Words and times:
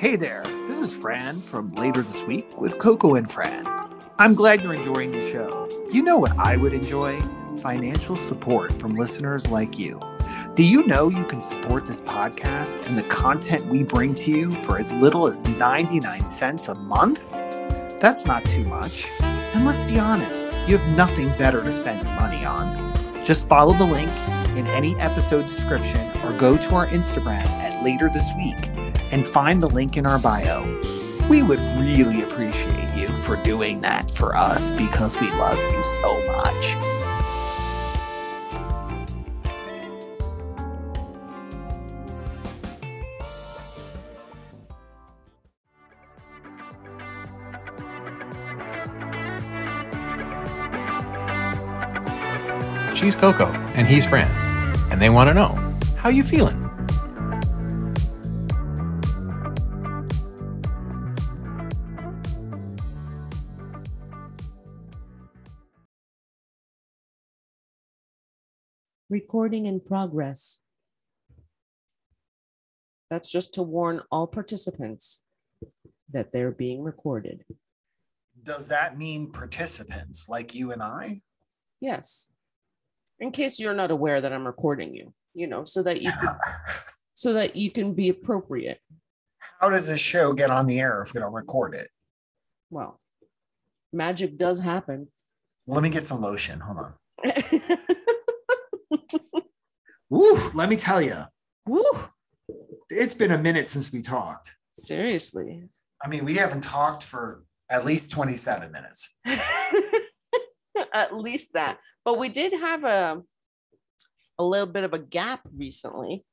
Hey 0.00 0.16
there, 0.16 0.42
this 0.66 0.80
is 0.80 0.90
Fran 0.90 1.42
from 1.42 1.74
Later 1.74 2.00
This 2.00 2.22
Week 2.22 2.58
with 2.58 2.78
Coco 2.78 3.16
and 3.16 3.30
Fran. 3.30 3.66
I'm 4.18 4.32
glad 4.32 4.62
you're 4.62 4.72
enjoying 4.72 5.12
the 5.12 5.30
show. 5.30 5.68
You 5.92 6.02
know 6.02 6.16
what 6.16 6.34
I 6.38 6.56
would 6.56 6.72
enjoy? 6.72 7.20
Financial 7.58 8.16
support 8.16 8.72
from 8.80 8.94
listeners 8.94 9.48
like 9.48 9.78
you. 9.78 10.00
Do 10.54 10.64
you 10.64 10.86
know 10.86 11.10
you 11.10 11.26
can 11.26 11.42
support 11.42 11.84
this 11.84 12.00
podcast 12.00 12.86
and 12.86 12.96
the 12.96 13.02
content 13.10 13.66
we 13.66 13.82
bring 13.82 14.14
to 14.14 14.30
you 14.30 14.52
for 14.64 14.78
as 14.78 14.90
little 14.90 15.26
as 15.26 15.44
99 15.44 16.24
cents 16.24 16.68
a 16.68 16.74
month? 16.76 17.30
That's 18.00 18.24
not 18.24 18.42
too 18.46 18.64
much. 18.64 19.06
And 19.20 19.66
let's 19.66 19.82
be 19.82 19.98
honest, 19.98 20.46
you 20.66 20.78
have 20.78 20.96
nothing 20.96 21.28
better 21.36 21.62
to 21.62 21.70
spend 21.70 22.02
your 22.02 22.14
money 22.14 22.42
on. 22.42 23.22
Just 23.22 23.46
follow 23.48 23.74
the 23.74 23.84
link 23.84 24.10
in 24.56 24.66
any 24.68 24.96
episode 24.96 25.46
description 25.46 26.10
or 26.24 26.32
go 26.38 26.56
to 26.56 26.74
our 26.74 26.86
Instagram 26.86 27.44
at 27.60 27.84
later 27.84 28.08
this 28.08 28.30
week 28.38 28.79
and 29.10 29.26
find 29.26 29.60
the 29.60 29.68
link 29.68 29.96
in 29.96 30.06
our 30.06 30.18
bio. 30.18 30.62
We 31.28 31.42
would 31.42 31.60
really 31.78 32.22
appreciate 32.22 32.96
you 32.96 33.08
for 33.08 33.36
doing 33.44 33.80
that 33.82 34.10
for 34.10 34.36
us 34.36 34.70
because 34.70 35.20
we 35.20 35.30
love 35.30 35.58
you 35.58 35.82
so 36.02 36.26
much. 36.26 36.76
She's 52.96 53.14
Coco, 53.14 53.46
and 53.76 53.86
he's 53.86 54.04
Fran, 54.04 54.28
and 54.92 55.00
they 55.00 55.08
want 55.08 55.28
to 55.28 55.34
know 55.34 55.58
how 55.96 56.10
you 56.10 56.22
feeling. 56.22 56.59
Recording 69.10 69.66
in 69.66 69.80
progress. 69.80 70.60
That's 73.10 73.28
just 73.28 73.52
to 73.54 73.62
warn 73.62 74.02
all 74.12 74.28
participants 74.28 75.24
that 76.12 76.32
they're 76.32 76.52
being 76.52 76.84
recorded. 76.84 77.44
Does 78.40 78.68
that 78.68 78.96
mean 78.96 79.32
participants 79.32 80.28
like 80.28 80.54
you 80.54 80.70
and 80.70 80.80
I? 80.80 81.16
Yes. 81.80 82.32
In 83.18 83.32
case 83.32 83.58
you're 83.58 83.74
not 83.74 83.90
aware 83.90 84.20
that 84.20 84.32
I'm 84.32 84.46
recording 84.46 84.94
you, 84.94 85.12
you 85.34 85.48
know, 85.48 85.64
so 85.64 85.82
that 85.82 86.02
you 86.02 86.12
can, 86.12 86.36
so 87.14 87.32
that 87.32 87.56
you 87.56 87.72
can 87.72 87.94
be 87.94 88.10
appropriate. 88.10 88.78
How 89.60 89.70
does 89.70 89.88
this 89.88 89.98
show 89.98 90.32
get 90.32 90.52
on 90.52 90.68
the 90.68 90.78
air 90.78 91.02
if 91.02 91.12
we 91.14 91.20
don't 91.20 91.32
record 91.32 91.74
it? 91.74 91.88
Well, 92.70 93.00
magic 93.92 94.38
does 94.38 94.60
happen. 94.60 95.08
Let 95.66 95.82
me 95.82 95.88
get 95.88 96.04
some 96.04 96.20
lotion. 96.20 96.60
Hold 96.60 96.78
on. 96.78 96.94
Woo, 100.10 100.50
let 100.54 100.68
me 100.68 100.76
tell 100.76 101.00
you, 101.00 101.24
Woo! 101.66 101.84
it's 102.88 103.14
been 103.14 103.30
a 103.30 103.38
minute 103.38 103.70
since 103.70 103.92
we 103.92 104.02
talked. 104.02 104.56
Seriously. 104.72 105.68
I 106.02 106.08
mean, 106.08 106.24
we 106.24 106.34
haven't 106.34 106.62
talked 106.62 107.04
for 107.04 107.44
at 107.70 107.84
least 107.84 108.10
27 108.10 108.72
minutes. 108.72 109.16
At 110.92 111.14
least 111.16 111.52
that. 111.52 111.78
But 112.04 112.18
we 112.18 112.28
did 112.28 112.52
have 112.52 112.82
a 112.84 113.22
a 114.38 114.42
little 114.44 114.66
bit 114.66 114.82
of 114.84 114.92
a 114.92 114.98
gap 114.98 115.40
recently. 115.56 116.24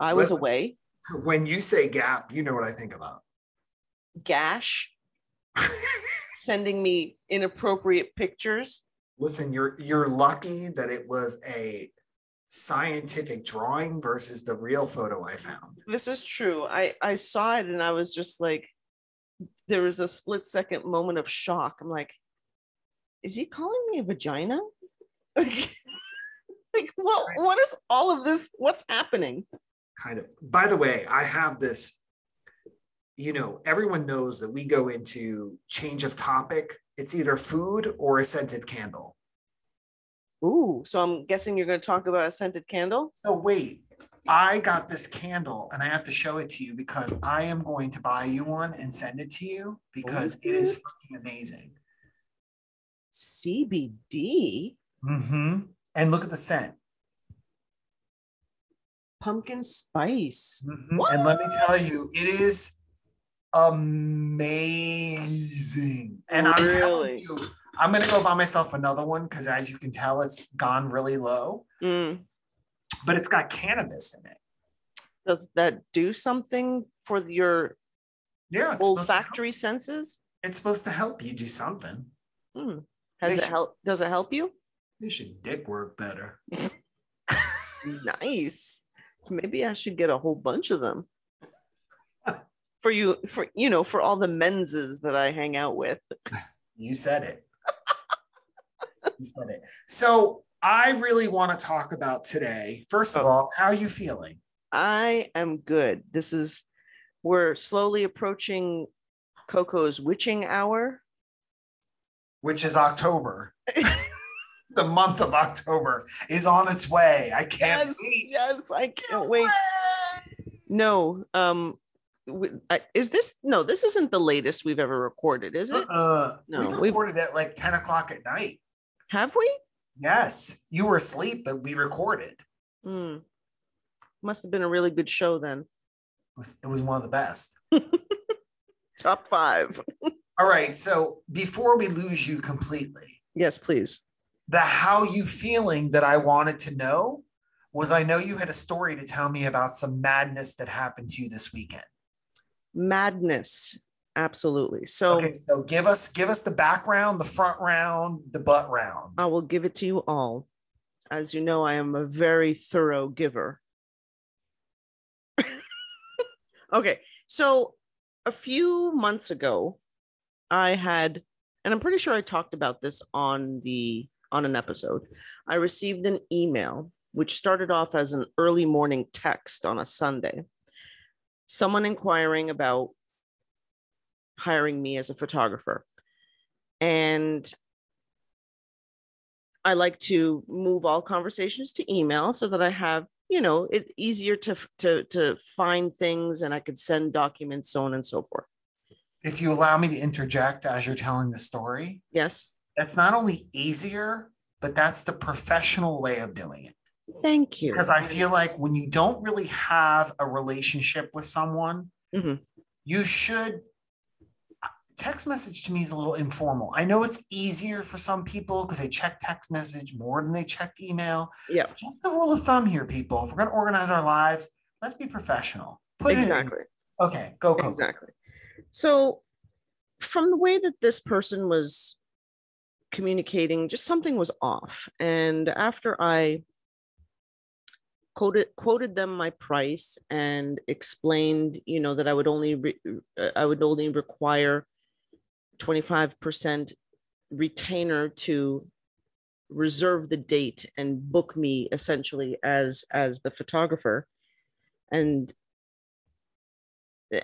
I 0.00 0.14
was 0.14 0.30
Well- 0.30 0.38
away. 0.38 0.78
When 1.24 1.44
you 1.46 1.60
say 1.60 1.88
gap, 1.88 2.32
you 2.32 2.42
know 2.44 2.54
what 2.54 2.62
I 2.64 2.70
think 2.70 2.94
about. 2.94 3.22
Gash 4.22 4.94
sending 6.34 6.82
me 6.82 7.16
inappropriate 7.28 8.14
pictures. 8.14 8.86
Listen, 9.18 9.52
you're 9.52 9.76
you're 9.80 10.06
lucky 10.06 10.68
that 10.68 10.90
it 10.90 11.06
was 11.08 11.40
a 11.46 11.90
scientific 12.54 13.46
drawing 13.46 13.98
versus 13.98 14.44
the 14.44 14.54
real 14.54 14.86
photo 14.86 15.24
I 15.24 15.36
found. 15.36 15.82
This 15.86 16.06
is 16.06 16.22
true. 16.22 16.64
I 16.64 16.92
I 17.00 17.14
saw 17.14 17.56
it 17.56 17.64
and 17.64 17.82
I 17.82 17.92
was 17.92 18.14
just 18.14 18.42
like 18.42 18.68
there 19.68 19.82
was 19.82 20.00
a 20.00 20.06
split 20.06 20.42
second 20.42 20.84
moment 20.84 21.18
of 21.18 21.28
shock. 21.28 21.78
I'm 21.80 21.88
like 21.88 22.12
is 23.22 23.34
he 23.34 23.46
calling 23.46 23.80
me 23.90 24.00
a 24.00 24.02
vagina? 24.02 24.60
like 25.36 25.70
what 26.96 27.26
what 27.36 27.58
is 27.58 27.74
all 27.88 28.16
of 28.16 28.24
this 28.24 28.50
what's 28.58 28.84
happening? 28.86 29.46
Kind 29.98 30.18
of. 30.18 30.26
By 30.42 30.66
the 30.66 30.76
way, 30.76 31.06
I 31.08 31.24
have 31.24 31.58
this. 31.58 32.00
You 33.16 33.32
know, 33.32 33.60
everyone 33.64 34.04
knows 34.04 34.40
that 34.40 34.50
we 34.50 34.64
go 34.64 34.88
into 34.88 35.56
change 35.68 36.04
of 36.04 36.16
topic. 36.16 36.74
It's 36.98 37.14
either 37.14 37.36
food 37.38 37.94
or 37.98 38.18
a 38.18 38.24
scented 38.24 38.66
candle. 38.66 39.16
Ooh, 40.44 40.82
so 40.84 41.00
I'm 41.02 41.24
guessing 41.26 41.56
you're 41.56 41.66
going 41.66 41.80
to 41.80 41.86
talk 41.86 42.06
about 42.06 42.26
a 42.26 42.30
scented 42.32 42.66
candle? 42.66 43.12
So 43.14 43.36
wait, 43.38 43.82
I 44.28 44.58
got 44.60 44.88
this 44.88 45.06
candle 45.06 45.68
and 45.72 45.82
I 45.82 45.86
have 45.86 46.02
to 46.04 46.10
show 46.10 46.38
it 46.38 46.48
to 46.50 46.64
you 46.64 46.74
because 46.74 47.14
I 47.22 47.42
am 47.44 47.62
going 47.62 47.90
to 47.90 48.00
buy 48.00 48.24
you 48.24 48.44
one 48.44 48.74
and 48.74 48.92
send 48.92 49.20
it 49.20 49.30
to 49.32 49.44
you 49.46 49.78
because 49.94 50.36
it 50.42 50.54
is 50.54 50.72
fucking 50.82 51.16
amazing. 51.20 51.72
CBD, 53.12 54.76
Mm-hmm. 55.04 55.60
And 55.96 56.10
look 56.12 56.22
at 56.24 56.30
the 56.30 56.36
scent. 56.36 56.74
pumpkin 59.20 59.62
spice. 59.62 60.64
Mhm. 60.68 60.98
And 61.12 61.24
let 61.24 61.38
me 61.38 61.46
tell 61.66 61.76
you, 61.80 62.10
it 62.14 62.28
is 62.40 62.72
amazing. 65.12 66.22
And 66.28 66.46
I'm 66.48 66.68
telling 66.68 67.18
you, 67.20 67.36
I'm 67.82 67.90
gonna 67.90 68.06
go 68.06 68.22
buy 68.22 68.34
myself 68.34 68.74
another 68.74 69.04
one 69.04 69.24
because 69.24 69.48
as 69.48 69.68
you 69.70 69.76
can 69.76 69.90
tell, 69.90 70.22
it's 70.22 70.52
gone 70.54 70.86
really 70.88 71.16
low, 71.16 71.66
Mm. 71.82 72.24
but 73.04 73.16
it's 73.16 73.26
got 73.28 73.50
cannabis 73.50 74.14
in 74.16 74.30
it. 74.30 74.36
Does 75.26 75.50
that 75.56 75.82
do 75.92 76.12
something 76.12 76.86
for 77.02 77.18
your 77.26 77.76
Yeah, 78.50 78.72
it's 78.74 78.84
supposed, 78.84 79.06
to 79.06 79.12
help, 79.12 79.24
olfactory 79.24 79.50
senses? 79.52 80.20
it's 80.44 80.56
supposed 80.58 80.84
to 80.84 80.90
help 80.90 81.24
you 81.24 81.32
do 81.32 81.46
something. 81.46 82.06
Hmm. 82.54 82.78
Has 83.20 83.36
They 83.36 83.42
it 83.42 83.48
help? 83.48 83.76
Does 83.84 84.00
it 84.00 84.08
help 84.08 84.32
you? 84.32 84.52
They 85.00 85.08
should 85.08 85.42
dick 85.42 85.66
work 85.66 85.96
better. 85.96 86.40
Nice. 88.20 88.82
Maybe 89.28 89.66
I 89.66 89.72
should 89.72 89.96
get 89.96 90.08
a 90.10 90.16
whole 90.18 90.36
bunch 90.36 90.70
of 90.70 90.80
them. 90.80 91.08
For 92.80 92.90
you, 92.92 93.16
for 93.28 93.46
you 93.54 93.70
know, 93.70 93.82
for 93.84 94.00
all 94.00 94.16
the 94.16 94.28
menses 94.28 95.00
that 95.00 95.14
I 95.16 95.30
hang 95.32 95.56
out 95.56 95.76
with. 95.76 95.98
You 96.76 96.94
said 96.94 97.22
it. 97.24 97.44
You 99.18 99.24
said 99.24 99.48
it. 99.50 99.62
So 99.88 100.44
I 100.62 100.90
really 100.92 101.28
want 101.28 101.58
to 101.58 101.64
talk 101.66 101.92
about 101.92 102.24
today. 102.24 102.84
First 102.88 103.16
of 103.16 103.24
Oh. 103.24 103.28
all, 103.28 103.50
how 103.56 103.66
are 103.66 103.74
you 103.74 103.88
feeling? 103.88 104.38
I 104.70 105.30
am 105.34 105.58
good. 105.58 106.02
This 106.10 106.32
is 106.32 106.64
we're 107.22 107.54
slowly 107.54 108.04
approaching 108.04 108.86
Coco's 109.48 110.00
witching 110.00 110.44
hour. 110.44 111.00
Which 112.40 112.64
is 112.64 112.76
October. 112.76 113.54
the 114.70 114.84
month 114.84 115.20
of 115.20 115.34
October 115.34 116.06
is 116.28 116.46
on 116.46 116.66
its 116.68 116.88
way. 116.90 117.30
I 117.34 117.44
can't 117.44 117.88
Yes, 117.88 117.96
wait. 118.02 118.26
yes, 118.30 118.70
I 118.70 118.88
can't 118.88 119.28
wait. 119.28 119.46
No, 120.68 121.24
um, 121.34 121.78
is 122.94 123.10
this 123.10 123.34
no? 123.42 123.62
This 123.62 123.84
isn't 123.84 124.10
the 124.10 124.20
latest 124.20 124.64
we've 124.64 124.78
ever 124.78 124.98
recorded, 125.00 125.54
is 125.56 125.70
it? 125.70 125.86
Uh, 125.90 126.36
No, 126.48 126.60
we've 126.68 126.78
we- 126.78 126.88
recorded 126.88 127.18
at 127.18 127.34
like 127.34 127.54
10 127.54 127.74
o'clock 127.74 128.10
at 128.10 128.24
night. 128.24 128.60
Have 129.10 129.34
we? 129.36 129.50
Yes, 129.98 130.56
you 130.70 130.86
were 130.86 130.96
asleep, 130.96 131.44
but 131.44 131.60
we 131.62 131.74
recorded. 131.74 132.34
It 132.84 132.88
Hmm. 132.88 133.16
Must 134.22 134.42
have 134.44 134.50
been 134.52 134.62
a 134.62 134.68
really 134.68 134.90
good 134.90 135.08
show 135.08 135.38
then. 135.38 135.64
was, 136.36 136.56
it 136.62 136.66
was 136.66 136.82
one 136.82 136.96
of 136.96 137.02
the 137.02 137.08
best. 137.08 137.58
Top 139.00 139.26
five. 139.26 139.80
All 140.38 140.48
right. 140.48 140.74
So 140.76 141.22
before 141.30 141.76
we 141.76 141.88
lose 141.88 142.26
you 142.26 142.40
completely, 142.40 143.20
Yes, 143.34 143.58
please. 143.58 144.04
the 144.48 144.60
how 144.60 145.02
you 145.02 145.24
feeling 145.24 145.90
that 145.90 146.04
I 146.04 146.16
wanted 146.16 146.58
to 146.60 146.74
know 146.76 147.24
was 147.72 147.90
I 147.90 148.02
know 148.02 148.18
you 148.18 148.36
had 148.36 148.48
a 148.48 148.52
story 148.54 148.96
to 148.96 149.04
tell 149.04 149.28
me 149.28 149.46
about 149.46 149.70
some 149.72 150.00
madness 150.00 150.54
that 150.56 150.68
happened 150.68 151.08
to 151.10 151.22
you 151.22 151.28
this 151.28 151.52
weekend. 151.52 151.82
Madness. 152.74 153.78
Absolutely. 154.14 154.86
So 154.86 155.18
Okay, 155.18 155.32
so 155.32 155.62
give 155.62 155.86
us 155.86 156.08
give 156.08 156.28
us 156.28 156.42
the 156.42 156.50
background, 156.50 157.18
the 157.18 157.24
front 157.24 157.58
round, 157.60 158.20
the 158.30 158.40
butt 158.40 158.70
round. 158.70 159.14
I 159.18 159.26
will 159.26 159.42
give 159.42 159.64
it 159.64 159.74
to 159.76 159.86
you 159.86 159.98
all. 160.00 160.46
As 161.10 161.34
you 161.34 161.42
know, 161.42 161.64
I 161.64 161.74
am 161.74 161.94
a 161.94 162.06
very 162.06 162.54
thorough 162.54 163.08
giver. 163.08 163.60
okay. 166.72 167.00
So 167.26 167.74
a 168.26 168.32
few 168.32 168.92
months 168.92 169.30
ago, 169.30 169.78
I 170.50 170.74
had, 170.74 171.22
and 171.64 171.72
I'm 171.72 171.80
pretty 171.80 171.98
sure 171.98 172.14
I 172.14 172.20
talked 172.20 172.54
about 172.54 172.82
this 172.82 173.02
on 173.14 173.60
the 173.62 174.08
on 174.30 174.44
an 174.44 174.56
episode. 174.56 175.02
I 175.46 175.56
received 175.56 176.06
an 176.06 176.18
email 176.30 176.90
which 177.12 177.34
started 177.34 177.70
off 177.70 177.94
as 177.94 178.14
an 178.14 178.24
early 178.38 178.64
morning 178.64 179.06
text 179.12 179.66
on 179.66 179.78
a 179.78 179.86
Sunday 179.86 180.44
someone 181.46 181.84
inquiring 181.84 182.50
about 182.50 182.90
hiring 184.38 184.80
me 184.82 184.96
as 184.96 185.10
a 185.10 185.14
photographer. 185.14 185.84
And 186.80 187.52
I 189.64 189.74
like 189.74 189.98
to 190.00 190.42
move 190.48 190.84
all 190.84 191.02
conversations 191.02 191.72
to 191.74 191.92
email 191.92 192.32
so 192.32 192.48
that 192.48 192.60
I 192.60 192.70
have, 192.70 193.06
you 193.30 193.40
know, 193.40 193.68
it 193.70 193.92
easier 193.96 194.34
to 194.36 194.56
to 194.78 195.04
to 195.04 195.36
find 195.56 195.94
things 195.94 196.42
and 196.42 196.52
I 196.52 196.58
could 196.60 196.78
send 196.78 197.12
documents, 197.12 197.70
so 197.70 197.84
on 197.84 197.94
and 197.94 198.04
so 198.04 198.22
forth. 198.22 198.48
If 199.22 199.40
you 199.40 199.52
allow 199.52 199.78
me 199.78 199.86
to 199.88 199.96
interject 199.96 200.66
as 200.66 200.84
you're 200.86 200.96
telling 200.96 201.30
the 201.30 201.38
story, 201.38 202.02
Yes. 202.10 202.48
that's 202.76 202.96
not 202.96 203.14
only 203.14 203.46
easier, 203.52 204.32
but 204.60 204.74
that's 204.74 205.04
the 205.04 205.12
professional 205.12 206.02
way 206.02 206.18
of 206.18 206.34
doing 206.34 206.64
it. 206.64 206.74
Thank 207.20 207.60
you. 207.62 207.72
Because 207.72 207.90
I 207.90 208.00
feel 208.00 208.30
like 208.30 208.56
when 208.58 208.74
you 208.74 208.88
don't 208.88 209.22
really 209.22 209.46
have 209.46 210.12
a 210.18 210.26
relationship 210.26 211.10
with 211.12 211.24
someone, 211.24 211.90
Mhm. 212.14 212.40
you 212.84 213.04
should. 213.04 213.62
Text 214.96 215.26
message 215.26 215.64
to 215.64 215.72
me 215.72 215.82
is 215.82 215.90
a 215.90 215.96
little 215.96 216.14
informal. 216.14 216.72
I 216.76 216.84
know 216.84 217.02
it's 217.02 217.24
easier 217.30 217.82
for 217.82 217.96
some 217.96 218.24
people 218.24 218.64
because 218.64 218.78
they 218.78 218.88
check 218.88 219.18
text 219.20 219.50
message 219.50 219.94
more 219.94 220.22
than 220.22 220.32
they 220.32 220.44
check 220.44 220.74
email. 220.80 221.32
Yeah. 221.48 221.66
Just 221.76 222.02
the 222.02 222.10
rule 222.10 222.30
of 222.32 222.40
thumb 222.40 222.66
here, 222.66 222.84
people. 222.84 223.24
If 223.24 223.30
we're 223.30 223.38
going 223.38 223.48
to 223.48 223.54
organize 223.54 223.90
our 223.90 224.04
lives, 224.04 224.48
let's 224.80 224.94
be 224.94 225.06
professional. 225.06 225.80
Put 225.98 226.12
in. 226.12 226.18
Exactly. 226.18 226.58
Okay, 227.00 227.34
go, 227.40 227.54
go. 227.54 227.68
Exactly. 227.68 228.10
So, 228.70 229.22
from 229.98 230.30
the 230.30 230.36
way 230.36 230.58
that 230.58 230.80
this 230.82 231.00
person 231.00 231.48
was 231.48 231.96
communicating, 232.92 233.68
just 233.68 233.84
something 233.84 234.16
was 234.16 234.30
off. 234.40 234.88
And 235.00 235.48
after 235.48 236.00
I 236.00 236.42
quoted 238.14 238.48
quoted 238.56 238.94
them 238.94 239.16
my 239.16 239.30
price 239.30 239.98
and 240.10 240.60
explained, 240.68 241.60
you 241.66 241.80
know, 241.80 241.94
that 241.94 242.08
I 242.08 242.12
would 242.12 242.28
only 242.28 242.54
re- 242.54 242.80
uh, 243.18 243.30
I 243.36 243.46
would 243.46 243.62
only 243.62 243.88
require 243.88 244.66
twenty 245.58 245.80
five 245.80 246.18
percent 246.20 246.72
retainer 247.30 248.08
to 248.08 248.66
reserve 249.48 250.08
the 250.08 250.16
date 250.16 250.70
and 250.76 251.10
book 251.10 251.36
me 251.36 251.68
essentially 251.72 252.38
as 252.42 252.84
as 252.92 253.20
the 253.20 253.30
photographer. 253.30 254.06
And 254.90 255.32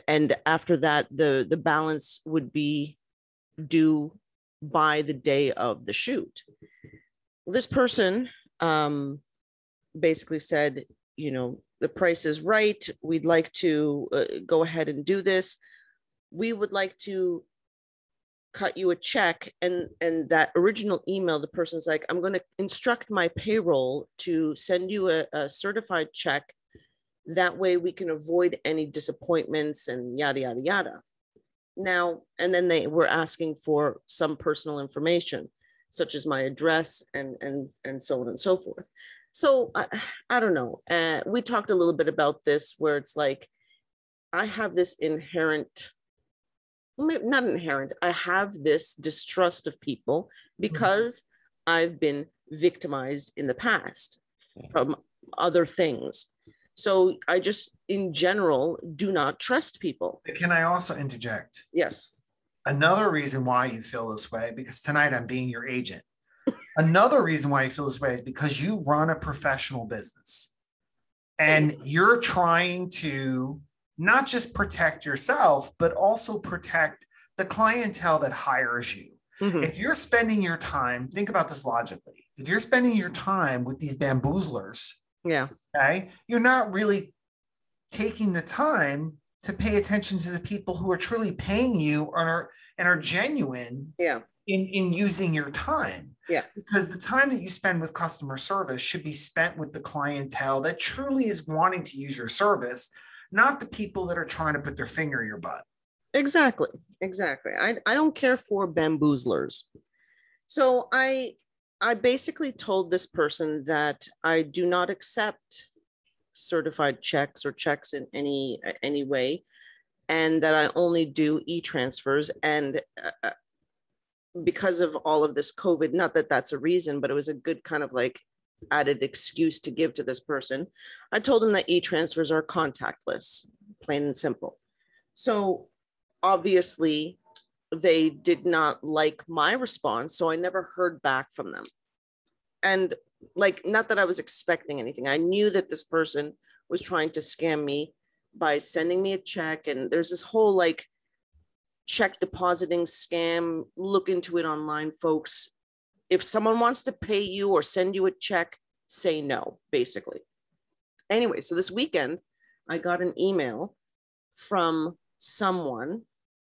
and 0.06 0.37
after 0.44 0.76
that 0.79 1.06
the 1.11 1.46
the 1.49 1.56
balance 1.56 2.20
would 2.25 2.52
be 2.52 2.99
due 3.67 4.19
by 4.62 5.02
the 5.02 5.14
day 5.14 5.52
of 5.52 5.87
the 5.87 5.93
shoot. 5.93 6.43
This 7.46 7.67
person 7.67 8.29
um 8.61 9.20
basically 9.99 10.40
said 10.40 10.85
you 11.17 11.31
know 11.31 11.61
the 11.81 11.88
price 11.88 12.25
is 12.25 12.40
right. 12.40 12.82
We'd 13.02 13.25
like 13.25 13.52
to 13.55 14.08
uh, 14.12 14.25
go 14.46 14.62
ahead 14.64 14.88
and 14.88 15.05
do 15.05 15.23
this. 15.23 15.58
We 16.31 16.52
would 16.52 16.73
like 16.73 16.96
to 16.99 17.44
cut 18.52 18.76
you 18.76 18.90
a 18.90 18.96
check. 18.96 19.52
And 19.62 19.88
and 20.00 20.29
that 20.31 20.50
original 20.56 21.02
email 21.08 21.38
the 21.38 21.46
person's 21.46 21.87
like 21.87 22.05
i'm 22.08 22.20
going 22.20 22.32
to 22.32 22.43
instruct 22.58 23.11
my 23.11 23.29
payroll 23.37 24.08
to 24.19 24.56
send 24.56 24.90
you 24.90 25.11
a, 25.11 25.26
a 25.32 25.49
certified 25.49 26.08
check. 26.12 26.52
That 27.26 27.58
way 27.58 27.76
we 27.76 27.93
can 27.93 28.11
avoid 28.11 28.58
any 28.64 28.87
disappointments 28.87 29.88
and 29.88 30.19
yada 30.19 30.40
yada 30.40 30.61
yada. 30.61 31.02
Now 31.76 32.23
and 32.38 32.52
then 32.52 32.69
they 32.69 32.87
were 32.87 33.06
asking 33.06 33.56
for 33.56 34.00
some 34.06 34.37
personal 34.37 34.81
information 34.81 35.50
such 35.90 36.14
as 36.14 36.26
my 36.26 36.43
address 36.43 37.02
and 37.14 37.37
and 37.40 37.69
and 37.85 38.02
so 38.02 38.20
on 38.20 38.29
and 38.29 38.40
so 38.40 38.56
forth 38.56 38.88
so 39.38 39.70
i, 39.75 39.87
I 40.31 40.40
don't 40.40 40.55
know 40.55 40.81
uh, 40.90 41.20
we 41.26 41.43
talked 41.43 41.70
a 41.70 41.75
little 41.75 41.94
bit 41.94 42.08
about 42.08 42.44
this 42.44 42.75
where 42.79 42.96
it's 42.96 43.17
like 43.17 43.46
i 44.32 44.44
have 44.44 44.75
this 44.75 44.94
inherent 44.99 45.90
not 46.99 47.44
inherent 47.44 47.93
i 48.02 48.11
have 48.11 48.52
this 48.52 48.94
distrust 48.94 49.67
of 49.67 49.81
people 49.81 50.29
because 50.58 51.23
i've 51.67 52.00
been 52.00 52.26
victimized 52.50 53.32
in 53.37 53.46
the 53.46 53.55
past 53.55 54.20
from 54.73 54.96
other 55.37 55.64
things 55.64 56.32
so 56.79 57.19
I 57.26 57.40
just, 57.40 57.76
in 57.88 58.14
general, 58.14 58.79
do 58.94 59.11
not 59.11 59.40
trust 59.40 59.81
people. 59.81 60.23
Can 60.37 60.52
I 60.52 60.62
also 60.62 60.96
interject? 60.96 61.64
Yes. 61.73 62.12
Another 62.67 63.11
reason 63.11 63.44
why 63.44 63.67
you 63.67 63.81
feel 63.81 64.08
this 64.08 64.31
way, 64.31 64.52
because 64.55 64.81
tonight 64.81 65.12
I'm 65.12 65.26
being 65.26 65.49
your 65.49 65.67
agent. 65.67 66.02
Another 66.76 67.22
reason 67.22 67.50
why 67.50 67.64
you 67.64 67.70
feel 67.70 67.84
this 67.87 68.00
way 68.00 68.12
is 68.14 68.20
because 68.20 68.62
you 68.62 68.78
run 68.87 69.10
a 69.10 69.14
professional 69.16 69.84
business 69.84 70.52
and 71.38 71.75
you're 71.84 72.19
trying 72.20 72.90
to 72.90 73.60
not 73.96 74.26
just 74.26 74.55
protect 74.55 75.05
yourself, 75.05 75.70
but 75.78 75.93
also 75.93 76.38
protect 76.38 77.06
the 77.37 77.44
clientele 77.44 78.19
that 78.20 78.32
hires 78.32 78.96
you. 78.96 79.12
Mhm. 79.40 79.62
If 79.62 79.78
you're 79.78 79.94
spending 79.94 80.43
your 80.43 80.56
time, 80.56 81.08
think 81.08 81.28
about 81.28 81.49
this 81.49 81.64
logically. 81.64 82.26
If 82.37 82.49
you're 82.49 82.61
spending 82.61 82.96
your 82.96 83.11
time 83.11 83.64
with 83.64 83.78
these 83.78 83.94
bamboozlers, 83.94 84.94
Yeah. 85.25 85.49
okay, 85.76 86.12
you're 86.26 86.40
not 86.40 86.72
really 86.72 87.12
taking 87.90 88.32
the 88.32 88.43
time 88.43 89.19
to 89.43 89.52
pay 89.52 89.76
attention 89.76 90.19
to 90.19 90.31
the 90.31 90.40
people 90.40 90.76
who 90.76 90.90
are 90.90 90.96
truly 90.96 91.32
paying 91.32 91.78
you 91.81 92.11
and 92.14 92.28
are 92.28 92.50
and 92.78 92.86
are 92.88 92.96
genuine 92.96 93.92
Yeah. 93.98 94.20
in 94.46 94.60
in 94.66 94.92
using 94.92 95.34
your 95.34 95.50
time. 95.50 96.16
Yeah. 96.28 96.44
Because 96.54 96.88
the 96.88 96.98
time 96.98 97.30
that 97.30 97.42
you 97.42 97.50
spend 97.50 97.80
with 97.80 97.92
customer 97.92 98.36
service 98.36 98.80
should 98.80 99.02
be 99.04 99.12
spent 99.12 99.58
with 99.58 99.72
the 99.72 99.80
clientele 99.80 100.60
that 100.62 100.78
truly 100.78 101.26
is 101.26 101.46
wanting 101.46 101.82
to 101.82 101.98
use 101.98 102.16
your 102.16 102.28
service, 102.28 102.90
not 103.32 103.60
the 103.60 103.66
people 103.66 104.06
that 104.06 104.19
are 104.19 104.25
trying 104.25 104.54
to 104.54 104.60
put 104.60 104.76
their 104.76 104.86
finger 104.86 105.20
in 105.22 105.26
your 105.26 105.38
butt. 105.38 105.64
Exactly. 106.14 106.69
Exactly. 107.00 107.52
I, 107.60 107.76
I 107.84 107.94
don't 107.94 108.14
care 108.14 108.36
for 108.38 108.72
bamboozlers. 108.72 109.64
So 110.46 110.88
I 110.92 111.32
I 111.80 111.94
basically 111.94 112.52
told 112.52 112.90
this 112.90 113.06
person 113.06 113.64
that 113.66 114.06
I 114.25 114.42
do 114.42 114.66
not 114.66 114.90
accept 114.90 115.69
certified 116.32 117.02
checks 117.02 117.44
or 117.44 117.52
checks 117.52 117.92
in 117.92 118.06
any 118.14 118.60
any 118.82 119.04
way 119.04 119.44
and 120.08 120.43
that 120.43 120.55
I 120.55 120.70
only 120.75 121.05
do 121.05 121.43
e-transfers 121.46 122.31
and 122.43 122.81
uh, 123.02 123.10
uh, 123.22 123.31
because 124.44 124.81
of 124.81 124.94
all 124.96 125.25
of 125.25 125.34
this 125.34 125.52
covid 125.52 125.93
not 125.93 126.14
that 126.14 126.28
that's 126.28 126.52
a 126.52 126.58
reason 126.58 127.00
but 127.00 127.10
it 127.10 127.14
was 127.14 127.28
a 127.28 127.34
good 127.34 127.64
kind 127.64 127.82
of 127.82 127.93
like 127.93 128.20
added 128.70 129.02
excuse 129.02 129.58
to 129.58 129.70
give 129.70 129.94
to 129.94 130.02
this 130.02 130.20
person 130.20 130.66
I 131.12 131.19
told 131.20 131.43
him 131.43 131.52
that 131.52 131.69
e-transfers 131.69 132.30
are 132.30 132.42
contactless 132.42 133.47
plain 133.82 134.02
and 134.02 134.16
simple. 134.16 134.59
So 135.14 135.68
obviously 136.23 137.18
they 137.82 138.11
did 138.11 138.47
not 138.47 138.82
like 138.82 139.23
my 139.28 139.52
response 139.52 140.16
so 140.16 140.30
i 140.30 140.37
never 140.37 140.71
heard 140.75 141.02
back 141.02 141.32
from 141.32 141.52
them. 141.52 141.64
And 142.62 142.94
like 143.37 143.61
not 143.64 143.88
that 143.88 143.99
i 143.99 144.04
was 144.04 144.18
expecting 144.18 144.78
anything 144.78 145.09
i 145.09 145.16
knew 145.16 145.50
that 145.50 145.68
this 145.68 145.85
person 145.85 146.35
was 146.71 146.80
trying 146.80 147.11
to 147.11 147.21
scam 147.21 147.64
me 147.64 147.92
by 148.35 148.58
sending 148.58 149.02
me 149.02 149.12
a 149.12 149.18
check 149.18 149.66
and 149.66 149.90
there's 149.90 150.11
this 150.11 150.23
whole 150.23 150.56
like 150.56 150.87
check 151.87 152.20
depositing 152.20 152.85
scam. 152.85 153.64
Look 153.76 154.08
into 154.08 154.38
it 154.38 154.44
online 154.44 154.92
folks. 154.92 155.52
If 156.11 156.23
someone 156.23 156.61
wants 156.61 156.82
to 156.85 156.92
pay 156.92 157.23
you 157.23 157.50
or 157.50 157.62
send 157.62 157.94
you 157.94 158.06
a 158.06 158.11
check 158.11 158.56
say 158.87 159.20
no 159.20 159.58
basically. 159.70 160.20
Anyway 161.11 161.40
so 161.40 161.54
this 161.54 161.70
weekend 161.70 162.18
i 162.70 162.76
got 162.76 163.02
an 163.02 163.14
email 163.18 163.75
from 164.35 164.97
someone 165.18 166.02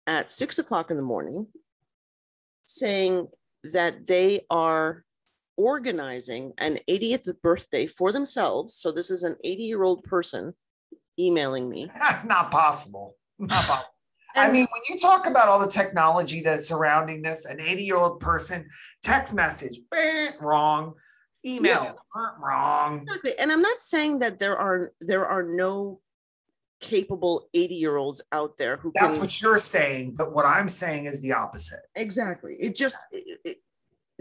at 0.08 0.30
six 0.30 0.60
o'clock 0.60 0.92
in 0.92 0.98
the 0.98 1.04
morning 1.04 1.48
saying 2.66 3.28
that 3.64 4.08
they 4.08 4.42
are 4.50 5.04
organizing 5.58 6.54
an 6.58 6.80
80th 6.90 7.28
birthday 7.44 7.86
for 7.86 8.12
themselves. 8.12 8.74
So 8.74 8.92
this 8.92 9.12
is 9.12 9.24
an 9.24 9.36
80 9.44 9.64
year 9.64 9.84
old 9.84 10.04
person 10.04 10.54
emailing 11.26 11.70
me. 11.70 11.90
not 12.26 12.52
possible. 12.52 13.16
Not 13.40 13.64
possible. 13.66 13.88
I 14.36 14.50
mean, 14.50 14.66
when 14.72 14.82
you 14.88 14.98
talk 14.98 15.28
about 15.28 15.50
all 15.50 15.60
the 15.60 15.68
technology 15.68 16.42
that's 16.42 16.68
surrounding 16.68 17.22
this, 17.22 17.46
an 17.46 17.60
80 17.60 17.84
year 17.84 17.98
old 17.98 18.20
person, 18.22 18.70
text 19.04 19.34
message, 19.34 19.78
eh, 19.94 20.32
wrong, 20.40 20.94
email, 21.46 21.84
eh, 21.84 22.20
wrong. 22.42 23.02
Exactly. 23.04 23.32
And 23.40 23.52
I'm 23.52 23.62
not 23.62 23.80
saying 23.80 24.20
that 24.20 24.40
there 24.40 24.58
are 24.58 24.94
there 25.02 25.26
are 25.26 25.44
no 25.44 26.00
capable 26.80 27.50
80 27.54 27.76
year 27.76 27.98
olds 27.98 28.22
out 28.32 28.58
there 28.58 28.78
who 28.78 28.92
That's 28.96 29.18
can 29.18 29.22
what 29.26 29.42
you're 29.42 29.58
saying. 29.58 30.16
But 30.16 30.34
what 30.34 30.46
I'm 30.46 30.68
saying 30.70 31.06
is 31.06 31.22
the 31.22 31.34
opposite. 31.34 31.82
exactly 31.96 32.56
it 32.60 32.76
just 32.76 32.98
it, 33.12 33.40
it- 33.44 33.58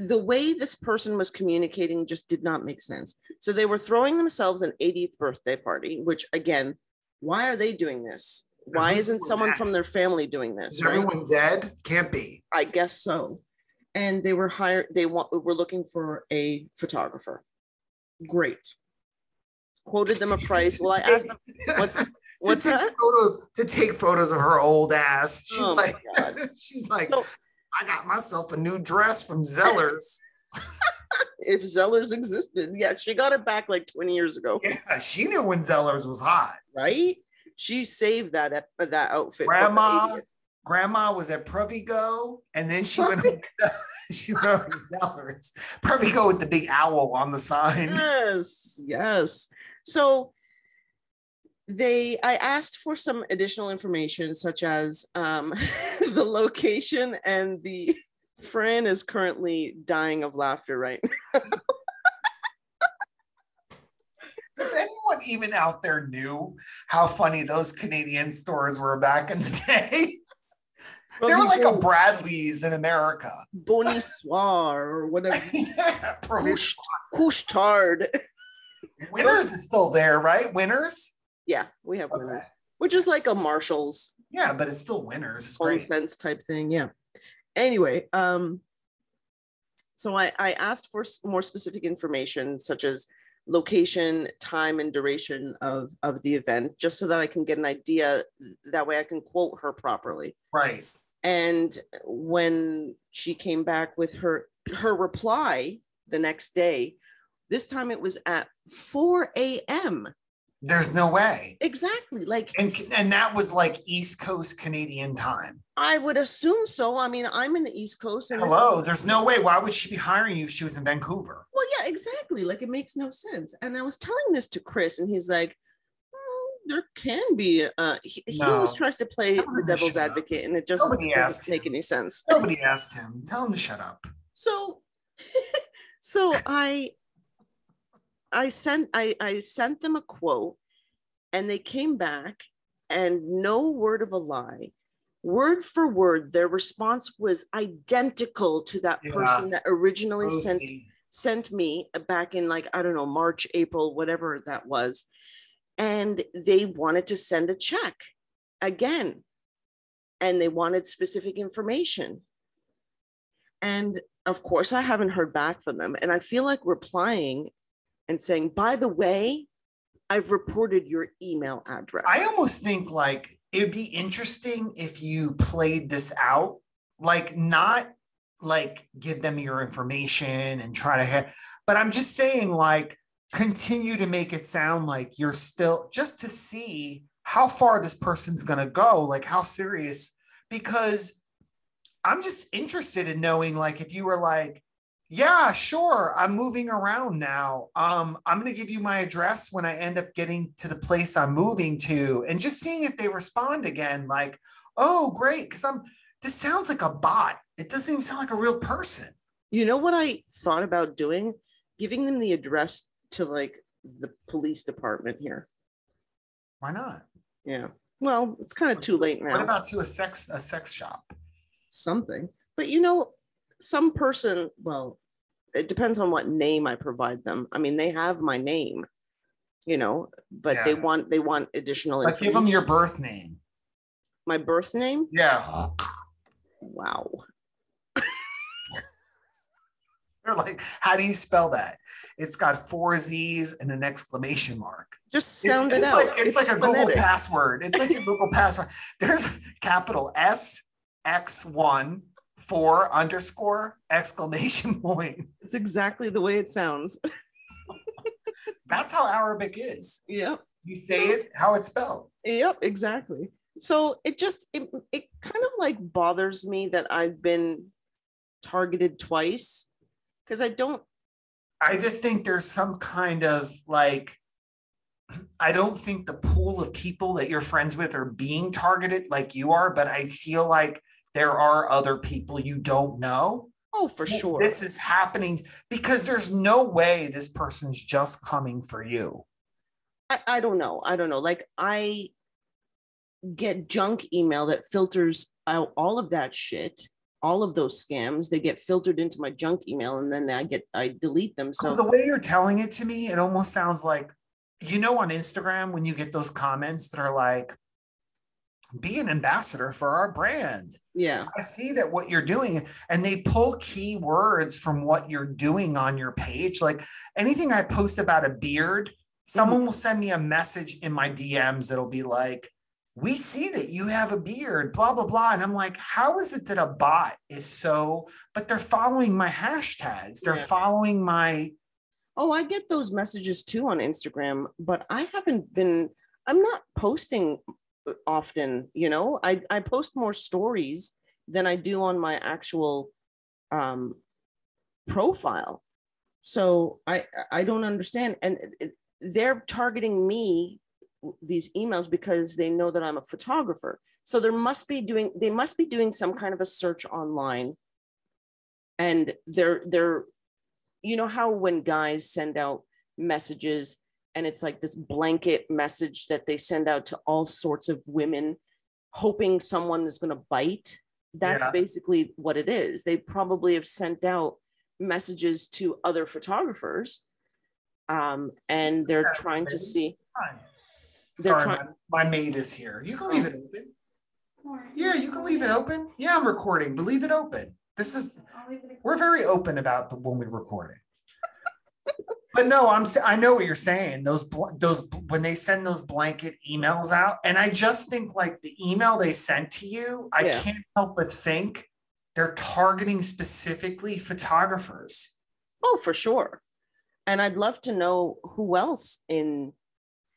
the 0.08 0.16
way 0.16 0.54
this 0.54 0.74
person 0.74 1.18
was 1.18 1.28
communicating 1.28 2.06
just 2.06 2.26
did 2.26 2.42
not 2.42 2.64
make 2.64 2.80
sense 2.80 3.18
so 3.38 3.52
they 3.52 3.66
were 3.66 3.76
throwing 3.78 4.16
themselves 4.16 4.62
an 4.62 4.72
80th 4.80 5.18
birthday 5.18 5.56
party 5.56 6.00
which 6.02 6.24
again 6.32 6.74
why 7.20 7.48
are 7.48 7.56
they 7.56 7.72
doing 7.72 8.04
this 8.04 8.46
why 8.64 8.92
isn't 8.92 9.20
someone 9.20 9.52
from 9.54 9.72
their 9.72 9.84
family 9.84 10.26
doing 10.26 10.58
Is 10.60 10.78
this 10.78 10.84
right? 10.84 10.94
everyone 10.96 11.24
dead? 11.30 11.72
Can't 11.84 12.12
be. 12.12 12.42
i 12.52 12.64
guess 12.64 13.02
so 13.02 13.40
and 13.94 14.22
they 14.22 14.32
were 14.32 14.48
hired 14.48 14.86
they 14.94 15.06
want 15.06 15.28
were 15.32 15.54
looking 15.54 15.84
for 15.92 16.24
a 16.32 16.66
photographer 16.76 17.42
great 18.28 18.74
quoted 19.86 20.16
them 20.18 20.32
a 20.32 20.38
price 20.50 20.78
well 20.80 20.92
i 20.92 20.98
asked 21.00 21.28
them 21.28 21.38
what's 21.76 21.96
What's 22.42 22.62
to 22.62 22.70
take 22.70 22.78
that? 22.78 22.94
Photos 22.98 23.48
to 23.56 23.64
take 23.66 23.92
photos 23.92 24.32
of 24.32 24.38
her 24.40 24.60
old 24.60 24.94
ass. 24.94 25.44
She's 25.46 25.58
Oh 25.68 25.74
like, 25.74 25.94
God. 26.16 26.36
she's 26.58 26.88
like, 26.88 27.08
So 27.08 27.22
I 27.78 27.84
got 27.84 28.06
myself 28.06 28.54
a 28.54 28.56
new 28.56 28.78
dress 28.78 29.26
from 29.26 29.42
Zellers. 29.42 30.18
If 31.40 31.62
Zellers 31.62 32.12
existed, 32.12 32.70
yeah, 32.74 32.96
she 32.96 33.14
got 33.14 33.32
it 33.32 33.44
back 33.44 33.68
like 33.68 33.86
20 33.86 34.14
years 34.14 34.36
ago, 34.36 34.60
yeah, 34.62 34.98
she 34.98 35.24
knew 35.24 35.42
when 35.42 35.60
Zellers 35.60 36.06
was 36.06 36.20
hot. 36.20 36.56
right? 36.74 37.16
She 37.56 37.84
saved 37.84 38.32
that 38.32 38.68
that 38.78 39.10
outfit. 39.10 39.46
Grandma. 39.46 40.18
Grandma 40.64 41.12
was 41.12 41.30
at 41.30 41.46
Provigo, 41.46 42.38
and 42.54 42.70
then 42.70 42.84
she 42.84 43.00
went. 43.00 43.22
she 44.10 44.32
went 44.32 44.70
Zellers. 44.92 45.52
Provigo 45.82 46.26
with 46.26 46.40
the 46.40 46.46
big 46.46 46.68
owl 46.70 47.12
on 47.14 47.32
the 47.32 47.38
sign. 47.38 47.88
Yes, 47.88 48.80
yes. 48.84 49.48
So 49.84 50.32
they 51.76 52.18
I 52.22 52.36
asked 52.36 52.78
for 52.78 52.96
some 52.96 53.24
additional 53.30 53.70
information 53.70 54.34
such 54.34 54.62
as 54.62 55.06
um, 55.14 55.50
the 56.14 56.24
location 56.24 57.16
and 57.24 57.62
the 57.62 57.94
Fran 58.40 58.86
is 58.86 59.02
currently 59.02 59.76
dying 59.84 60.22
of 60.24 60.34
laughter 60.34 60.78
right 60.78 61.00
now. 61.02 61.40
If 64.58 64.74
anyone 64.76 65.18
even 65.26 65.52
out 65.54 65.82
there 65.82 66.06
knew 66.06 66.54
how 66.86 67.06
funny 67.06 67.42
those 67.44 67.72
Canadian 67.72 68.30
stores 68.30 68.78
were 68.78 68.98
back 68.98 69.30
in 69.30 69.38
the 69.38 69.62
day, 69.66 70.16
they 71.26 71.34
were 71.34 71.44
like 71.44 71.62
a 71.62 71.72
Bradlees 71.72 72.64
in 72.66 72.74
America. 72.74 73.32
Bonisoir 73.56 74.74
or 74.76 75.06
whatever. 75.06 75.36
yeah, 75.52 76.16
Couche-tard. 77.14 78.06
Winners 79.12 79.50
is 79.50 79.64
still 79.64 79.88
there, 79.90 80.20
right? 80.20 80.52
Winners. 80.52 81.12
Yeah, 81.46 81.66
we 81.82 81.98
have 81.98 82.12
Okay. 82.12 82.24
winners, 82.24 82.42
which 82.78 82.94
is 82.94 83.06
like 83.06 83.26
a 83.26 83.34
Marshall's 83.34 84.14
Yeah, 84.30 84.52
but 84.52 84.68
it's 84.68 84.78
still 84.80 85.04
winners. 85.06 85.46
It's 85.46 85.56
great. 85.56 85.80
sense 85.82 86.16
type 86.16 86.42
thing. 86.46 86.70
Yeah. 86.70 86.88
Anyway, 87.60 88.06
um, 88.14 88.60
so 89.94 90.16
I, 90.16 90.32
I 90.38 90.52
asked 90.52 90.88
for 90.90 91.04
more 91.24 91.42
specific 91.42 91.84
information 91.84 92.58
such 92.58 92.84
as 92.84 93.06
location, 93.46 94.28
time, 94.40 94.80
and 94.80 94.92
duration 94.92 95.54
of, 95.60 95.92
of 96.02 96.22
the 96.22 96.34
event, 96.34 96.78
just 96.78 96.98
so 96.98 97.06
that 97.08 97.20
I 97.20 97.26
can 97.26 97.44
get 97.44 97.58
an 97.58 97.66
idea. 97.66 98.22
That 98.72 98.86
way 98.86 98.98
I 98.98 99.04
can 99.04 99.20
quote 99.20 99.58
her 99.60 99.74
properly. 99.74 100.36
Right. 100.54 100.84
And 101.22 101.76
when 102.04 102.94
she 103.10 103.34
came 103.34 103.62
back 103.62 103.98
with 103.98 104.14
her 104.14 104.46
her 104.76 104.96
reply 104.96 105.80
the 106.08 106.18
next 106.18 106.54
day, 106.54 106.94
this 107.50 107.66
time 107.66 107.90
it 107.90 108.00
was 108.00 108.16
at 108.24 108.48
4 108.70 109.32
a.m. 109.36 110.08
There's 110.62 110.92
no 110.92 111.06
way. 111.06 111.56
Exactly. 111.60 112.24
Like 112.26 112.50
And 112.58 112.76
and 112.96 113.10
that 113.12 113.34
was 113.34 113.52
like 113.52 113.76
East 113.86 114.18
Coast 114.20 114.58
Canadian 114.58 115.14
time. 115.14 115.62
I 115.76 115.96
would 115.96 116.18
assume 116.18 116.66
so. 116.66 116.98
I 116.98 117.08
mean, 117.08 117.26
I'm 117.32 117.56
in 117.56 117.64
the 117.64 117.72
East 117.72 118.00
Coast 118.02 118.30
and 118.30 118.40
Hello, 118.42 118.80
is- 118.80 118.84
there's 118.84 119.06
no 119.06 119.24
way. 119.24 119.38
Why 119.38 119.58
would 119.58 119.72
she 119.72 119.88
be 119.88 119.96
hiring 119.96 120.36
you 120.36 120.44
if 120.44 120.50
she 120.50 120.64
was 120.64 120.76
in 120.76 120.84
Vancouver? 120.84 121.46
Well, 121.54 121.64
yeah, 121.78 121.88
exactly. 121.88 122.44
Like 122.44 122.60
it 122.60 122.68
makes 122.68 122.94
no 122.96 123.10
sense. 123.10 123.54
And 123.62 123.76
I 123.78 123.82
was 123.82 123.96
telling 123.96 124.32
this 124.32 124.48
to 124.48 124.60
Chris, 124.60 124.98
and 124.98 125.08
he's 125.08 125.30
like, 125.30 125.56
"Hmm, 126.12 126.70
"There 126.74 126.84
can 126.94 127.36
be." 127.36 127.66
Uh, 127.78 127.96
he, 128.02 128.22
he 128.26 128.42
always 128.42 128.74
tries 128.74 128.98
to 128.98 129.06
play 129.06 129.36
the 129.36 129.64
devil's 129.66 129.92
shut 129.92 129.96
up. 129.96 130.10
advocate, 130.10 130.44
and 130.44 130.54
it 130.56 130.66
just 130.66 130.84
Nobody 130.84 131.14
doesn't 131.14 131.50
make 131.50 131.64
him. 131.64 131.72
any 131.72 131.80
sense. 131.82 132.22
Nobody 132.28 132.60
asked 132.60 132.94
him. 132.94 133.24
Tell 133.26 133.46
him 133.46 133.52
to 133.52 133.58
shut 133.58 133.80
up. 133.80 134.06
So, 134.34 134.82
so 136.00 136.34
I, 136.46 136.90
I 138.32 138.48
sent 138.48 138.90
I 138.94 139.14
I 139.20 139.40
sent 139.40 139.80
them 139.80 139.96
a 139.96 140.02
quote, 140.02 140.56
and 141.32 141.48
they 141.48 141.58
came 141.58 141.96
back, 141.96 142.42
and 142.88 143.26
no 143.42 143.70
word 143.72 144.02
of 144.02 144.12
a 144.12 144.18
lie. 144.18 144.72
Word 145.22 145.62
for 145.62 145.88
word, 145.92 146.32
their 146.32 146.48
response 146.48 147.12
was 147.18 147.46
identical 147.54 148.62
to 148.64 148.80
that 148.80 149.00
Yeah. 149.04 149.12
person 149.12 149.50
that 149.50 149.62
originally 149.66 150.30
sent 150.30 150.62
sent 151.10 151.50
me 151.50 151.88
back 152.08 152.34
in 152.34 152.48
like 152.48 152.68
I 152.72 152.82
don't 152.82 152.94
know 152.94 153.06
March, 153.06 153.46
April, 153.54 153.94
whatever 153.94 154.42
that 154.46 154.66
was, 154.66 155.04
and 155.78 156.22
they 156.34 156.64
wanted 156.66 157.06
to 157.08 157.16
send 157.16 157.50
a 157.50 157.54
check 157.56 157.96
again, 158.62 159.24
and 160.20 160.40
they 160.40 160.48
wanted 160.48 160.86
specific 160.86 161.36
information. 161.36 162.22
And 163.62 164.00
of 164.26 164.42
course, 164.42 164.72
I 164.72 164.80
haven't 164.82 165.10
heard 165.10 165.32
back 165.32 165.62
from 165.62 165.78
them, 165.78 165.96
and 166.00 166.12
I 166.12 166.18
feel 166.18 166.44
like 166.44 166.60
replying 166.64 167.50
and 168.10 168.20
saying, 168.20 168.48
"By 168.50 168.74
the 168.74 168.88
way, 168.88 169.46
I've 170.10 170.32
reported 170.32 170.88
your 170.88 171.08
email 171.22 171.62
address." 171.66 172.04
I 172.08 172.24
almost 172.24 172.64
think 172.64 172.90
like 172.90 173.38
it'd 173.52 173.72
be 173.72 173.84
interesting 173.84 174.72
if 174.76 175.00
you 175.00 175.32
played 175.34 175.88
this 175.88 176.12
out, 176.20 176.58
like 176.98 177.36
not 177.36 177.86
like 178.42 178.88
give 178.98 179.22
them 179.22 179.38
your 179.38 179.62
information 179.62 180.60
and 180.60 180.74
try 180.74 180.98
to 180.98 181.04
have, 181.04 181.32
but 181.66 181.76
I'm 181.76 181.92
just 181.92 182.16
saying 182.16 182.50
like 182.50 182.98
continue 183.32 183.96
to 183.96 184.06
make 184.08 184.32
it 184.32 184.44
sound 184.44 184.86
like 184.86 185.18
you're 185.18 185.32
still 185.32 185.88
just 185.92 186.18
to 186.20 186.28
see 186.28 187.04
how 187.22 187.46
far 187.46 187.80
this 187.80 187.94
person's 187.94 188.42
gonna 188.42 188.66
go, 188.66 189.04
like 189.04 189.24
how 189.24 189.42
serious, 189.42 190.16
because 190.50 191.14
I'm 192.04 192.22
just 192.22 192.48
interested 192.52 193.06
in 193.06 193.20
knowing 193.20 193.54
like 193.54 193.80
if 193.80 193.94
you 193.94 194.04
were 194.04 194.20
like, 194.20 194.64
yeah, 195.10 195.52
sure. 195.52 196.14
I'm 196.16 196.34
moving 196.34 196.70
around 196.70 197.18
now. 197.18 197.68
Um, 197.74 198.16
I'm 198.26 198.40
going 198.40 198.52
to 198.52 198.58
give 198.58 198.70
you 198.70 198.80
my 198.80 199.00
address 199.00 199.52
when 199.52 199.66
I 199.66 199.76
end 199.76 199.98
up 199.98 200.14
getting 200.14 200.52
to 200.58 200.68
the 200.68 200.76
place 200.76 201.16
I'm 201.16 201.34
moving 201.34 201.76
to, 201.80 202.24
and 202.28 202.40
just 202.40 202.60
seeing 202.60 202.84
if 202.84 202.96
they 202.96 203.08
respond 203.08 203.66
again. 203.66 204.06
Like, 204.06 204.38
oh, 204.76 205.10
great, 205.10 205.44
because 205.44 205.64
I'm. 205.64 205.82
This 206.22 206.34
sounds 206.34 206.68
like 206.68 206.82
a 206.82 206.90
bot. 206.90 207.38
It 207.56 207.70
doesn't 207.70 207.92
even 207.92 208.02
sound 208.02 208.20
like 208.20 208.30
a 208.30 208.40
real 208.40 208.58
person. 208.58 209.08
You 209.50 209.64
know 209.64 209.78
what 209.78 209.94
I 209.94 210.22
thought 210.32 210.62
about 210.62 210.96
doing? 210.96 211.34
Giving 211.78 212.06
them 212.06 212.20
the 212.20 212.32
address 212.32 212.88
to 213.12 213.24
like 213.24 213.56
the 213.98 214.10
police 214.28 214.62
department 214.62 215.16
here. 215.20 215.48
Why 216.58 216.72
not? 216.72 217.04
Yeah. 217.44 217.68
Well, 218.00 218.36
it's 218.38 218.52
kind 218.52 218.70
of 218.70 218.80
too 218.80 218.98
late 218.98 219.22
now. 219.22 219.32
What 219.32 219.40
about 219.40 219.64
to 219.66 219.80
a 219.80 219.84
sex 219.84 220.28
a 220.28 220.38
sex 220.38 220.72
shop? 220.72 221.02
something? 221.70 222.28
But 222.56 222.68
you 222.68 222.80
know, 222.80 223.12
some 223.60 223.92
person, 223.92 224.50
well, 224.62 224.98
it 225.54 225.68
depends 225.68 225.98
on 225.98 226.10
what 226.10 226.28
name 226.28 226.66
I 226.66 226.76
provide 226.76 227.24
them. 227.24 227.46
I 227.52 227.58
mean, 227.58 227.76
they 227.76 227.90
have 227.90 228.20
my 228.20 228.36
name, 228.36 228.86
you 229.66 229.78
know, 229.78 230.08
but 230.30 230.58
they 230.64 230.74
want 230.74 231.10
they 231.10 231.18
want 231.18 231.48
additional 231.54 232.02
Like, 232.02 232.18
give 232.18 232.34
them 232.34 232.46
your 232.46 232.62
birth 232.62 233.00
name. 233.00 233.38
my 234.26 234.38
birth 234.38 234.74
name. 234.74 235.08
Yeah. 235.10 235.68
Wow. 236.60 237.10
They're 240.24 240.34
like, 240.34 240.60
how 240.80 240.96
do 240.96 241.04
you 241.04 241.14
spell 241.14 241.50
that? 241.50 241.78
It's 242.18 242.36
got 242.36 242.56
four 242.56 242.96
Z's 242.96 243.54
and 243.54 243.70
an 243.72 243.82
exclamation 243.82 244.58
mark. 244.58 244.86
Just 245.12 245.40
sound 245.40 245.72
it 245.72 245.78
it's 245.78 245.86
out. 245.86 246.06
like 246.06 246.08
it's, 246.18 246.36
like 246.36 246.48
a 246.48 246.60
Google 246.60 246.88
password. 246.94 247.64
It's 247.64 247.78
like 247.78 247.90
a 247.90 248.04
Google 248.04 248.28
password. 248.32 248.68
There's 249.00 249.38
capital 249.60 250.12
S 250.14 250.62
X 251.04 251.44
one 251.46 252.02
four 252.50 252.92
underscore 252.92 253.78
exclamation 253.90 254.80
point. 254.82 255.28
It's 255.40 255.54
exactly 255.54 256.10
the 256.10 256.20
way 256.20 256.36
it 256.36 256.48
sounds. 256.48 256.98
That's 258.66 258.92
how 258.92 259.06
Arabic 259.06 259.54
is. 259.56 260.02
yep. 260.08 260.42
You 260.64 260.74
say 260.74 260.98
it 260.98 261.30
how 261.34 261.54
it's 261.54 261.68
spelled. 261.68 262.10
Yep, 262.24 262.58
exactly. 262.62 263.30
So 263.60 264.00
it 264.04 264.18
just 264.18 264.46
it, 264.52 264.68
it 264.92 265.04
kind 265.22 265.44
of 265.44 265.50
like 265.58 265.76
bothers 265.80 266.46
me 266.46 266.68
that 266.68 266.88
I've 266.90 267.22
been 267.22 267.66
targeted 268.42 268.98
twice 268.98 269.68
because 270.24 270.42
I 270.42 270.48
don't 270.48 270.82
I 271.60 271.76
just 271.76 272.02
think 272.02 272.24
there's 272.24 272.44
some 272.44 272.78
kind 272.78 273.24
of 273.24 273.50
like 273.66 274.16
I 275.40 275.52
don't 275.52 275.76
think 275.76 276.06
the 276.06 276.14
pool 276.14 276.60
of 276.60 276.72
people 276.72 277.14
that 277.14 277.30
you're 277.30 277.40
friends 277.40 277.76
with 277.76 277.94
are 277.94 278.04
being 278.06 278.50
targeted 278.50 279.04
like 279.08 279.34
you 279.34 279.52
are, 279.52 279.72
but 279.72 279.86
I 279.86 280.04
feel 280.04 280.48
like 280.48 280.80
there 281.14 281.32
are 281.32 281.70
other 281.70 281.98
people 281.98 282.40
you 282.40 282.58
don't 282.58 282.98
know. 283.00 283.48
oh 283.74 283.88
for 283.88 284.06
sure. 284.06 284.40
This 284.40 284.62
is 284.62 284.76
happening 284.76 285.42
because 285.68 286.06
there's 286.06 286.30
no 286.30 286.64
way 286.64 287.08
this 287.12 287.28
person's 287.28 287.80
just 287.80 288.24
coming 288.24 288.62
for 288.62 288.84
you. 288.84 289.24
I, 290.08 290.18
I 290.26 290.40
don't 290.40 290.58
know. 290.58 290.82
I 290.84 290.96
don't 290.96 291.10
know. 291.10 291.18
Like 291.20 291.44
I 291.56 292.08
get 293.36 293.68
junk 293.68 294.06
email 294.12 294.46
that 294.46 294.64
filters 294.70 295.32
out 295.46 295.72
all 295.76 295.98
of 295.98 296.10
that 296.10 296.34
shit, 296.34 296.80
all 297.22 297.42
of 297.42 297.54
those 297.54 297.84
scams. 297.84 298.30
They 298.30 298.40
get 298.40 298.58
filtered 298.58 298.98
into 298.98 299.18
my 299.20 299.30
junk 299.30 299.62
email 299.68 299.98
and 299.98 300.12
then 300.12 300.30
I 300.30 300.44
get 300.44 300.62
I 300.74 300.96
delete 301.00 301.36
them. 301.36 301.52
So 301.52 301.74
the 301.74 301.88
way 301.88 302.04
you're 302.06 302.18
telling 302.18 302.58
it 302.60 302.70
to 302.72 302.84
me, 302.84 303.08
it 303.08 303.18
almost 303.18 303.52
sounds 303.52 303.84
like, 303.84 304.12
you 304.62 304.78
know, 304.78 304.98
on 304.98 305.10
Instagram, 305.10 305.72
when 305.72 305.84
you 305.84 305.94
get 305.94 306.12
those 306.12 306.30
comments 306.30 306.88
that 306.90 307.00
are 307.00 307.14
like, 307.14 307.54
be 308.78 308.98
an 309.00 309.08
ambassador 309.08 309.72
for 309.72 309.88
our 309.88 310.12
brand. 310.12 310.78
yeah. 310.94 311.26
I 311.36 311.40
see 311.40 311.72
that 311.72 311.90
what 311.90 312.08
you're 312.08 312.22
doing, 312.24 312.66
and 312.88 313.04
they 313.04 313.22
pull 313.22 313.56
key 313.56 313.96
words 313.96 314.58
from 314.58 314.84
what 314.84 315.10
you're 315.10 315.26
doing 315.26 315.76
on 315.76 315.98
your 315.98 316.12
page. 316.12 316.60
Like 316.60 316.82
anything 317.16 317.52
I 317.52 317.62
post 317.62 317.98
about 317.98 318.24
a 318.24 318.30
beard 318.30 318.88
mm-hmm. 318.88 318.94
someone 319.26 319.64
will 319.64 319.72
send 319.72 319.98
me 319.98 320.10
a 320.10 320.18
message 320.18 320.78
in 320.82 320.92
my 320.92 321.08
DMs 321.10 321.68
that'll 321.68 321.88
be 321.88 322.02
like, 322.02 322.48
we 322.96 323.14
see 323.14 323.48
that 323.50 323.70
you 323.70 323.86
have 323.88 324.12
a 324.12 324.20
beard, 324.20 324.72
blah, 324.72 324.92
blah, 324.92 325.06
blah. 325.06 325.30
And 325.32 325.42
I'm 325.42 325.54
like, 325.54 325.76
how 325.76 326.18
is 326.18 326.36
it 326.36 326.46
that 326.46 326.58
a 326.58 326.66
bot 326.66 327.16
is 327.28 327.46
so, 327.46 328.08
but 328.34 328.46
they're 328.48 328.58
following 328.58 329.16
my 329.16 329.28
hashtags, 329.28 330.20
they're 330.20 330.36
Yeah. 330.36 330.44
following 330.44 331.02
my, 331.02 331.52
Oh, 332.16 332.32
I 332.32 332.42
get 332.44 332.68
those 332.68 332.92
messages 332.92 333.42
too 333.42 333.68
on 333.68 333.78
Instagram, 333.78 334.46
but 334.58 334.84
I 334.90 335.02
haven't 335.12 335.54
been, 335.54 335.88
I'm 336.26 336.42
not 336.42 336.62
posting 336.76 337.38
often, 338.06 338.68
you 338.74 338.88
know, 338.88 339.18
I, 339.22 339.42
I 339.50 339.60
post 339.60 339.96
more 339.96 340.12
stories 340.12 340.92
than 341.28 341.46
I 341.46 341.56
do 341.56 341.82
on 341.82 341.98
my 341.98 342.14
actual 342.16 342.90
um, 343.50 343.94
profile. 344.88 345.62
So 346.20 346.80
I, 346.86 347.04
I 347.30 347.44
don't 347.44 347.64
understand. 347.64 348.16
And 348.22 348.38
they're 349.00 349.44
targeting 349.46 350.06
me, 350.06 350.60
these 351.22 351.50
emails, 351.54 351.90
because 351.90 352.36
they 352.36 352.50
know 352.50 352.70
that 352.70 352.82
I'm 352.82 352.98
a 352.98 353.02
photographer. 353.02 353.80
So 354.02 354.20
there 354.20 354.32
must 354.32 354.68
be 354.68 354.80
doing, 354.80 355.12
they 355.20 355.30
must 355.30 355.56
be 355.56 355.64
doing 355.64 355.90
some 355.90 356.14
kind 356.14 356.34
of 356.34 356.40
a 356.40 356.46
search 356.46 356.84
online. 356.86 357.56
And 358.78 359.14
they're, 359.26 359.62
they're 359.66 360.04
you 360.82 360.96
know 360.96 361.08
how 361.08 361.30
when 361.30 361.62
guys 361.62 362.10
send 362.10 362.38
out 362.38 362.62
messages 362.96 363.82
and 364.14 364.26
it's 364.26 364.42
like 364.42 364.60
this 364.60 364.74
blanket 364.74 365.46
message 365.50 366.06
that 366.08 366.26
they 366.26 366.36
send 366.36 366.68
out 366.68 366.86
to 366.86 366.98
all 367.06 367.24
sorts 367.26 367.68
of 367.68 367.82
women 367.86 368.36
hoping 368.92 369.38
someone 369.40 369.82
is 369.82 369.98
going 369.98 370.10
to 370.10 370.22
bite 370.28 370.78
that's 371.14 371.42
Yeah. 371.44 371.50
basically 371.50 372.12
what 372.16 372.36
it 372.36 372.48
is 372.48 372.84
they 372.84 372.96
probably 372.96 373.54
have 373.54 373.66
sent 373.66 374.04
out 374.04 374.36
messages 374.78 375.46
to 375.48 375.78
other 375.84 376.06
photographers 376.06 377.04
um, 377.88 378.30
and 378.48 378.86
they're 378.86 379.02
Yeah, 379.02 379.12
trying 379.14 379.46
to 379.46 379.58
see 379.58 379.96
Fine. 380.16 380.38
Sorry, 381.18 381.42
trying- 381.42 381.74
my, 381.90 382.04
my 382.04 382.10
maid 382.10 382.36
is 382.36 382.52
here. 382.52 382.82
You 382.84 382.96
can 382.96 383.08
leave 383.08 383.26
it 383.26 383.34
open. 383.34 383.72
Yeah, 384.74 384.94
you 384.94 385.10
can 385.12 385.22
leave 385.24 385.42
it 385.42 385.50
open. 385.50 385.90
Yeah, 385.98 386.16
I'm 386.16 386.26
recording, 386.26 386.74
but 386.74 386.86
leave 386.86 387.04
it 387.04 387.10
open. 387.12 387.54
This 387.76 387.94
is, 387.94 388.22
we're 388.82 388.96
very 388.96 389.24
open 389.24 389.58
about 389.58 389.90
the 389.90 389.96
when 389.96 390.18
we're 390.18 390.28
recording. 390.28 390.78
But 392.34 392.46
no, 392.46 392.68
I'm, 392.68 392.84
I 393.04 393.16
know 393.16 393.34
what 393.34 393.44
you're 393.44 393.54
saying. 393.54 394.04
Those, 394.04 394.28
those, 394.58 394.86
when 395.08 395.20
they 395.22 395.34
send 395.34 395.66
those 395.66 395.82
blanket 395.82 396.36
emails 396.48 396.92
out, 396.92 397.16
and 397.24 397.36
I 397.36 397.50
just 397.50 397.90
think 397.90 398.14
like 398.14 398.40
the 398.42 398.54
email 398.64 398.96
they 398.98 399.12
sent 399.12 399.50
to 399.52 399.66
you, 399.66 400.08
I 400.12 400.26
Yeah. 400.26 400.40
can't 400.40 400.64
help 400.76 400.96
but 400.96 401.10
think 401.10 401.66
they're 402.16 402.34
targeting 402.34 403.02
specifically 403.02 403.96
photographers. 403.98 405.12
oh 405.62 405.78
for 405.82 405.92
sure 405.94 406.42
and 407.06 407.20
i'd 407.22 407.36
love 407.36 407.60
to 407.60 407.72
know 407.72 408.16
who 408.24 408.56
else 408.56 409.04
in 409.08 409.52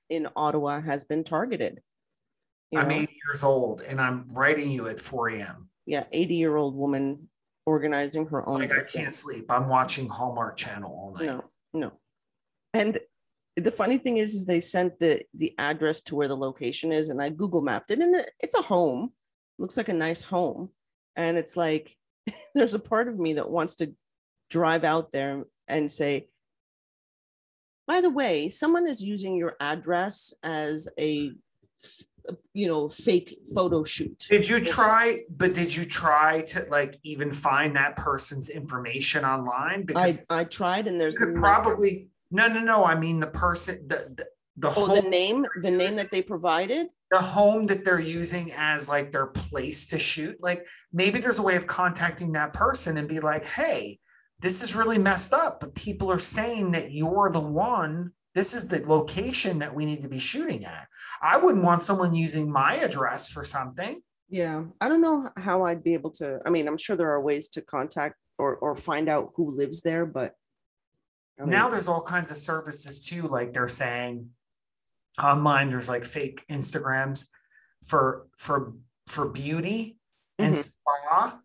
in 0.09 0.27
ottawa 0.35 0.81
has 0.81 1.03
been 1.05 1.23
targeted 1.23 1.81
you 2.71 2.79
I'm 2.79 2.87
know? 2.89 2.95
80 2.95 3.19
years 3.25 3.43
old 3.43 3.81
and 3.81 4.01
I'm 4.01 4.27
writing 4.33 4.71
you 4.71 4.87
at 4.87 4.99
4 4.99 5.29
a.m. 5.29 5.69
yeah 5.85 6.05
80 6.11 6.35
year 6.35 6.55
old 6.55 6.75
woman 6.75 7.29
organizing 7.65 8.25
her 8.27 8.47
own 8.49 8.59
Like 8.59 8.71
I 8.71 8.83
can't 8.83 9.13
sleep. 9.15 9.45
I'm 9.49 9.67
watching 9.69 10.09
Hallmark 10.09 10.57
Channel 10.57 10.91
all 10.91 11.13
night. 11.13 11.25
no 11.25 11.43
no 11.73 11.91
and 12.73 12.97
the 13.55 13.71
funny 13.71 13.97
thing 13.97 14.17
is 14.17 14.33
is 14.33 14.45
they 14.45 14.59
sent 14.59 14.99
the 14.99 15.21
the 15.33 15.53
address 15.57 16.01
to 16.01 16.15
where 16.15 16.27
the 16.27 16.35
location 16.35 16.91
is 16.91 17.09
and 17.09 17.21
i 17.21 17.29
google 17.29 17.61
mapped 17.61 17.91
it 17.91 17.99
and 17.99 18.25
it's 18.39 18.55
a 18.55 18.61
home. 18.61 19.11
Looks 19.59 19.77
like 19.77 19.89
a 19.89 19.93
nice 19.93 20.21
home. 20.21 20.69
And 21.15 21.37
it's 21.37 21.55
like 21.55 21.95
there's 22.55 22.73
a 22.73 22.79
part 22.79 23.07
of 23.07 23.19
me 23.19 23.33
that 23.33 23.49
wants 23.49 23.75
to 23.77 23.93
drive 24.49 24.83
out 24.83 25.11
there 25.11 25.45
and 25.67 25.89
say 25.89 26.27
by 27.87 28.01
the 28.01 28.09
way 28.09 28.49
someone 28.49 28.87
is 28.87 29.01
using 29.01 29.35
your 29.35 29.55
address 29.59 30.33
as 30.43 30.87
a 30.99 31.31
you 32.53 32.67
know 32.67 32.87
fake 32.87 33.37
photo 33.53 33.83
shoot. 33.83 34.25
Did 34.29 34.47
you 34.47 34.61
try, 34.61 35.19
but 35.29 35.53
did 35.53 35.75
you 35.75 35.83
try 35.83 36.41
to 36.47 36.65
like 36.69 36.97
even 37.03 37.31
find 37.31 37.75
that 37.75 37.97
person's 37.97 38.49
information 38.49 39.25
online? 39.25 39.79
i 39.79 39.83
Because 39.83 40.21
i 40.29 40.43
tried 40.43 40.87
and 40.87 40.99
there's 40.99 41.19
you 41.19 41.25
could 41.25 41.35
probably, 41.35 42.07
no, 42.33 42.47
no, 42.47 42.61
no. 42.61 42.83
I 42.83 42.95
mean, 42.95 43.19
the 43.19 43.27
person, 43.27 43.87
the, 43.87 44.11
the, 44.15 44.25
the 44.57 44.73
oh 44.75 45.01
the 45.01 45.09
name 45.09 45.45
the 45.61 45.71
name 45.71 45.95
that 45.95 46.11
they 46.11 46.21
provided 46.21 46.87
the 47.11 47.21
home 47.21 47.67
that 47.67 47.85
they're 47.85 47.99
using 47.99 48.51
as 48.55 48.89
like 48.89 49.11
their 49.11 49.27
place 49.27 49.85
to 49.87 49.99
shoot. 49.99 50.35
Like 50.41 50.65
maybe 50.91 51.19
there's 51.19 51.37
a 51.37 51.43
way 51.43 51.55
of 51.55 51.67
contacting 51.67 52.31
that 52.31 52.53
person 52.53 52.97
and 52.97 53.07
be 53.07 53.19
like, 53.19 53.45
hey, 53.45 53.99
this 54.39 54.63
is 54.63 54.75
really 54.75 54.97
messed 54.97 55.31
up, 55.31 55.59
but 55.59 55.75
people 55.75 56.11
are 56.11 56.19
saying 56.19 56.71
that 56.71 56.91
you're 56.91 57.29
the 57.31 57.39
one. 57.39 58.11
This 58.33 58.55
is 58.55 58.67
the 58.67 58.83
location 58.87 59.59
that 59.59 59.75
we 59.75 59.85
need 59.85 60.01
to 60.01 60.09
be 60.09 60.17
shooting 60.17 60.65
at. 60.65 60.87
I 61.21 61.37
wouldn't 61.37 61.63
want 61.63 61.81
someone 61.81 62.15
using 62.15 62.51
my 62.51 62.77
address 62.77 63.31
for 63.31 63.43
something. 63.43 64.01
Yeah, 64.27 64.63
I 64.81 64.89
don't 64.89 65.01
know 65.01 65.29
how 65.37 65.65
I'd 65.65 65.83
be 65.83 65.93
able 65.93 66.09
to. 66.11 66.39
I 66.47 66.49
mean, 66.49 66.67
I'm 66.67 66.79
sure 66.79 66.95
there 66.95 67.11
are 67.11 67.21
ways 67.21 67.47
to 67.49 67.61
contact 67.61 68.15
or 68.39 68.55
or 68.55 68.75
find 68.75 69.07
out 69.07 69.33
who 69.35 69.55
lives 69.55 69.81
there, 69.81 70.07
but 70.07 70.33
I 71.39 71.45
now 71.45 71.69
there's 71.69 71.87
all 71.87 72.01
kinds 72.03 72.31
of 72.31 72.37
services 72.37 73.05
too 73.05 73.27
like 73.27 73.53
they're 73.53 73.67
saying 73.67 74.29
online 75.23 75.69
there's 75.69 75.89
like 75.89 76.05
fake 76.05 76.43
instagrams 76.49 77.27
for 77.87 78.27
for 78.37 78.73
for 79.07 79.29
beauty 79.29 79.97
and 80.39 80.53
Mhm. 80.53 80.57
spa. 80.57 81.39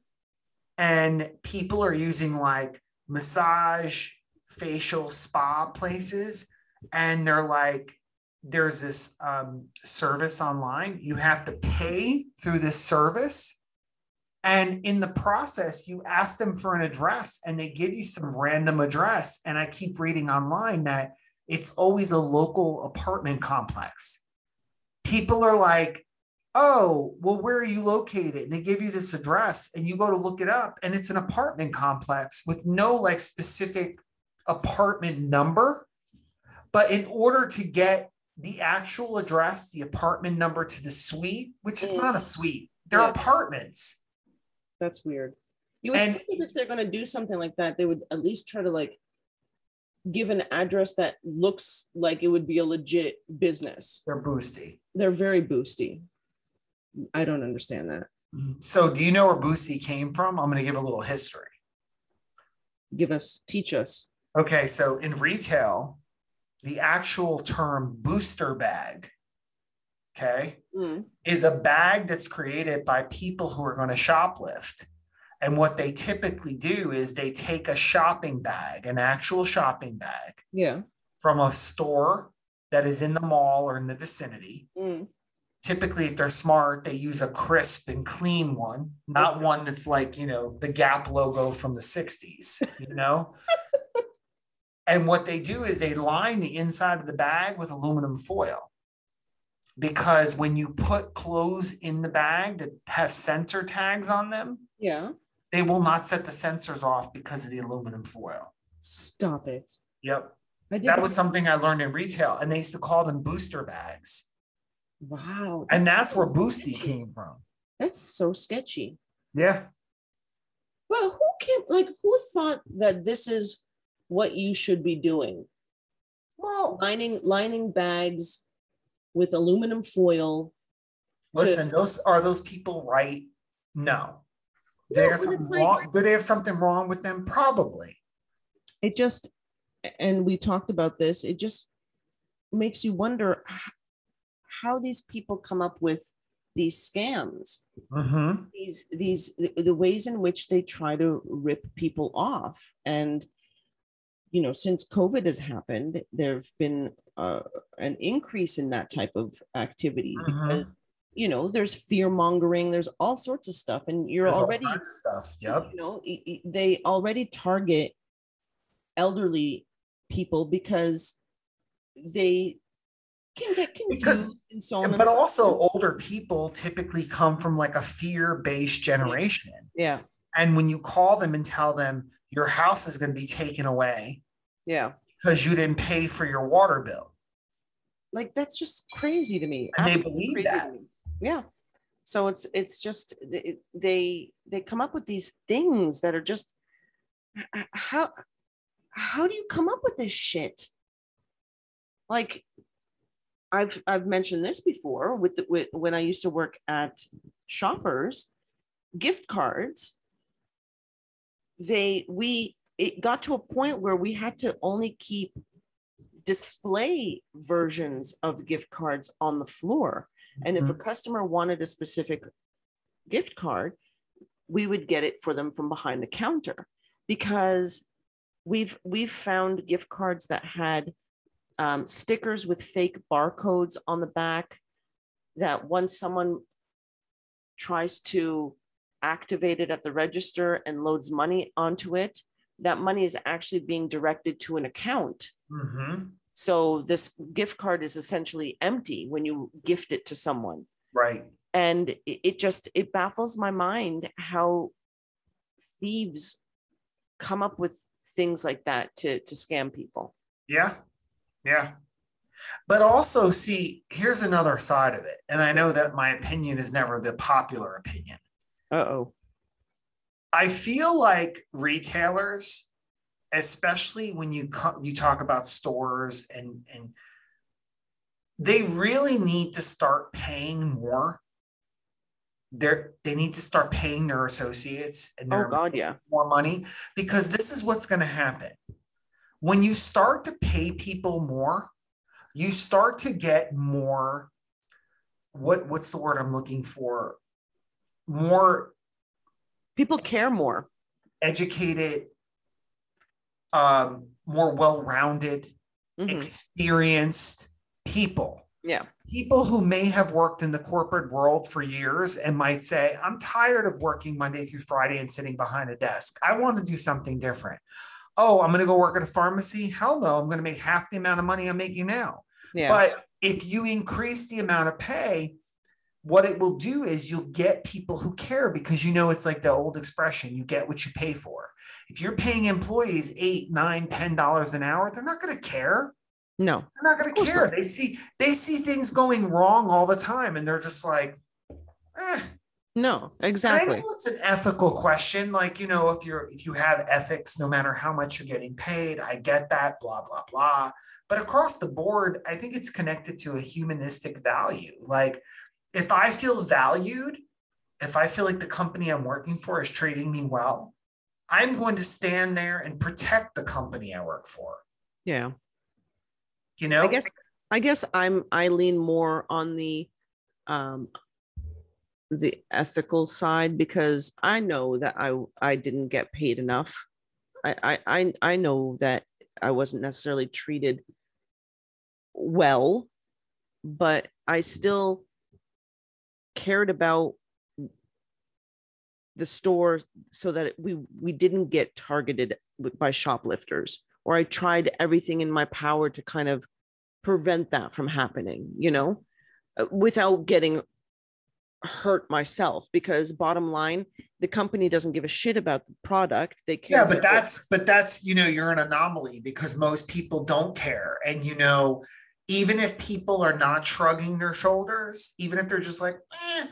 And 0.79 1.31
people 1.42 1.83
are 1.85 1.92
using 1.94 2.37
like 2.37 2.81
massage 3.09 4.11
facial 4.46 5.11
spa 5.11 5.66
places 5.66 6.46
and 6.92 7.27
they're 7.27 7.46
like 7.48 7.92
there's 8.44 8.81
this 8.81 9.16
um, 9.20 9.66
service 9.83 10.40
online. 10.40 11.01
You 11.03 11.16
have 11.16 11.44
to 11.46 11.53
pay 11.53 12.27
through 12.40 12.61
this 12.61 12.83
service 12.83 13.57
and 14.44 14.85
in 14.85 15.01
the 15.01 15.09
process 15.09 15.88
you 15.88 16.03
ask 16.05 16.38
them 16.38 16.57
for 16.57 16.74
an 16.74 16.83
address 16.83 17.40
and 17.44 17.59
they 17.59 17.70
give 17.70 17.92
you 17.92 18.05
some 18.05 18.27
random 18.27 18.81
address. 18.81 19.40
And 19.44 19.59
i 19.59 19.66
keep 19.66 19.98
reading 19.98 20.31
online 20.31 20.85
that 20.85 21.14
it's 21.48 21.70
always 21.72 22.12
a 22.12 22.18
local 22.18 22.85
apartment 22.85 23.40
complex. 23.40 24.20
People 25.05 25.42
are 25.44 25.57
like 25.59 26.05
oh 26.55 27.14
well 27.20 27.40
where 27.40 27.59
are 27.59 27.64
you 27.64 27.83
located? 27.83 28.42
And 28.44 28.53
they 28.53 28.61
give 28.61 28.81
you 28.81 28.90
this 28.90 29.14
address 29.14 29.70
and 29.74 29.87
you 29.88 29.96
go 29.96 30.11
to 30.11 30.16
look 30.16 30.40
it 30.40 30.48
up 30.48 30.79
and 30.83 30.94
it's 30.94 31.11
an 31.11 31.16
apartment 31.16 31.72
complex 31.74 32.42
with 32.46 32.64
no 32.64 32.94
like 32.96 33.20
specific 33.20 33.98
apartment 34.46 35.18
number. 35.18 35.87
But 36.72 36.90
in 36.90 37.07
order 37.07 37.46
to 37.46 37.64
get 37.64 38.11
the 38.40 38.61
actual 38.61 39.18
address 39.18 39.70
the 39.70 39.81
apartment 39.81 40.38
number 40.38 40.64
to 40.64 40.83
the 40.83 40.90
suite 40.90 41.51
which 41.62 41.83
is 41.83 41.90
Mm. 41.90 41.96
not 41.96 42.14
a 42.14 42.20
suite 42.20 42.70
they're 42.87 43.01
Yeah. 43.01 43.11
apartments 43.11 43.96
that's 44.80 45.04
weird. 45.04 45.34
You 45.82 45.92
would 45.92 46.00
And- 46.00 46.16
think 46.16 46.40
that 46.40 46.46
if 46.46 46.54
they're 46.54 46.66
going 46.66 46.84
to 46.84 46.90
do 46.90 47.04
something 47.04 47.38
like 47.38 47.54
that, 47.56 47.78
they 47.78 47.86
would 47.86 48.02
at 48.10 48.22
least 48.24 48.48
try 48.48 48.62
to 48.62 48.70
like 48.70 48.98
give 50.10 50.30
an 50.30 50.42
address 50.50 50.94
that 50.94 51.16
looks 51.24 51.90
like 51.94 52.22
it 52.22 52.28
would 52.28 52.46
be 52.46 52.58
a 52.58 52.64
legit 52.64 53.16
business. 53.38 54.02
they're 54.06 54.22
boosty 54.22 54.78
They're 54.94 55.10
very 55.10 55.42
boosty. 55.42 56.02
I 57.12 57.24
don't 57.24 57.42
understand 57.42 57.90
that. 57.90 58.04
so 58.60 58.90
do 58.90 59.04
you 59.04 59.12
know 59.12 59.26
where 59.26 59.36
boosty 59.36 59.82
came 59.82 60.12
from 60.12 60.38
i'm 60.38 60.46
going 60.50 60.58
to 60.58 60.64
give 60.64 60.76
a 60.76 60.80
little 60.80 61.00
history 61.02 61.42
Give 62.96 63.10
us, 63.12 63.42
teach 63.46 63.74
us. 63.74 64.06
Okay, 64.38 64.66
so 64.66 64.96
in 64.98 65.12
retail, 65.18 65.98
the 66.62 66.80
actual 66.80 67.38
term 67.40 67.96
booster 68.00 68.54
bag, 68.54 69.10
okay, 70.18 70.57
Mm, 70.78 71.07
is 71.24 71.42
a 71.42 71.50
bag 71.57 72.07
that's 72.07 72.28
created 72.28 72.85
by 72.85 73.02
people 73.04 73.48
who 73.48 73.64
are 73.64 73.74
going 73.74 73.88
to 73.88 73.96
shoplift. 73.96 74.87
And 75.40 75.57
what 75.57 75.76
they 75.76 75.90
typically 75.90 76.54
do 76.54 76.92
is 76.92 77.14
they 77.14 77.33
take 77.33 77.66
a 77.66 77.74
shopping 77.74 78.42
bag, 78.42 78.87
an 78.87 78.98
actual 78.98 79.44
shopping 79.44 79.96
bag 79.96 80.35
yeah. 80.52 80.83
from 81.18 81.40
a 81.40 81.50
store 81.50 82.31
that 82.70 82.87
is 82.87 83.02
in 83.02 83.12
the 83.12 83.20
mall 83.20 83.64
or 83.64 83.76
in 83.76 83.87
the 83.87 83.94
vicinity. 83.94 84.68
Mm, 84.78 85.09
Typically, 85.64 86.04
if 86.04 86.16
they're 86.16 86.28
smart, 86.28 86.85
they 86.85 86.94
use 86.94 87.20
a 87.20 87.28
crisp 87.28 87.88
and 87.88 88.07
clean 88.07 88.54
one, 88.54 88.92
not 89.09 89.40
one 89.40 89.64
that's 89.64 89.88
like, 89.88 90.16
you 90.16 90.26
know, 90.26 90.57
the 90.61 90.72
Gap 90.72 91.11
logo 91.11 91.50
from 91.50 91.74
the 91.74 91.81
60s, 91.81 92.62
you 92.78 92.94
know? 92.94 93.35
and 94.87 95.07
what 95.07 95.26
they 95.26 95.40
do 95.40 95.64
is 95.64 95.78
they 95.78 95.94
line 95.94 96.38
the 96.38 96.57
inside 96.57 97.00
of 97.00 97.07
the 97.07 97.12
bag 97.12 97.59
with 97.59 97.72
aluminum 97.72 98.16
foil. 98.16 98.67
Because 99.78 100.36
when 100.36 100.56
you 100.56 100.70
put 100.70 101.14
clothes 101.14 101.74
in 101.74 102.02
the 102.02 102.08
bag 102.08 102.58
that 102.58 102.70
have 102.88 103.12
sensor 103.12 103.62
tags 103.62 104.10
on 104.10 104.30
them, 104.30 104.58
yeah. 104.78 105.10
they 105.52 105.62
will 105.62 105.80
not 105.80 106.04
set 106.04 106.24
the 106.24 106.32
sensors 106.32 106.82
off 106.82 107.12
because 107.12 107.44
of 107.44 107.52
the 107.52 107.58
aluminum 107.58 108.02
foil. 108.02 108.54
Stop 108.80 109.46
it. 109.46 109.70
Yep. 110.02 110.32
I 110.72 110.78
That 110.78 111.00
was 111.00 111.14
something 111.14 111.46
I 111.46 111.54
learned 111.54 111.80
in 111.82 111.92
retail, 111.92 112.38
and 112.40 112.50
they 112.50 112.58
used 112.58 112.72
to 112.72 112.78
call 112.78 113.04
them 113.04 113.22
booster 113.22 113.62
bags. 113.62 114.24
wow. 115.00 115.66
And 115.70 115.86
that's 115.86 116.14
where 116.14 116.26
Boosty 116.26 116.74
sketchy. 116.74 116.74
came 116.74 117.12
from. 117.12 117.36
That's 117.78 118.00
so 118.00 118.32
sketchy. 118.32 118.98
Yeah. 119.34 119.66
Well, 120.90 121.10
who 121.10 121.46
came 121.46 121.60
like 121.68 121.88
who 122.02 122.18
thought 122.32 122.60
that 122.78 123.04
this 123.04 123.28
is 123.28 123.58
what 124.08 124.34
you 124.34 124.54
should 124.54 124.82
be 124.82 124.96
doing? 124.96 125.46
Well, 126.36 126.78
lining 126.80 127.20
lining 127.22 127.70
bags 127.70 128.46
with 129.18 129.35
aluminum 129.35 129.83
foil. 129.83 130.52
to- 131.37 131.42
listen, 131.42 131.70
those 131.70 131.98
are 132.07 132.20
those 132.22 132.40
people 132.40 132.87
right? 132.88 133.22
No. 133.74 134.20
Do 134.90 134.94
they 135.00 135.04
No, 135.07 135.11
have 135.11 135.20
something 135.20 135.46
like- 135.48 135.61
wrong? 135.61 135.90
Do 135.92 136.00
they 136.00 136.12
have 136.12 136.22
something 136.22 136.54
wrong 136.54 136.88
with 136.88 137.02
them? 137.02 137.24
Probably. 137.26 137.96
it 138.81 138.94
just 138.96 139.22
and 139.98 140.24
we 140.24 140.37
talked 140.37 140.70
about 140.70 140.98
this 141.00 141.24
it 141.24 141.37
just 141.38 141.68
makes 142.52 142.85
you 142.85 142.92
wonder 142.92 143.44
how 144.62 144.78
these 144.78 145.02
people 145.02 145.37
come 145.37 145.61
up 145.61 145.76
with 145.81 146.02
these 146.54 146.76
scams 146.88 147.48
Mm-hmm. 147.92 148.44
these 148.54 148.78
these 149.02 149.35
the, 149.37 149.50
the 149.68 149.74
ways 149.74 150.07
in 150.07 150.20
which 150.20 150.46
they 150.48 150.62
try 150.62 150.94
to 150.96 151.09
rip 151.28 151.62
people 151.74 152.09
off 152.14 152.72
and 152.87 153.26
you 154.30 154.42
know 154.42 154.52
since 154.52 154.86
covid 154.86 155.24
has 155.26 155.38
happened 155.38 156.02
there've 156.12 156.50
been 156.58 156.92
uh, 157.16 157.40
an 157.78 157.96
increase 158.00 158.58
in 158.58 158.70
that 158.70 158.88
type 158.94 159.12
of 159.16 159.34
activity 159.54 160.16
Mhm. 160.18 160.48
because 160.48 160.76
you 161.14 161.28
know 161.28 161.48
there's 161.48 161.74
fear 161.74 162.08
mongering 162.08 162.70
there's 162.70 162.88
all 163.00 163.16
sorts 163.16 163.48
of 163.48 163.54
stuff 163.54 163.82
and 163.88 164.08
you're 164.10 164.26
There's 164.26 164.38
already 164.38 164.66
stuff. 164.82 165.36
Yep. 165.40 165.68
you 165.72 165.76
know 165.76 166.00
they 166.44 166.80
already 166.84 167.24
target 167.24 167.92
elderly 168.96 169.66
people 170.10 170.44
because 170.44 171.18
they 172.14 172.56
can 173.36 173.54
get 173.54 173.74
confused 173.74 174.00
Because- 174.00 174.46
and 174.50 174.62
so 174.62 174.82
on 174.82 174.96
But 174.96 175.04
so 175.04 175.14
also, 175.16 175.58
older 175.58 175.92
people 175.92 176.50
typically 176.50 177.04
come 177.04 177.38
from 177.38 177.56
like 177.56 177.74
a 177.76 177.82
fear-based 177.82 178.82
generation. 178.82 179.52
yeah 179.74 180.00
And 180.36 180.56
when 180.56 180.68
you 180.68 180.78
call 180.78 181.18
them 181.18 181.34
and 181.34 181.44
tell 181.44 181.72
them 181.74 182.10
your 182.30 182.46
house 182.46 182.86
is 182.86 182.98
going 182.98 183.14
to 183.14 183.20
be 183.20 183.26
taken 183.26 183.66
away 183.66 184.22
yeah. 184.66 184.92
because 185.22 185.44
you 185.44 185.54
didn't 185.54 185.78
pay 185.78 186.06
for 186.06 186.26
your 186.26 186.46
water 186.46 186.80
bill, 186.80 187.12
like 188.12 188.34
that's 188.34 188.58
just 188.58 188.90
crazy 188.92 189.38
to 189.38 189.46
me. 189.46 189.70
And 189.76 189.94
they 189.94 190.02
believe 190.02 190.44
that. 190.44 190.72
yeah. 191.20 191.42
So 192.04 192.28
it's 192.28 192.46
it's 192.54 192.80
just 192.80 193.14
th- 193.30 193.58
they 193.74 194.30
they 194.50 194.62
come 194.62 194.80
up 194.80 194.94
with 194.94 195.06
these 195.06 195.34
things 195.46 196.00
that 196.00 196.14
are 196.14 196.22
just 196.22 196.54
how 197.72 198.10
how 198.90 199.28
do 199.28 199.34
you 199.34 199.46
come 199.50 199.68
up 199.68 199.80
with 199.82 199.96
this 199.96 200.12
shit? 200.12 200.68
Like 202.08 202.44
i've 203.52 203.82
i've 203.86 204.06
mentioned 204.06 204.44
this 204.44 204.60
before 204.60 205.16
with 205.16 205.36
the 205.36 205.46
with 205.48 205.68
when 205.72 205.94
i 205.94 206.00
used 206.00 206.22
to 206.22 206.30
work 206.30 206.58
at 206.68 207.00
shoppers 207.46 208.32
gift 208.98 209.26
cards 209.26 209.98
they 211.58 212.06
we 212.08 212.56
it 212.76 213.00
got 213.00 213.22
to 213.24 213.34
a 213.34 213.38
point 213.38 213.80
where 213.80 213.96
we 213.96 214.12
had 214.14 214.38
to 214.38 214.56
only 214.62 214.96
keep 214.98 215.32
display 216.24 217.22
versions 217.34 218.16
of 218.22 218.46
gift 218.46 218.70
cards 218.70 219.14
on 219.20 219.38
the 219.38 219.46
floor. 219.46 220.08
And 220.44 220.56
if 220.56 220.68
a 220.68 220.74
customer 220.74 221.24
wanted 221.24 221.60
a 221.60 221.66
specific 221.66 222.22
gift 223.08 223.34
card 223.34 223.72
we 224.48 224.66
would 224.66 224.88
get 224.88 225.04
it 225.04 225.20
for 225.20 225.34
them 225.34 225.52
from 225.52 225.68
behind 225.68 226.02
the 226.02 226.06
counter 226.06 226.66
because 227.06 227.86
we've 228.44 228.78
we've 228.82 229.10
found 229.10 229.66
gift 229.66 229.88
cards 229.88 230.26
that 230.28 230.44
had 230.44 230.92
um, 231.58 231.86
stickers 231.86 232.46
with 232.46 232.62
fake 232.62 232.98
barcodes 233.12 233.76
on 233.86 234.00
the 234.00 234.06
back 234.06 234.58
that 235.36 235.66
once 235.66 235.98
someone 235.98 236.40
tries 237.58 238.00
to 238.00 238.54
activate 239.02 239.61
it 239.61 239.70
at 239.70 239.82
the 239.82 239.92
register 239.92 240.62
and 240.66 240.82
loads 240.84 241.11
money 241.11 241.52
onto 241.56 241.96
it 241.96 242.20
that 242.61 242.78
money 242.78 243.04
is 243.04 243.16
actually 243.24 243.61
being 243.61 243.88
directed 243.88 244.40
to 244.40 244.56
an 244.56 244.64
account 244.64 245.30
Mhm. 245.50 246.12
so 246.34 246.82
this 246.82 247.11
gift 247.32 247.56
card 247.58 247.82
is 247.82 247.96
essentially 247.96 248.56
empty 248.61 249.06
when 249.08 249.24
you 249.24 249.50
gift 249.64 249.92
it 249.92 250.04
to 250.06 250.14
someone 250.14 250.66
right? 250.92 251.24
and 251.54 251.94
it 252.06 252.38
just 252.38 252.68
it 252.74 252.92
baffles 252.92 253.38
my 253.38 253.50
mind 253.50 254.11
how 254.16 254.70
thieves 255.80 256.42
come 257.18 257.42
up 257.42 257.58
with 257.58 257.87
things 258.06 258.44
like 258.44 258.64
that 258.64 258.94
to 258.96 259.20
to 259.20 259.34
scam 259.34 259.72
people 259.72 260.14
Yeah. 260.48 260.76
Yeah. 261.44 261.74
But 262.68 262.82
also, 262.82 263.30
see, 263.30 263.84
here's 263.90 264.22
another 264.22 264.58
side 264.58 264.94
of 264.94 265.04
it. 265.04 265.18
And 265.28 265.42
I 265.42 265.52
know 265.52 265.72
that 265.72 265.94
my 265.94 266.11
opinion 266.11 266.56
is 266.58 266.72
never 266.72 267.00
the 267.00 267.12
popular 267.14 267.74
opinion. 267.74 268.18
Uh-oh 268.70 269.12
I 270.33 270.48
feel 270.48 270.98
like 270.98 271.38
retailers, 271.52 272.68
especially 273.33 274.12
when 274.12 274.33
you 274.33 274.48
co- 274.48 274.81
you 274.83 274.94
talk 274.94 275.20
about 275.20 275.46
stores 275.46 276.26
and 276.35 276.62
and 276.72 276.90
they 278.38 278.62
really 278.62 279.18
need 279.18 279.54
to 279.54 279.62
start 279.62 280.12
paying 280.12 280.68
more. 280.68 281.20
They're, 282.52 282.94
they 283.04 283.14
need 283.14 283.35
to 283.35 283.40
start 283.40 283.70
paying 283.70 284.07
their 284.07 284.24
associates 284.24 285.12
and 285.18 285.33
oh 285.33 285.37
their 285.37 285.48
god 285.48 285.74
yeah 285.74 285.96
more 286.11 286.26
money 286.26 286.64
because 286.96 287.33
this 287.33 287.52
is 287.52 287.64
what's 287.64 287.87
going 287.87 288.00
to 288.00 288.07
happen. 288.07 288.52
When 289.40 289.62
you 289.62 289.74
start 289.74 290.24
to 290.24 290.33
pay 290.40 290.72
people 290.72 291.20
more, 291.20 291.68
you 292.35 292.50
start 292.50 292.98
to 293.00 293.12
get 293.12 293.54
more 293.54 294.31
what 295.33 295.68
what's 295.68 295.90
the 295.90 295.98
word 295.98 296.18
I'm 296.18 296.33
looking 296.33 296.62
for? 296.62 297.16
More 298.08 298.72
people 299.76 299.98
care 299.98 300.30
more 300.30 300.68
educated, 301.22 302.06
um, 303.52 304.08
more 304.26 304.54
well-rounded, 304.54 305.46
Mhm. 305.98 306.10
experienced 306.10 307.48
people. 307.84 308.42
yeah 308.64 308.84
People 309.08 309.44
who 309.44 309.60
may 309.64 309.86
have 309.86 310.12
worked 310.12 310.42
in 310.42 310.50
the 310.52 310.58
corporate 310.58 311.10
world 311.12 311.48
for 311.48 311.62
years 311.62 312.16
and 312.18 312.36
might 312.36 312.60
say, 312.60 312.94
I'm 313.02 313.18
tired 313.20 313.66
of 313.66 313.80
working 313.80 314.18
Monday 314.18 314.44
through 314.44 314.60
Friday 314.60 314.98
and 314.98 315.10
sitting 315.10 315.36
behind 315.36 315.70
a 315.70 315.76
desk. 315.76 316.18
I 316.22 316.36
want 316.36 316.58
to 316.58 316.62
do 316.64 316.76
something 316.76 317.18
different. 317.18 317.60
Oh, 318.18 318.42
I'm 318.42 318.48
going 318.50 318.60
to 318.60 318.66
go 318.66 318.76
work 318.76 318.96
at 318.96 319.02
a 319.02 319.06
pharmacy. 319.06 319.70
Hell 319.70 320.00
no, 320.00 320.18
I'm 320.18 320.26
going 320.26 320.38
to 320.38 320.42
make 320.42 320.58
half 320.58 320.90
the 320.90 320.96
amount 320.98 321.20
of 321.20 321.24
money 321.24 321.46
I'm 321.48 321.56
making 321.56 321.86
now. 321.86 322.24
yeah 322.52 322.68
But 322.68 323.04
if 323.22 323.46
you 323.46 323.64
increase 323.64 324.28
the 324.28 324.40
amount 324.40 324.68
of 324.68 324.78
pay, 324.78 325.36
what 326.08 326.24
it 326.24 326.38
will 326.38 326.54
do 326.54 326.84
is 326.84 327.10
you'll 327.10 327.22
get 327.24 327.64
people 327.64 327.98
who 327.98 328.14
care 328.14 328.48
because 328.48 328.82
you 328.82 328.92
know 328.94 329.10
it's 329.10 329.26
like 329.26 329.42
the 329.42 329.52
old 329.52 329.76
expression 329.76 330.34
you 330.34 330.42
get 330.42 330.66
what 330.66 330.86
you 330.86 330.92
pay 330.94 331.12
for. 331.12 331.50
If 331.90 332.00
you're 332.00 332.16
paying 332.16 332.46
employees 332.46 333.12
eight, 333.18 333.50
nine, 333.52 333.88
ten 333.88 334.16
dollars 334.16 334.54
an 334.54 334.62
hour, 334.62 334.90
they're 334.90 335.04
not 335.04 335.20
going 335.20 335.36
to 335.36 335.40
care. 335.40 335.92
no 336.38 336.60
They're 336.60 336.82
not 336.82 336.98
going 336.98 337.14
to 337.14 337.24
care. 337.24 337.44
not. 337.44 337.54
They 337.54 337.62
see 337.62 337.98
they 338.18 338.30
see 338.30 338.58
things 338.58 338.90
going 338.90 339.26
wrong 339.26 339.68
all 339.68 339.86
the 339.86 339.96
time, 339.96 340.36
and 340.36 340.48
they're 340.48 340.58
just 340.58 340.82
like, 340.82 341.18
eh. 341.50 342.20
no 342.74 343.12
And 343.20 343.26
I 343.26 343.28
exactly 343.28 343.76
know 343.76 343.90
it's 343.90 344.06
an 344.06 344.18
ethical 344.22 344.70
question. 344.70 345.30
Like 345.30 345.60
you 345.60 345.66
know, 345.66 345.90
if 345.90 346.06
you're 346.06 346.26
if 346.32 346.46
you 346.46 346.54
have 346.54 346.86
ethics, 346.90 347.38
no 347.38 347.48
matter 347.48 347.74
how 347.74 347.92
much 347.92 348.18
you're 348.18 348.28
getting 348.28 348.54
paid, 348.54 348.98
I 348.98 349.16
get 349.16 349.50
that. 349.50 349.78
Blah 349.82 350.06
blah 350.08 350.22
blah. 350.30 350.70
But 351.08 351.20
across 351.20 351.56
the 351.56 351.68
board, 351.68 352.20
I 352.26 352.34
think 352.34 352.54
it's 352.54 352.70
connected 352.70 353.18
to 353.20 353.32
a 353.32 353.40
humanistic 353.40 354.22
value. 354.22 354.72
Like 354.82 355.22
if 355.74 355.92
I 355.92 356.11
feel 356.11 356.42
valued, 356.42 357.18
if 357.81 357.96
I 357.96 358.07
feel 358.07 358.24
like 358.24 358.40
the 358.40 358.46
company 358.46 358.90
I'm 358.90 359.04
working 359.04 359.35
for 359.35 359.62
is 359.62 359.70
treating 359.70 360.11
me 360.11 360.22
well, 360.22 360.74
I'm 361.28 361.59
going 361.59 361.76
to 361.76 361.85
stand 361.85 362.37
there 362.37 362.59
and 362.59 362.81
protect 362.81 363.35
the 363.35 363.42
company 363.42 363.94
I 363.94 364.02
work 364.04 364.26
for. 364.26 364.57
yeah. 365.04 365.33
You 366.61 366.66
know, 366.66 366.83
i 366.83 366.88
guess 366.88 367.09
i 367.52 367.61
guess 367.61 367.85
i'm 367.94 368.24
i 368.33 368.48
lean 368.48 368.76
more 368.76 369.24
on 369.31 369.54
the 369.54 369.88
um 370.48 370.88
the 372.11 372.35
ethical 372.50 373.07
side 373.07 373.57
because 373.57 374.11
i 374.24 374.40
know 374.40 374.76
that 374.76 374.94
i 374.98 375.12
i 375.40 375.54
didn't 375.54 375.88
get 375.88 376.11
paid 376.11 376.40
enough. 376.40 376.74
I 377.44 377.54
i 377.62 377.78
i, 377.87 378.12
I 378.22 378.37
know 378.37 378.76
that 378.81 379.04
i 379.40 379.52
wasn't 379.52 379.83
necessarily 379.83 380.26
treated 380.26 380.83
well 382.12 382.88
but 383.62 384.09
i 384.26 384.40
still 384.40 385.04
cared 386.34 386.70
about 386.70 387.14
the 389.16 389.26
store 389.26 389.80
so 390.10 390.32
that 390.32 390.54
we 390.58 390.78
we 391.00 391.12
didn't 391.12 391.48
get 391.48 391.74
targeted 391.74 392.36
by 392.78 392.90
shoplifters 392.90 393.84
or 394.04 394.14
i 394.14 394.22
tried 394.22 394.70
everything 394.78 395.20
in 395.20 395.30
my 395.30 395.44
power 395.46 395.90
to 395.90 396.02
kind 396.02 396.28
of 396.28 396.44
prevent 397.02 397.50
that 397.50 397.72
from 397.72 397.88
happening 397.88 398.48
you 398.56 398.70
know 398.70 399.02
uh, 399.58 399.66
without 399.72 400.24
getting 400.26 400.62
hurt 401.64 402.08
myself 402.08 402.68
because 402.72 403.10
bottom 403.10 403.50
line 403.50 403.84
the 404.20 404.28
company 404.28 404.68
doesn't 404.68 404.92
give 404.92 405.04
a 405.04 405.08
shit 405.08 405.36
about 405.36 405.66
the 405.66 405.74
product. 405.82 406.42
They 406.46 406.56
care 406.56 406.78
yeah 406.78 406.84
but 406.84 407.02
that's 407.02 407.46
but 407.50 407.66
that's 407.66 408.04
you 408.04 408.14
know 408.14 408.26
you're 408.26 408.50
an 408.50 408.58
anomaly 408.58 409.20
because 409.20 409.56
most 409.56 409.88
people 409.88 410.24
don't 410.24 410.56
care. 410.56 410.98
And 411.06 411.24
you 411.24 411.36
know 411.36 411.84
even 412.28 412.58
if 412.60 412.76
people 412.78 413.22
are 413.22 413.36
not 413.36 413.66
shrugging 413.66 414.18
their 414.18 414.34
shoulders 414.34 415.14
even 415.18 415.38
if 415.38 415.48
they're 415.48 415.58
just 415.58 415.80
like 415.80 415.98
eh, 416.22 416.46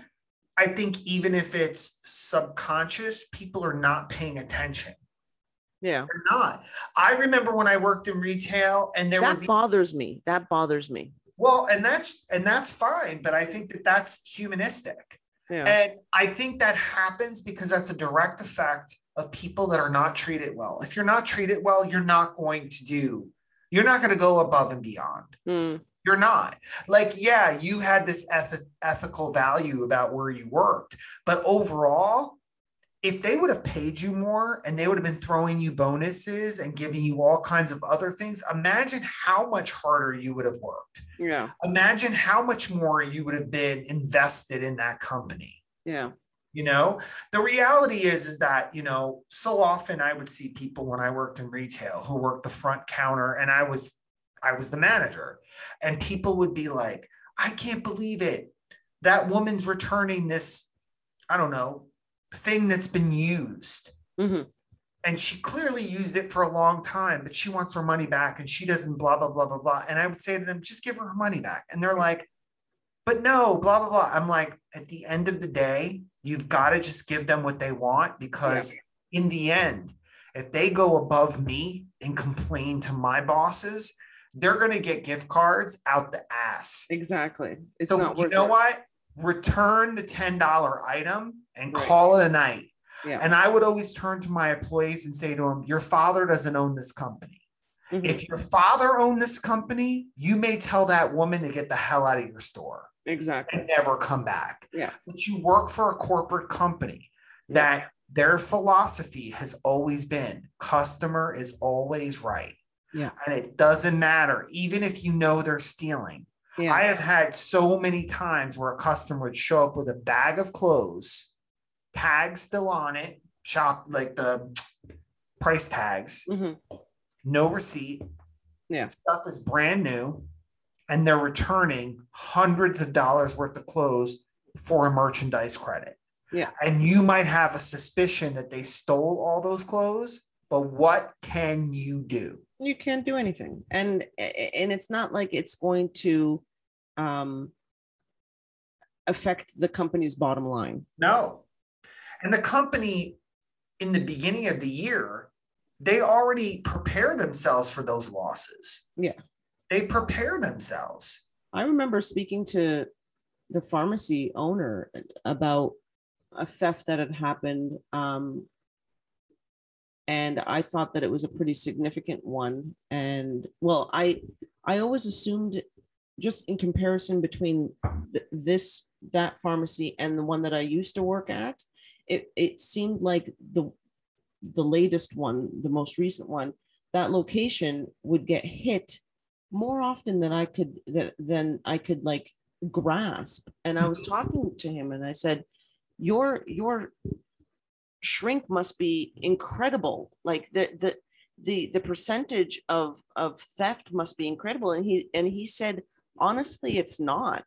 i 0.59 0.67
think 0.67 1.01
even 1.05 1.35
if 1.35 1.55
it's 1.55 1.99
subconscious 2.03 3.27
people 3.33 3.65
are 3.65 3.75
not 3.75 4.09
paying 4.09 4.39
attention 4.39 4.95
Yeah. 5.83 6.07
They're 6.09 6.39
not. 6.39 6.65
I 6.97 7.13
remember 7.25 7.55
when 7.55 7.69
I 7.69 7.77
worked 7.77 8.09
in 8.09 8.19
retail 8.19 8.91
and 8.97 9.13
there 9.13 9.21
That 9.21 9.47
bothers 9.47 9.95
me. 9.95 10.23
That 10.25 10.49
bothers 10.49 10.89
me. 10.91 11.13
well, 11.37 11.69
and 11.71 11.85
that's 11.85 12.25
and 12.33 12.45
that's 12.51 12.71
fine, 12.73 13.21
but 13.23 13.35
I 13.35 13.45
think 13.45 13.71
that 13.73 13.85
that's 13.85 14.13
humanistic. 14.37 15.21
Yeah. 15.51 15.65
And 15.69 15.93
I 16.13 16.27
think 16.27 16.59
that 16.61 16.77
happens 16.77 17.43
because 17.43 17.69
that's 17.71 17.91
a 17.91 17.97
direct 17.97 18.41
effect 18.41 18.97
of 19.19 19.31
people 19.31 19.67
that 19.69 19.79
are 19.79 19.91
not 19.91 20.17
treated 20.17 20.57
well. 20.57 20.81
If 20.83 20.97
you're 20.97 21.05
not 21.15 21.25
treated 21.27 21.59
well, 21.63 21.85
you're 21.85 22.11
not 22.17 22.37
going 22.37 22.69
to 22.71 22.85
do, 22.85 23.29
you're 23.71 23.85
not 23.85 24.01
going 24.01 24.13
to 24.13 24.17
go 24.19 24.41
above 24.41 24.73
and 24.73 24.83
beyond. 24.83 25.37
Mm, 25.49 25.81
You're 26.05 26.17
not. 26.17 26.57
Like, 26.89 27.13
yeah, 27.17 27.59
you 27.61 27.81
had 27.81 28.07
this 28.07 28.27
eth- 28.33 28.65
ethical 28.83 29.33
value 29.33 29.83
about 29.83 30.15
where 30.15 30.31
you 30.31 30.49
worked, 30.49 30.97
but 31.25 31.43
overall, 31.45 32.35
if 33.03 33.23
they 33.23 33.37
would 33.37 33.51
have 33.51 33.63
paid 33.63 34.01
you 34.01 34.11
more 34.11 34.63
and 34.65 34.77
they 34.77 34.89
would 34.89 34.97
have 34.97 35.05
been 35.05 35.15
throwing 35.17 35.61
you 35.61 35.71
bonuses 35.71 36.59
and 36.59 36.75
giving 36.75 37.05
you 37.05 37.23
all 37.23 37.41
kinds 37.41 37.71
of 37.71 37.83
other 37.85 38.11
things, 38.11 38.43
imagine 38.53 39.01
how 39.05 39.49
much 39.49 39.71
harder 39.71 40.15
you 40.15 40.35
would 40.35 40.45
have 40.45 40.57
worked. 40.63 41.03
yeah. 41.19 41.51
Imagine 41.63 42.13
how 42.13 42.43
much 42.43 42.71
more 42.71 43.03
you 43.03 43.25
would 43.25 43.35
have 43.35 43.51
been 43.51 43.85
invested 43.89 44.63
in 44.63 44.77
that 44.77 44.99
company 45.01 45.63
Yeah. 45.85 46.13
You 46.57 46.65
know? 46.65 46.99
The 47.33 47.41
reality 47.41 48.07
is 48.07 48.27
is 48.27 48.39
that 48.39 48.75
you 48.75 48.83
know 48.83 49.23
so 49.29 49.63
often 49.63 50.01
i 50.01 50.13
would 50.13 50.29
see 50.29 50.49
people 50.49 50.87
when 50.87 51.01
i 51.01 51.11
worked 51.11 51.39
in 51.39 51.51
retail 51.51 52.03
who 52.07 52.17
worked 52.17 52.45
the 52.45 52.49
front 52.49 52.87
counter 52.87 53.35
and 53.35 53.51
i 53.51 53.63
was 53.63 53.95
i 54.43 54.53
was 54.53 54.71
the 54.71 54.77
manager. 54.77 55.39
And 55.83 56.01
people 56.01 56.37
would 56.39 56.55
be 56.55 56.69
like 56.69 57.09
i 57.39 57.51
can't 57.51 57.85
believe 57.85 58.23
it. 58.23 58.53
That 59.03 59.29
woman's 59.29 59.67
returning 59.67 60.29
this 60.29 60.71
i 61.29 61.37
don't 61.37 61.51
know 61.51 61.87
thing 62.35 62.69
that's 62.69 62.89
been 62.89 63.13
used. 63.13 63.91
Hmm 64.19 64.43
and 65.05 65.21
she 65.21 65.41
clearly 65.41 65.85
used 65.85 66.17
it 66.17 66.25
for 66.25 66.43
a 66.43 66.53
long 66.53 66.83
time 66.83 67.21
but 67.23 67.35
she 67.35 67.49
wants 67.49 67.75
her 67.75 67.83
money 67.83 68.07
back 68.07 68.41
and 68.41 68.49
she 68.49 68.67
doesn't 68.67 68.99
blah 68.99 69.17
blah 69.19 69.31
blah 69.31 69.47
blah 69.47 69.59
blah. 69.59 69.85
And 69.89 69.99
i 69.99 70.07
would 70.07 70.17
say 70.17 70.39
to 70.39 70.45
them 70.45 70.61
just 70.63 70.83
give 70.83 70.97
her 70.97 71.09
her 71.09 71.15
money 71.15 71.41
back. 71.41 71.65
And 71.71 71.83
they're 71.83 71.97
like 71.97 72.29
but 73.07 73.23
no 73.23 73.57
blah 73.57 73.79
blah 73.79 73.89
blah 73.89 74.11
i'm 74.13 74.29
like 74.29 74.59
at 74.75 74.87
the 74.89 75.07
end 75.07 75.29
of 75.29 75.41
the 75.41 75.47
day 75.47 76.03
you've 76.23 76.49
got 76.49 76.71
to 76.71 76.77
just 76.81 77.07
give 77.07 77.27
them 77.27 77.43
what 77.43 77.59
they 77.59 77.73
want 77.73 78.19
because 78.21 78.75
in 79.13 79.29
the 79.31 79.51
end 79.51 79.95
if 80.35 80.53
they 80.53 80.69
go 80.69 80.97
above 80.99 81.43
me 81.43 81.87
and 82.03 82.15
complain 82.17 82.81
to 82.81 82.93
my 82.93 83.21
bosses 83.23 83.95
they're 84.35 84.59
going 84.59 84.73
to 84.73 84.81
get 84.81 85.05
gift 85.05 85.29
cards 85.29 85.79
out 85.87 86.13
the 86.13 86.21
ass 86.31 86.85
Exactly. 86.91 87.57
It's 87.81 87.89
so 87.91 87.97
not 87.97 88.19
you 88.19 88.29
know 88.29 88.45
it. 88.45 88.51
what 88.51 88.85
return 89.23 89.95
the 89.95 90.03
$10 90.03 90.83
item 90.87 91.41
and 91.57 91.73
Right. 91.73 91.87
call 91.87 92.17
it 92.21 92.27
a 92.27 92.29
night 92.29 92.71
Yeah. 93.07 93.21
and 93.23 93.35
I 93.35 93.49
would 93.49 93.63
always 93.63 93.95
turn 93.95 94.21
to 94.23 94.31
my 94.31 94.53
employees 94.53 95.07
and 95.07 95.15
say 95.15 95.35
to 95.37 95.43
them, 95.43 95.63
Your 95.65 95.81
father 95.81 96.27
doesn't 96.27 96.55
own 96.55 96.75
this 96.75 96.93
company. 96.93 97.41
Mhm. 97.91 98.05
If 98.05 98.29
your 98.29 98.37
father 98.37 98.99
owned 98.99 99.23
this 99.23 99.39
company, 99.39 100.09
you 100.17 100.37
may 100.37 100.59
tell 100.59 100.85
that 100.87 101.15
woman 101.15 101.41
to 101.43 101.51
get 101.53 101.71
the 101.71 101.77
hell 101.77 102.07
out 102.07 102.19
of 102.19 102.27
your 102.27 102.41
store 102.41 102.89
Exactly. 103.07 103.61
and 103.61 103.69
never 103.77 103.97
come 103.97 104.25
back. 104.25 104.69
Yeah. 104.73 104.91
But 105.07 105.27
you 105.27 105.39
work 105.41 105.71
for 105.71 105.91
a 105.91 105.95
corporate 105.95 106.49
company 106.49 107.11
Yeah. 107.49 107.55
that 107.55 107.91
their 108.11 108.39
philosophy 108.39 109.31
has 109.31 109.55
always 109.65 110.05
been 110.05 110.49
customer 110.59 111.35
is 111.35 111.57
always 111.61 112.23
right. 112.23 112.55
Yeah. 112.93 113.11
And 113.25 113.35
it 113.35 113.57
doesn't 113.57 113.99
matter, 113.99 114.47
even 114.51 114.83
if 114.83 115.05
you 115.05 115.13
know 115.13 115.43
they're 115.43 115.59
stealing. 115.59 116.27
Yeah. 116.59 116.73
I 116.73 116.83
have 116.85 116.99
had 116.99 117.35
so 117.35 117.79
many 117.79 118.07
times 118.07 118.57
where 118.59 118.73
a 118.73 118.77
customer 118.77 119.21
would 119.27 119.37
show 119.37 119.65
up 119.65 119.77
with 119.77 119.89
a 119.89 119.95
bag 119.95 120.39
of 120.39 120.53
clothes, 120.53 121.31
tags 121.95 122.41
still 122.41 122.69
on 122.69 122.97
it, 122.97 123.21
shop 123.43 123.87
like 123.89 124.17
the 124.17 124.57
price 125.41 125.69
tags, 125.69 126.25
Mhm. 126.31 126.59
no 127.25 127.49
receipt. 127.49 128.03
Yeah. 128.69 128.87
Stuff 128.89 129.21
is 129.27 129.39
brand 129.39 129.83
new. 129.83 130.27
And 130.89 131.07
they're 131.07 131.19
returning 131.19 131.99
hundreds 132.13 132.81
of 132.81 132.93
dollars 132.93 133.37
worth 133.37 133.57
of 133.57 133.67
clothes 133.67 134.25
for 134.57 134.87
a 134.87 134.91
merchandise 134.91 135.59
credit. 135.59 135.97
Yeah. 136.33 136.51
And 136.63 136.83
you 136.83 137.03
might 137.03 137.27
have 137.27 137.55
a 137.55 137.59
suspicion 137.59 138.35
that 138.35 138.51
they 138.51 138.63
stole 138.63 139.23
all 139.25 139.41
those 139.43 139.65
clothes, 139.65 140.29
but 140.51 140.73
what 140.73 141.13
can 141.23 141.73
you 141.73 142.03
do? 142.07 142.39
you 142.59 142.75
can't 142.75 143.05
do 143.05 143.17
anything 143.17 143.63
and 143.71 144.03
and 144.19 144.73
it's 144.73 144.89
not 144.89 145.13
like 145.13 145.29
it's 145.33 145.57
going 145.57 145.91
to 145.93 146.43
um 146.97 147.53
affect 149.07 149.53
the 149.59 149.69
company's 149.69 150.15
bottom 150.15 150.47
line 150.47 150.87
No. 150.99 151.45
And 152.23 152.33
the 152.33 152.41
company 152.41 153.19
in 153.79 153.93
the 153.93 154.01
beginning 154.01 154.49
of 154.49 154.59
the 154.59 154.71
year, 154.71 155.29
they 155.81 156.01
already 156.01 156.63
prepare 156.63 157.15
themselves 157.15 157.71
for 157.71 157.83
those 157.83 158.11
losses. 158.11 158.89
Yeah. 158.97 159.13
They 159.71 159.83
prepare 159.83 160.39
themselves. 160.41 161.23
i 161.53 161.63
remember 161.65 162.01
speaking 162.01 162.45
to 162.45 162.87
the 163.51 163.61
pharmacy 163.61 164.33
owner 164.35 164.91
about 165.25 165.73
a 166.37 166.45
theft 166.45 166.87
that 166.87 166.99
had 166.99 167.13
happened 167.13 167.79
um 167.93 168.47
and 170.09 170.41
i 170.47 170.61
thought 170.63 170.93
that 170.95 171.03
it 171.05 171.11
was 171.11 171.25
a 171.25 171.29
pretty 171.37 171.55
significant 171.55 172.25
one 172.25 172.75
and 172.91 173.47
well 173.61 173.89
i 173.93 174.21
i 174.65 174.79
always 174.79 175.07
assumed 175.07 175.63
just 176.21 176.49
in 176.49 176.57
comparison 176.59 177.21
between 177.21 177.73
th- 178.13 178.27
this 178.33 178.89
that 179.13 179.39
pharmacy 179.41 179.95
and 179.99 180.19
the 180.19 180.25
one 180.25 180.43
that 180.43 180.55
i 180.55 180.61
used 180.61 180.95
to 180.95 181.03
work 181.03 181.31
at 181.31 181.63
it 182.09 182.31
it 182.37 182.61
seemed 182.61 183.01
like 183.01 183.33
the 183.53 183.71
the 184.43 184.65
latest 184.65 185.17
one 185.17 185.49
the 185.63 185.69
most 185.71 185.97
recent 185.99 186.29
one 186.29 186.53
that 186.93 187.11
location 187.11 187.87
would 188.03 188.27
get 188.27 188.45
hit 188.45 188.99
more 189.51 189.81
often 189.81 190.21
than 190.21 190.33
i 190.33 190.45
could 190.45 190.75
that 190.87 191.15
than 191.19 191.61
i 191.65 191.79
could 191.79 192.05
like 192.05 192.31
grasp. 192.71 193.49
And 193.65 193.79
i 193.79 193.89
was 193.89 194.03
talking 194.03 194.55
to 194.59 194.69
him 194.73 194.93
and 194.93 195.05
i 195.05 195.13
said 195.13 195.45
your 195.99 196.43
your 196.47 196.93
shrink 198.01 198.49
must 198.49 198.79
be 198.79 199.13
incredible. 199.17 200.11
Like 200.25 200.51
the 200.53 200.69
the 200.79 200.95
the 201.43 201.71
the 201.75 201.81
percentage 201.81 202.61
of 202.69 203.03
of 203.17 203.41
theft 203.41 203.93
must 203.93 204.17
be 204.19 204.29
incredible. 204.29 204.73
And 204.73 204.85
he 204.85 205.09
and 205.15 205.27
he 205.27 205.47
said 205.47 205.83
honestly 206.19 206.79
it's 206.79 206.99
not. 207.01 207.45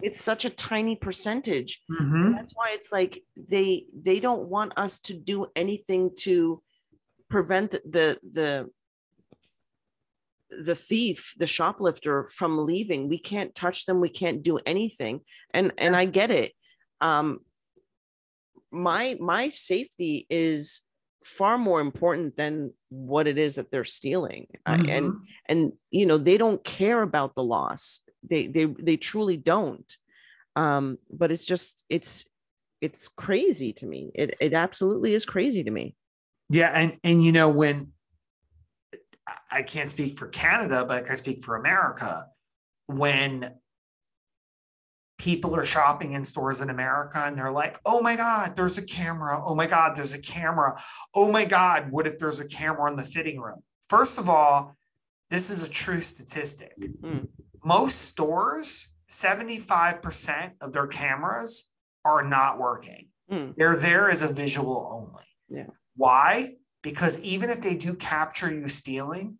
It's 0.00 0.20
such 0.20 0.44
a 0.44 0.50
tiny 0.50 0.96
percentage. 0.96 1.82
Mhm. 1.90 2.36
that's 2.36 2.54
why 2.54 2.70
it's 2.72 2.92
like 2.92 3.24
they 3.36 3.86
they 3.94 4.20
don't 4.20 4.48
want 4.48 4.72
us 4.78 4.98
to 5.00 5.14
do 5.14 5.46
anything 5.56 6.10
to 6.26 6.62
prevent 7.28 7.70
the 7.72 8.18
the 8.38 8.70
the 10.50 10.74
thief 10.74 11.34
the 11.38 11.46
shoplifter 11.46 12.28
from 12.30 12.64
leaving. 12.66 13.08
We 13.08 13.18
can't 13.18 13.54
touch 13.54 13.86
them. 13.86 14.00
We 14.00 14.08
can't 14.08 14.42
do 14.42 14.58
anything. 14.66 15.20
And 15.52 15.72
and 15.78 15.94
i 15.94 16.04
get 16.04 16.30
it. 16.30 16.52
Um 17.00 17.40
my 18.70 19.16
my 19.20 19.50
safety 19.50 20.26
is 20.28 20.82
far 21.24 21.58
more 21.58 21.80
important 21.80 22.36
than 22.36 22.72
what 22.88 23.26
it 23.26 23.36
is 23.38 23.56
that 23.56 23.70
they're 23.70 23.84
stealing. 23.84 24.46
I- 24.66 24.76
and 24.88 25.12
and 25.46 25.72
you 25.90 26.06
know 26.06 26.18
they 26.18 26.38
don't 26.38 26.62
care 26.64 27.02
about 27.02 27.34
the 27.34 27.44
loss. 27.44 28.00
They 28.28 28.46
they 28.46 28.64
they 28.64 28.96
truly 28.96 29.36
don't. 29.36 29.90
Um 30.56 30.98
but 31.10 31.30
it's 31.30 31.46
just 31.46 31.84
it's 31.88 32.26
it's 32.80 33.08
crazy 33.08 33.72
to 33.74 33.86
me. 33.86 34.10
It 34.14 34.34
it 34.40 34.54
absolutely 34.54 35.14
is 35.14 35.24
crazy 35.24 35.64
to 35.64 35.70
me. 35.70 35.94
Yeah, 36.48 36.70
and 36.74 36.98
and 37.04 37.22
you 37.22 37.32
know 37.32 37.48
when 37.48 37.92
I 39.50 39.62
can't 39.62 39.88
speak 39.88 40.18
for 40.18 40.28
Canada, 40.28 40.84
but 40.84 41.04
I 41.04 41.06
can 41.06 41.16
speak 41.16 41.42
for 41.42 41.56
America. 41.56 42.26
When 42.86 43.54
people 45.18 45.54
are 45.56 45.64
shopping 45.64 46.12
in 46.12 46.24
stores 46.24 46.60
in 46.60 46.70
America 46.70 47.18
and 47.18 47.36
they're 47.36 47.50
like, 47.50 47.78
"Oh 47.84 48.00
my 48.00 48.16
God, 48.16 48.54
there's 48.54 48.78
a 48.78 48.84
camera! 48.84 49.42
Oh 49.44 49.54
my 49.54 49.66
God, 49.66 49.96
there's 49.96 50.14
a 50.14 50.22
camera! 50.22 50.80
Oh 51.14 51.30
my 51.30 51.44
God, 51.44 51.90
what 51.90 52.06
if 52.06 52.18
there's 52.18 52.40
a 52.40 52.48
camera 52.48 52.88
in 52.90 52.96
the 52.96 53.02
fitting 53.02 53.40
room?" 53.40 53.62
First 53.88 54.18
of 54.18 54.28
all, 54.28 54.76
this 55.30 55.50
is 55.50 55.62
a 55.62 55.68
true 55.68 56.00
statistic. 56.00 56.72
Hmm. 57.02 57.24
Most 57.64 58.02
stores, 58.02 58.94
seventy-five 59.08 60.00
percent 60.00 60.52
of 60.60 60.72
their 60.72 60.86
cameras 60.86 61.70
are 62.04 62.22
not 62.22 62.58
working. 62.58 63.08
Hmm. 63.28 63.50
They're 63.56 63.76
there 63.76 64.08
as 64.08 64.22
a 64.22 64.32
visual 64.32 64.88
only. 64.90 65.24
Yeah. 65.48 65.70
Why? 65.96 66.54
Because 66.90 67.20
even 67.20 67.50
if 67.50 67.60
they 67.60 67.74
do 67.74 67.94
capture 67.94 68.52
you 68.52 68.68
stealing, 68.68 69.38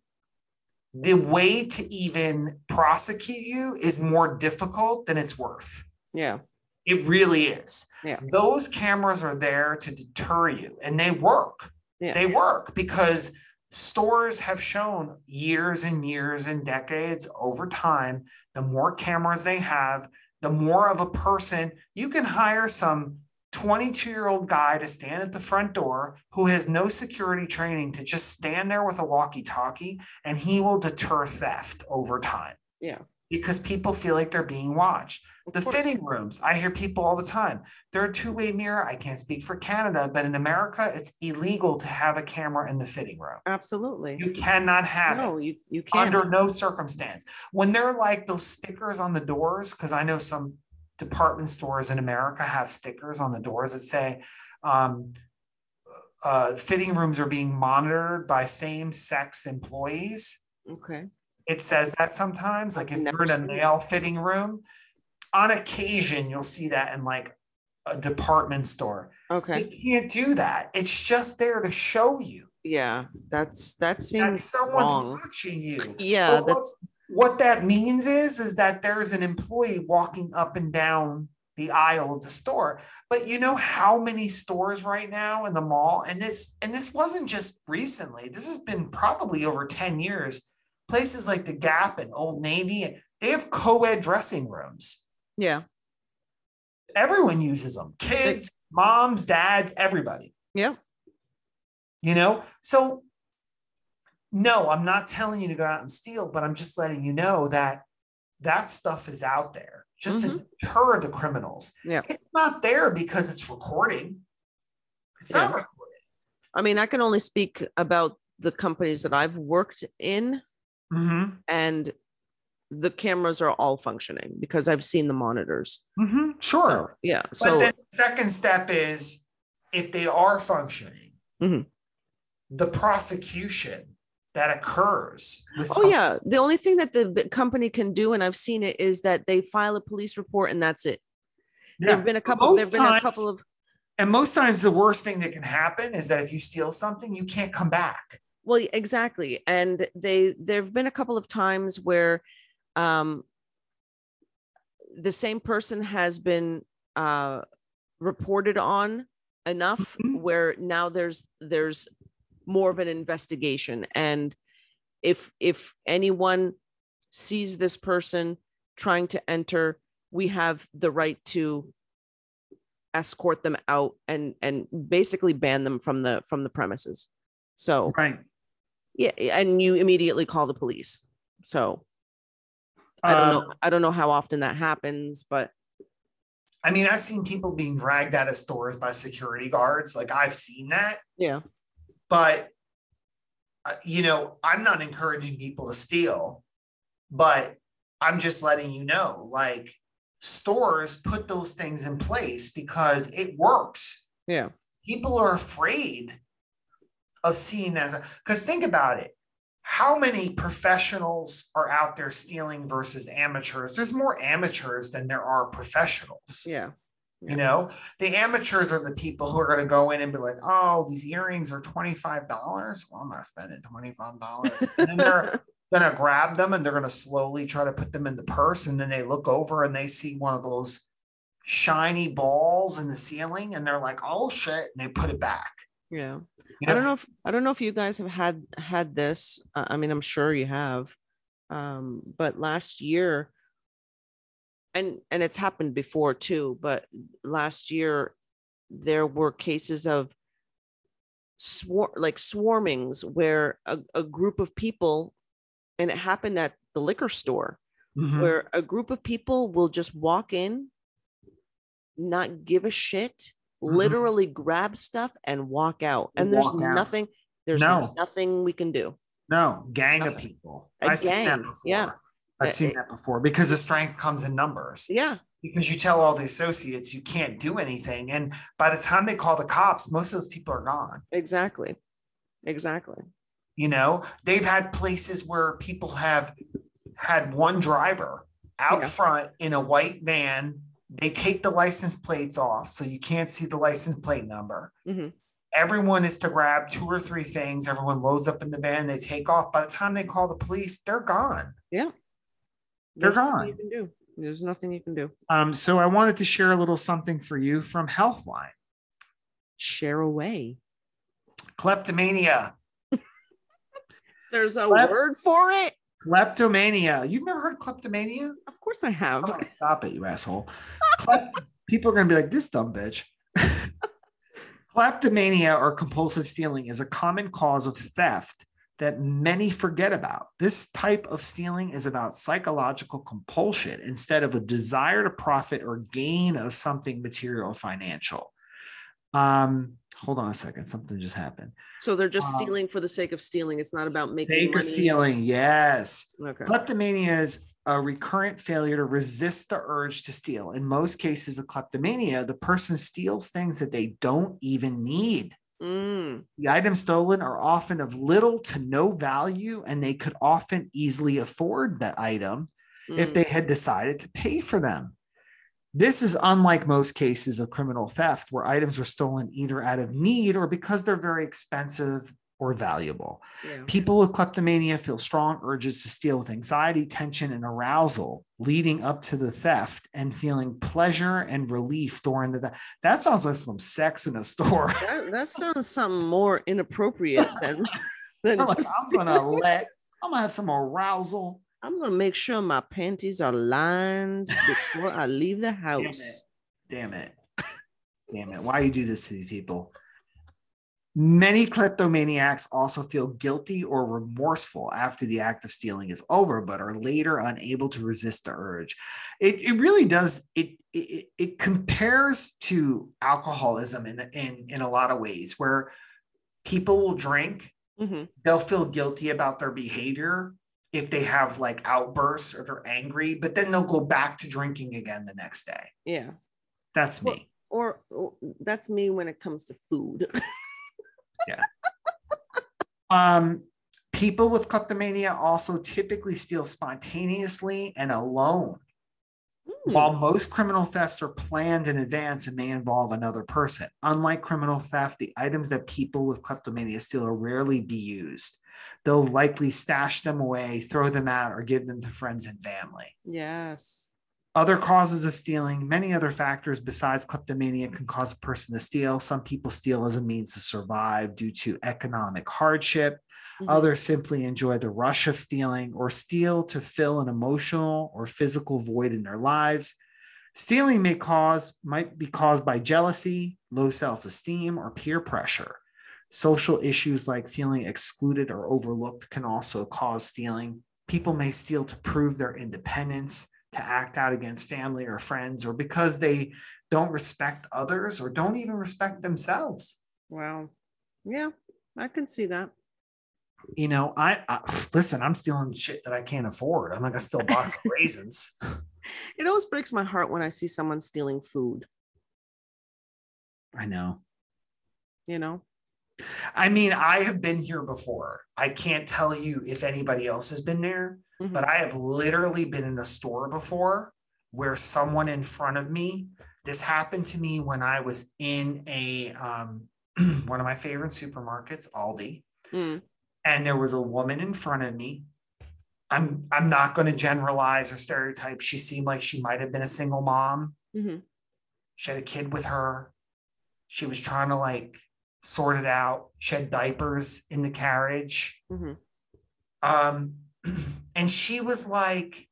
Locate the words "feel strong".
374.77-375.39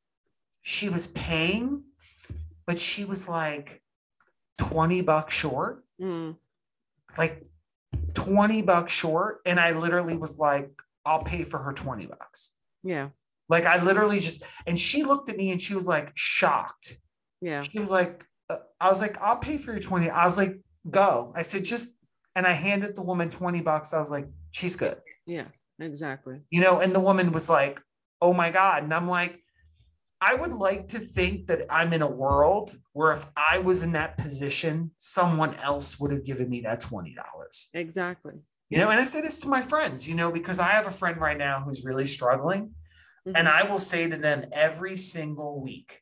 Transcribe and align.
she 0.61 0.89
was 0.89 1.07
paying, 1.07 1.83
but 2.65 2.77
she 2.79 3.05
was 3.05 3.27
like 3.29 3.81
20 4.57 5.01
bucks 5.01 5.33
short. 5.35 5.83
Mm, 6.01 6.35
like 7.17 7.45
20 8.13 8.61
bucks 8.63 8.93
short. 8.93 9.39
And 9.45 9.59
I 9.59 9.71
literally 9.71 10.15
was 10.17 10.37
like, 10.37 10.69
I'll 11.05 11.23
pay 11.23 11.43
for 11.43 11.57
her 11.59 11.73
20 11.73 12.05
bucks. 12.07 12.55
yeah, 12.83 13.09
Like 13.49 13.65
I 13.65 13.81
literally 13.83 14.19
just, 14.19 14.43
and 14.65 14.77
she 14.79 15.03
looked 15.03 15.29
at 15.29 15.37
me 15.37 15.51
and 15.51 15.61
she 15.61 15.73
was 15.73 15.87
like 15.87 16.11
shocked. 16.15 16.97
yeah, 17.41 17.61
She 17.61 17.79
was 17.79 17.89
like, 17.89 18.25
uh, 18.49 18.57
I 18.81 18.89
was 18.89 18.99
like, 19.01 19.17
I'll 19.21 19.37
pay 19.37 19.57
for 19.57 19.71
your 19.71 19.79
20. 19.81 20.09
I 20.09 20.25
was 20.25 20.37
like, 20.37 20.59
go. 20.89 21.31
I 21.35 21.41
said, 21.43 21.63
just, 21.63 21.93
and 22.35 22.45
I 22.45 22.51
handed 22.51 22.95
the 22.95 23.03
woman 23.03 23.29
20 23.29 23.61
bucks. 23.61 23.93
I 23.93 23.99
was 23.99 24.11
like, 24.11 24.27
she's 24.51 24.75
good. 24.75 24.97
yeah, 25.25 25.45
exactly. 25.79 26.41
You 26.51 26.61
know, 26.61 26.79
and 26.79 26.93
the 26.93 26.99
woman 26.99 27.31
was 27.31 27.49
like, 27.49 27.81
oh 28.21 28.33
my 28.33 28.49
God. 28.51 28.83
And 28.83 28.93
I'm 28.93 29.07
like, 29.07 29.43
I 30.19 30.33
would 30.33 30.53
like 30.53 30.87
to 30.89 30.99
think 30.99 31.47
that 31.47 31.61
I'm 31.69 31.93
in 31.93 32.01
a 32.01 32.09
world 32.09 32.75
where 32.93 33.13
if 33.13 33.25
I 33.35 33.59
was 33.59 33.83
in 33.83 33.91
that 33.91 34.17
position, 34.17 34.91
someone 34.97 35.55
else 35.55 35.99
would 35.99 36.11
have 36.11 36.25
given 36.25 36.49
me 36.49 36.61
that 36.61 36.81
$20. 36.81 37.13
Exactly. 37.73 38.33
You 38.69 38.79
know, 38.79 38.89
and 38.89 38.99
I 38.99 39.03
say 39.03 39.21
this 39.21 39.39
to 39.41 39.47
my 39.47 39.61
friends, 39.61 40.09
you 40.09 40.15
know, 40.15 40.31
because 40.31 40.59
I 40.59 40.69
have 40.69 40.87
a 40.87 40.91
friend 40.91 41.21
right 41.21 41.37
now 41.37 41.61
who's 41.61 41.85
really 41.85 42.07
struggling. 42.07 42.73
And 43.25 43.47
Mhm. 43.47 43.51
I 43.51 43.63
will 43.63 43.79
say 43.79 44.09
to 44.09 44.17
them 44.17 44.45
every 44.53 44.97
single 44.97 45.61
week 45.61 46.01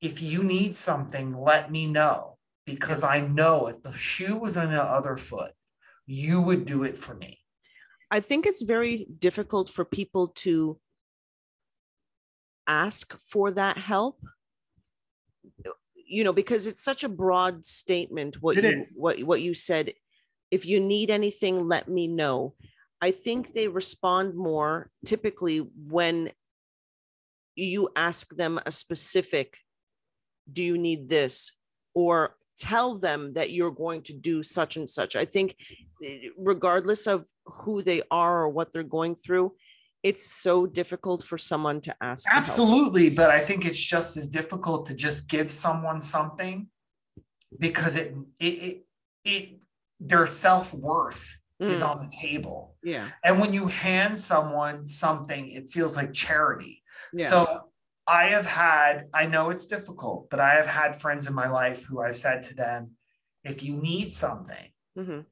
if 0.00 0.22
you 0.22 0.42
need 0.42 0.74
something, 0.74 1.40
let 1.40 1.70
me 1.70 1.86
know 1.86 2.38
because 2.66 3.02
I 3.02 3.20
know 3.20 3.68
if 3.68 3.82
the 3.82 3.92
shoe 3.92 4.36
was 4.36 4.56
on 4.56 4.70
the 4.70 4.82
other 4.82 5.16
foot, 5.16 5.52
you 6.06 6.42
would 6.42 6.66
do 6.66 6.84
it 6.84 6.96
for 6.96 7.14
me. 7.14 7.38
I 8.10 8.20
think 8.20 8.46
it's 8.46 8.62
very 8.62 9.06
difficult 9.18 9.70
for 9.70 9.84
people 9.84 10.28
to 10.44 10.78
ask 12.66 13.18
for 13.20 13.50
that 13.52 13.78
help. 13.78 14.20
You 15.94 16.22
know, 16.24 16.32
because 16.32 16.66
it's 16.66 16.82
such 16.82 17.02
a 17.04 17.08
broad 17.08 17.64
statement. 17.64 18.40
What 18.40 18.56
It 18.56 18.64
you 18.64 18.80
is. 18.80 18.94
what 18.96 19.20
what 19.22 19.42
you 19.42 19.54
said. 19.54 19.92
If 20.50 20.64
you 20.64 20.78
need 20.78 21.10
anything, 21.10 21.66
let 21.66 21.88
me 21.88 22.06
know. 22.06 22.54
I 23.00 23.10
think 23.10 23.52
they 23.52 23.66
respond 23.68 24.34
more 24.36 24.90
typically 25.04 25.58
when 25.58 26.30
you 27.56 27.88
ask 27.96 28.34
them 28.36 28.60
a 28.64 28.70
specific. 28.72 29.58
Do 30.50 30.62
you 30.62 30.78
need 30.78 31.08
this? 31.08 31.52
Or 31.94 32.36
tell 32.56 32.96
them 32.98 33.34
that 33.34 33.50
you're 33.50 33.72
going 33.72 34.02
to 34.02 34.14
do 34.14 34.42
such 34.42 34.76
and 34.76 34.88
such. 34.88 35.16
I 35.16 35.24
think, 35.24 35.56
eh, 36.04 36.28
regardless 36.38 37.06
of 37.06 37.26
who 37.44 37.82
they 37.82 38.02
are 38.10 38.42
or 38.42 38.48
what 38.48 38.72
they're 38.72 38.82
going 38.82 39.16
through, 39.16 39.54
it's 40.08 40.24
so 40.44 40.54
difficult 40.80 41.20
for 41.30 41.38
someone 41.50 41.78
to 41.88 41.92
ask. 42.10 42.22
Absolutely, 42.40 43.06
but 43.20 43.28
I 43.38 43.40
think 43.46 43.60
it's 43.68 43.84
just 43.94 44.16
as 44.20 44.26
difficult 44.40 44.80
to 44.88 44.94
just 45.06 45.20
give 45.34 45.48
someone 45.50 45.98
something 46.16 46.56
because 47.66 47.96
it 48.02 48.08
it 48.46 48.54
it, 48.68 48.76
it 49.24 49.44
their 50.10 50.26
self-worth 50.44 51.22
is 51.72 51.82
Mm, 51.82 51.88
on 51.90 51.96
the 52.04 52.10
table. 52.26 52.60
yeah. 52.94 53.06
And 53.24 53.40
when 53.40 53.52
you 53.58 53.66
hand 53.86 54.12
someone 54.32 54.84
something, 54.84 55.42
it 55.58 55.64
feels 55.74 55.96
like 55.96 56.12
charity. 56.26 56.74
Yeah. 57.14 57.24
So 57.30 57.38
I 58.06 58.24
have 58.36 58.46
had, 58.64 58.94
I 59.20 59.24
know 59.32 59.44
it's 59.52 59.66
difficult, 59.76 60.20
but 60.30 60.38
I 60.38 60.52
have 60.60 60.70
had 60.80 60.90
friends 61.02 61.26
in 61.30 61.34
my 61.42 61.48
life 61.62 61.80
who 61.88 61.96
I 62.08 62.12
said 62.12 62.38
to 62.48 62.54
them, 62.64 62.80
if 63.42 63.56
you 63.66 63.72
need 63.90 64.08
something, 64.24 64.66
Mhm. 65.02 65.24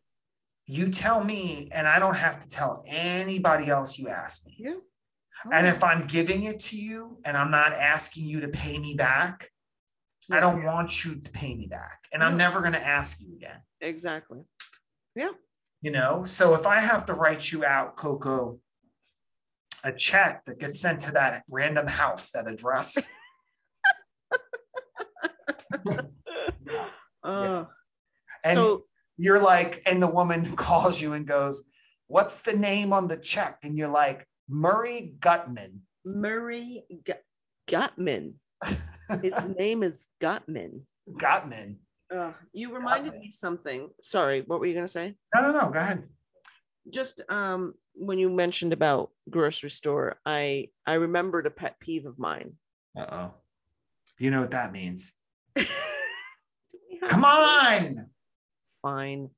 You 0.67 0.89
tell 0.91 1.23
me, 1.23 1.69
and 1.73 1.87
I 1.87 1.99
don't 1.99 2.17
have 2.17 2.39
to 2.41 2.49
tell 2.49 2.83
anybody 2.87 3.69
else 3.69 3.99
you 3.99 4.09
ask 4.09 4.47
me. 4.47 4.57
Yeah. 4.59 4.75
And 5.53 5.67
if 5.67 5.85
I'm 5.85 6.07
giving 6.07 6.45
it 6.45 6.59
to 6.61 6.77
you 6.79 7.19
and 7.27 7.37
I'm 7.37 7.51
not 7.51 7.75
asking 7.75 8.25
you 8.27 8.41
to 8.41 8.49
pay 8.49 8.79
me 8.79 8.95
back, 8.95 9.51
I 10.33 10.41
don't 10.41 10.65
want 10.65 11.05
you 11.05 11.21
to 11.21 11.31
pay 11.33 11.55
me 11.55 11.67
back. 11.67 11.99
And 12.15 12.23
I'm 12.25 12.39
never 12.39 12.61
going 12.61 12.73
to 12.73 12.87
ask 12.87 13.21
you 13.21 13.35
again. 13.37 13.61
exactly. 13.83 14.41
Yeah. 15.15 15.33
You 15.83 15.91
know, 15.91 16.25
so 16.25 16.55
if 16.55 16.67
I 16.67 16.81
have 16.81 17.05
to 17.07 17.12
write 17.15 17.53
you 17.53 17.62
out, 17.62 17.97
Coco, 17.97 18.59
a 19.85 19.93
check 19.93 20.47
that 20.47 20.59
gets 20.59 20.81
sent 20.81 21.01
to 21.01 21.12
that 21.12 21.43
random 21.51 21.87
house, 21.89 22.31
that 22.31 22.49
address, 22.49 22.97
Uh, 27.23 27.65
And- 28.45 28.55
so 28.55 28.85
you're 29.17 29.41
like, 29.43 29.81
and 29.87 30.01
the 30.03 30.07
woman 30.09 30.45
calls 30.57 31.01
you 31.01 31.12
and 31.12 31.27
goes, 31.27 31.62
What's 32.07 32.43
the 32.43 32.57
name 32.57 32.93
on 32.93 33.09
the 33.09 33.17
check? 33.17 33.59
And 33.62 33.79
you're 33.79 33.89
like, 33.89 34.27
Murray 34.49 35.15
Gutman. 35.21 35.83
Murray 36.05 36.85
Gu- 37.05 37.15
Gutman. 37.67 38.35
His 39.23 39.49
name 39.59 39.83
is 39.83 40.09
Gutman. 40.21 40.83
Gutman. 41.19 41.79
Uh, 42.15 42.33
you 42.53 42.75
reminded 42.75 43.12
Gutman. 43.12 43.21
me 43.21 43.33
something. 43.33 43.89
Sorry, 44.03 44.43
what 44.47 44.61
were 44.61 44.67
you 44.67 44.75
gonna 44.75 44.87
say? 44.87 45.15
No, 45.35 45.41
no, 45.41 45.53
no. 45.53 45.71
Go 45.71 45.79
ahead. 45.79 46.05
Just 46.91 47.23
um, 47.31 47.75
when 47.95 48.19
you 48.19 48.29
mentioned 48.29 48.75
about 48.75 49.11
grocery 49.31 49.71
store, 49.71 50.17
I 50.27 50.69
I 50.87 50.95
remembered 50.95 51.47
a 51.47 51.51
pet 51.51 51.81
peeve 51.81 52.05
of 52.05 52.19
mine. 52.19 52.53
Uh 52.97 53.07
oh. 53.11 53.35
You 54.21 54.31
know 54.31 54.43
what 54.43 54.51
that 54.51 54.73
means. 54.73 55.15
Do 55.57 55.65
we 56.91 56.99
have 57.01 57.11
Come 57.11 57.25
on. 57.25 58.11
Fine. 58.85 59.30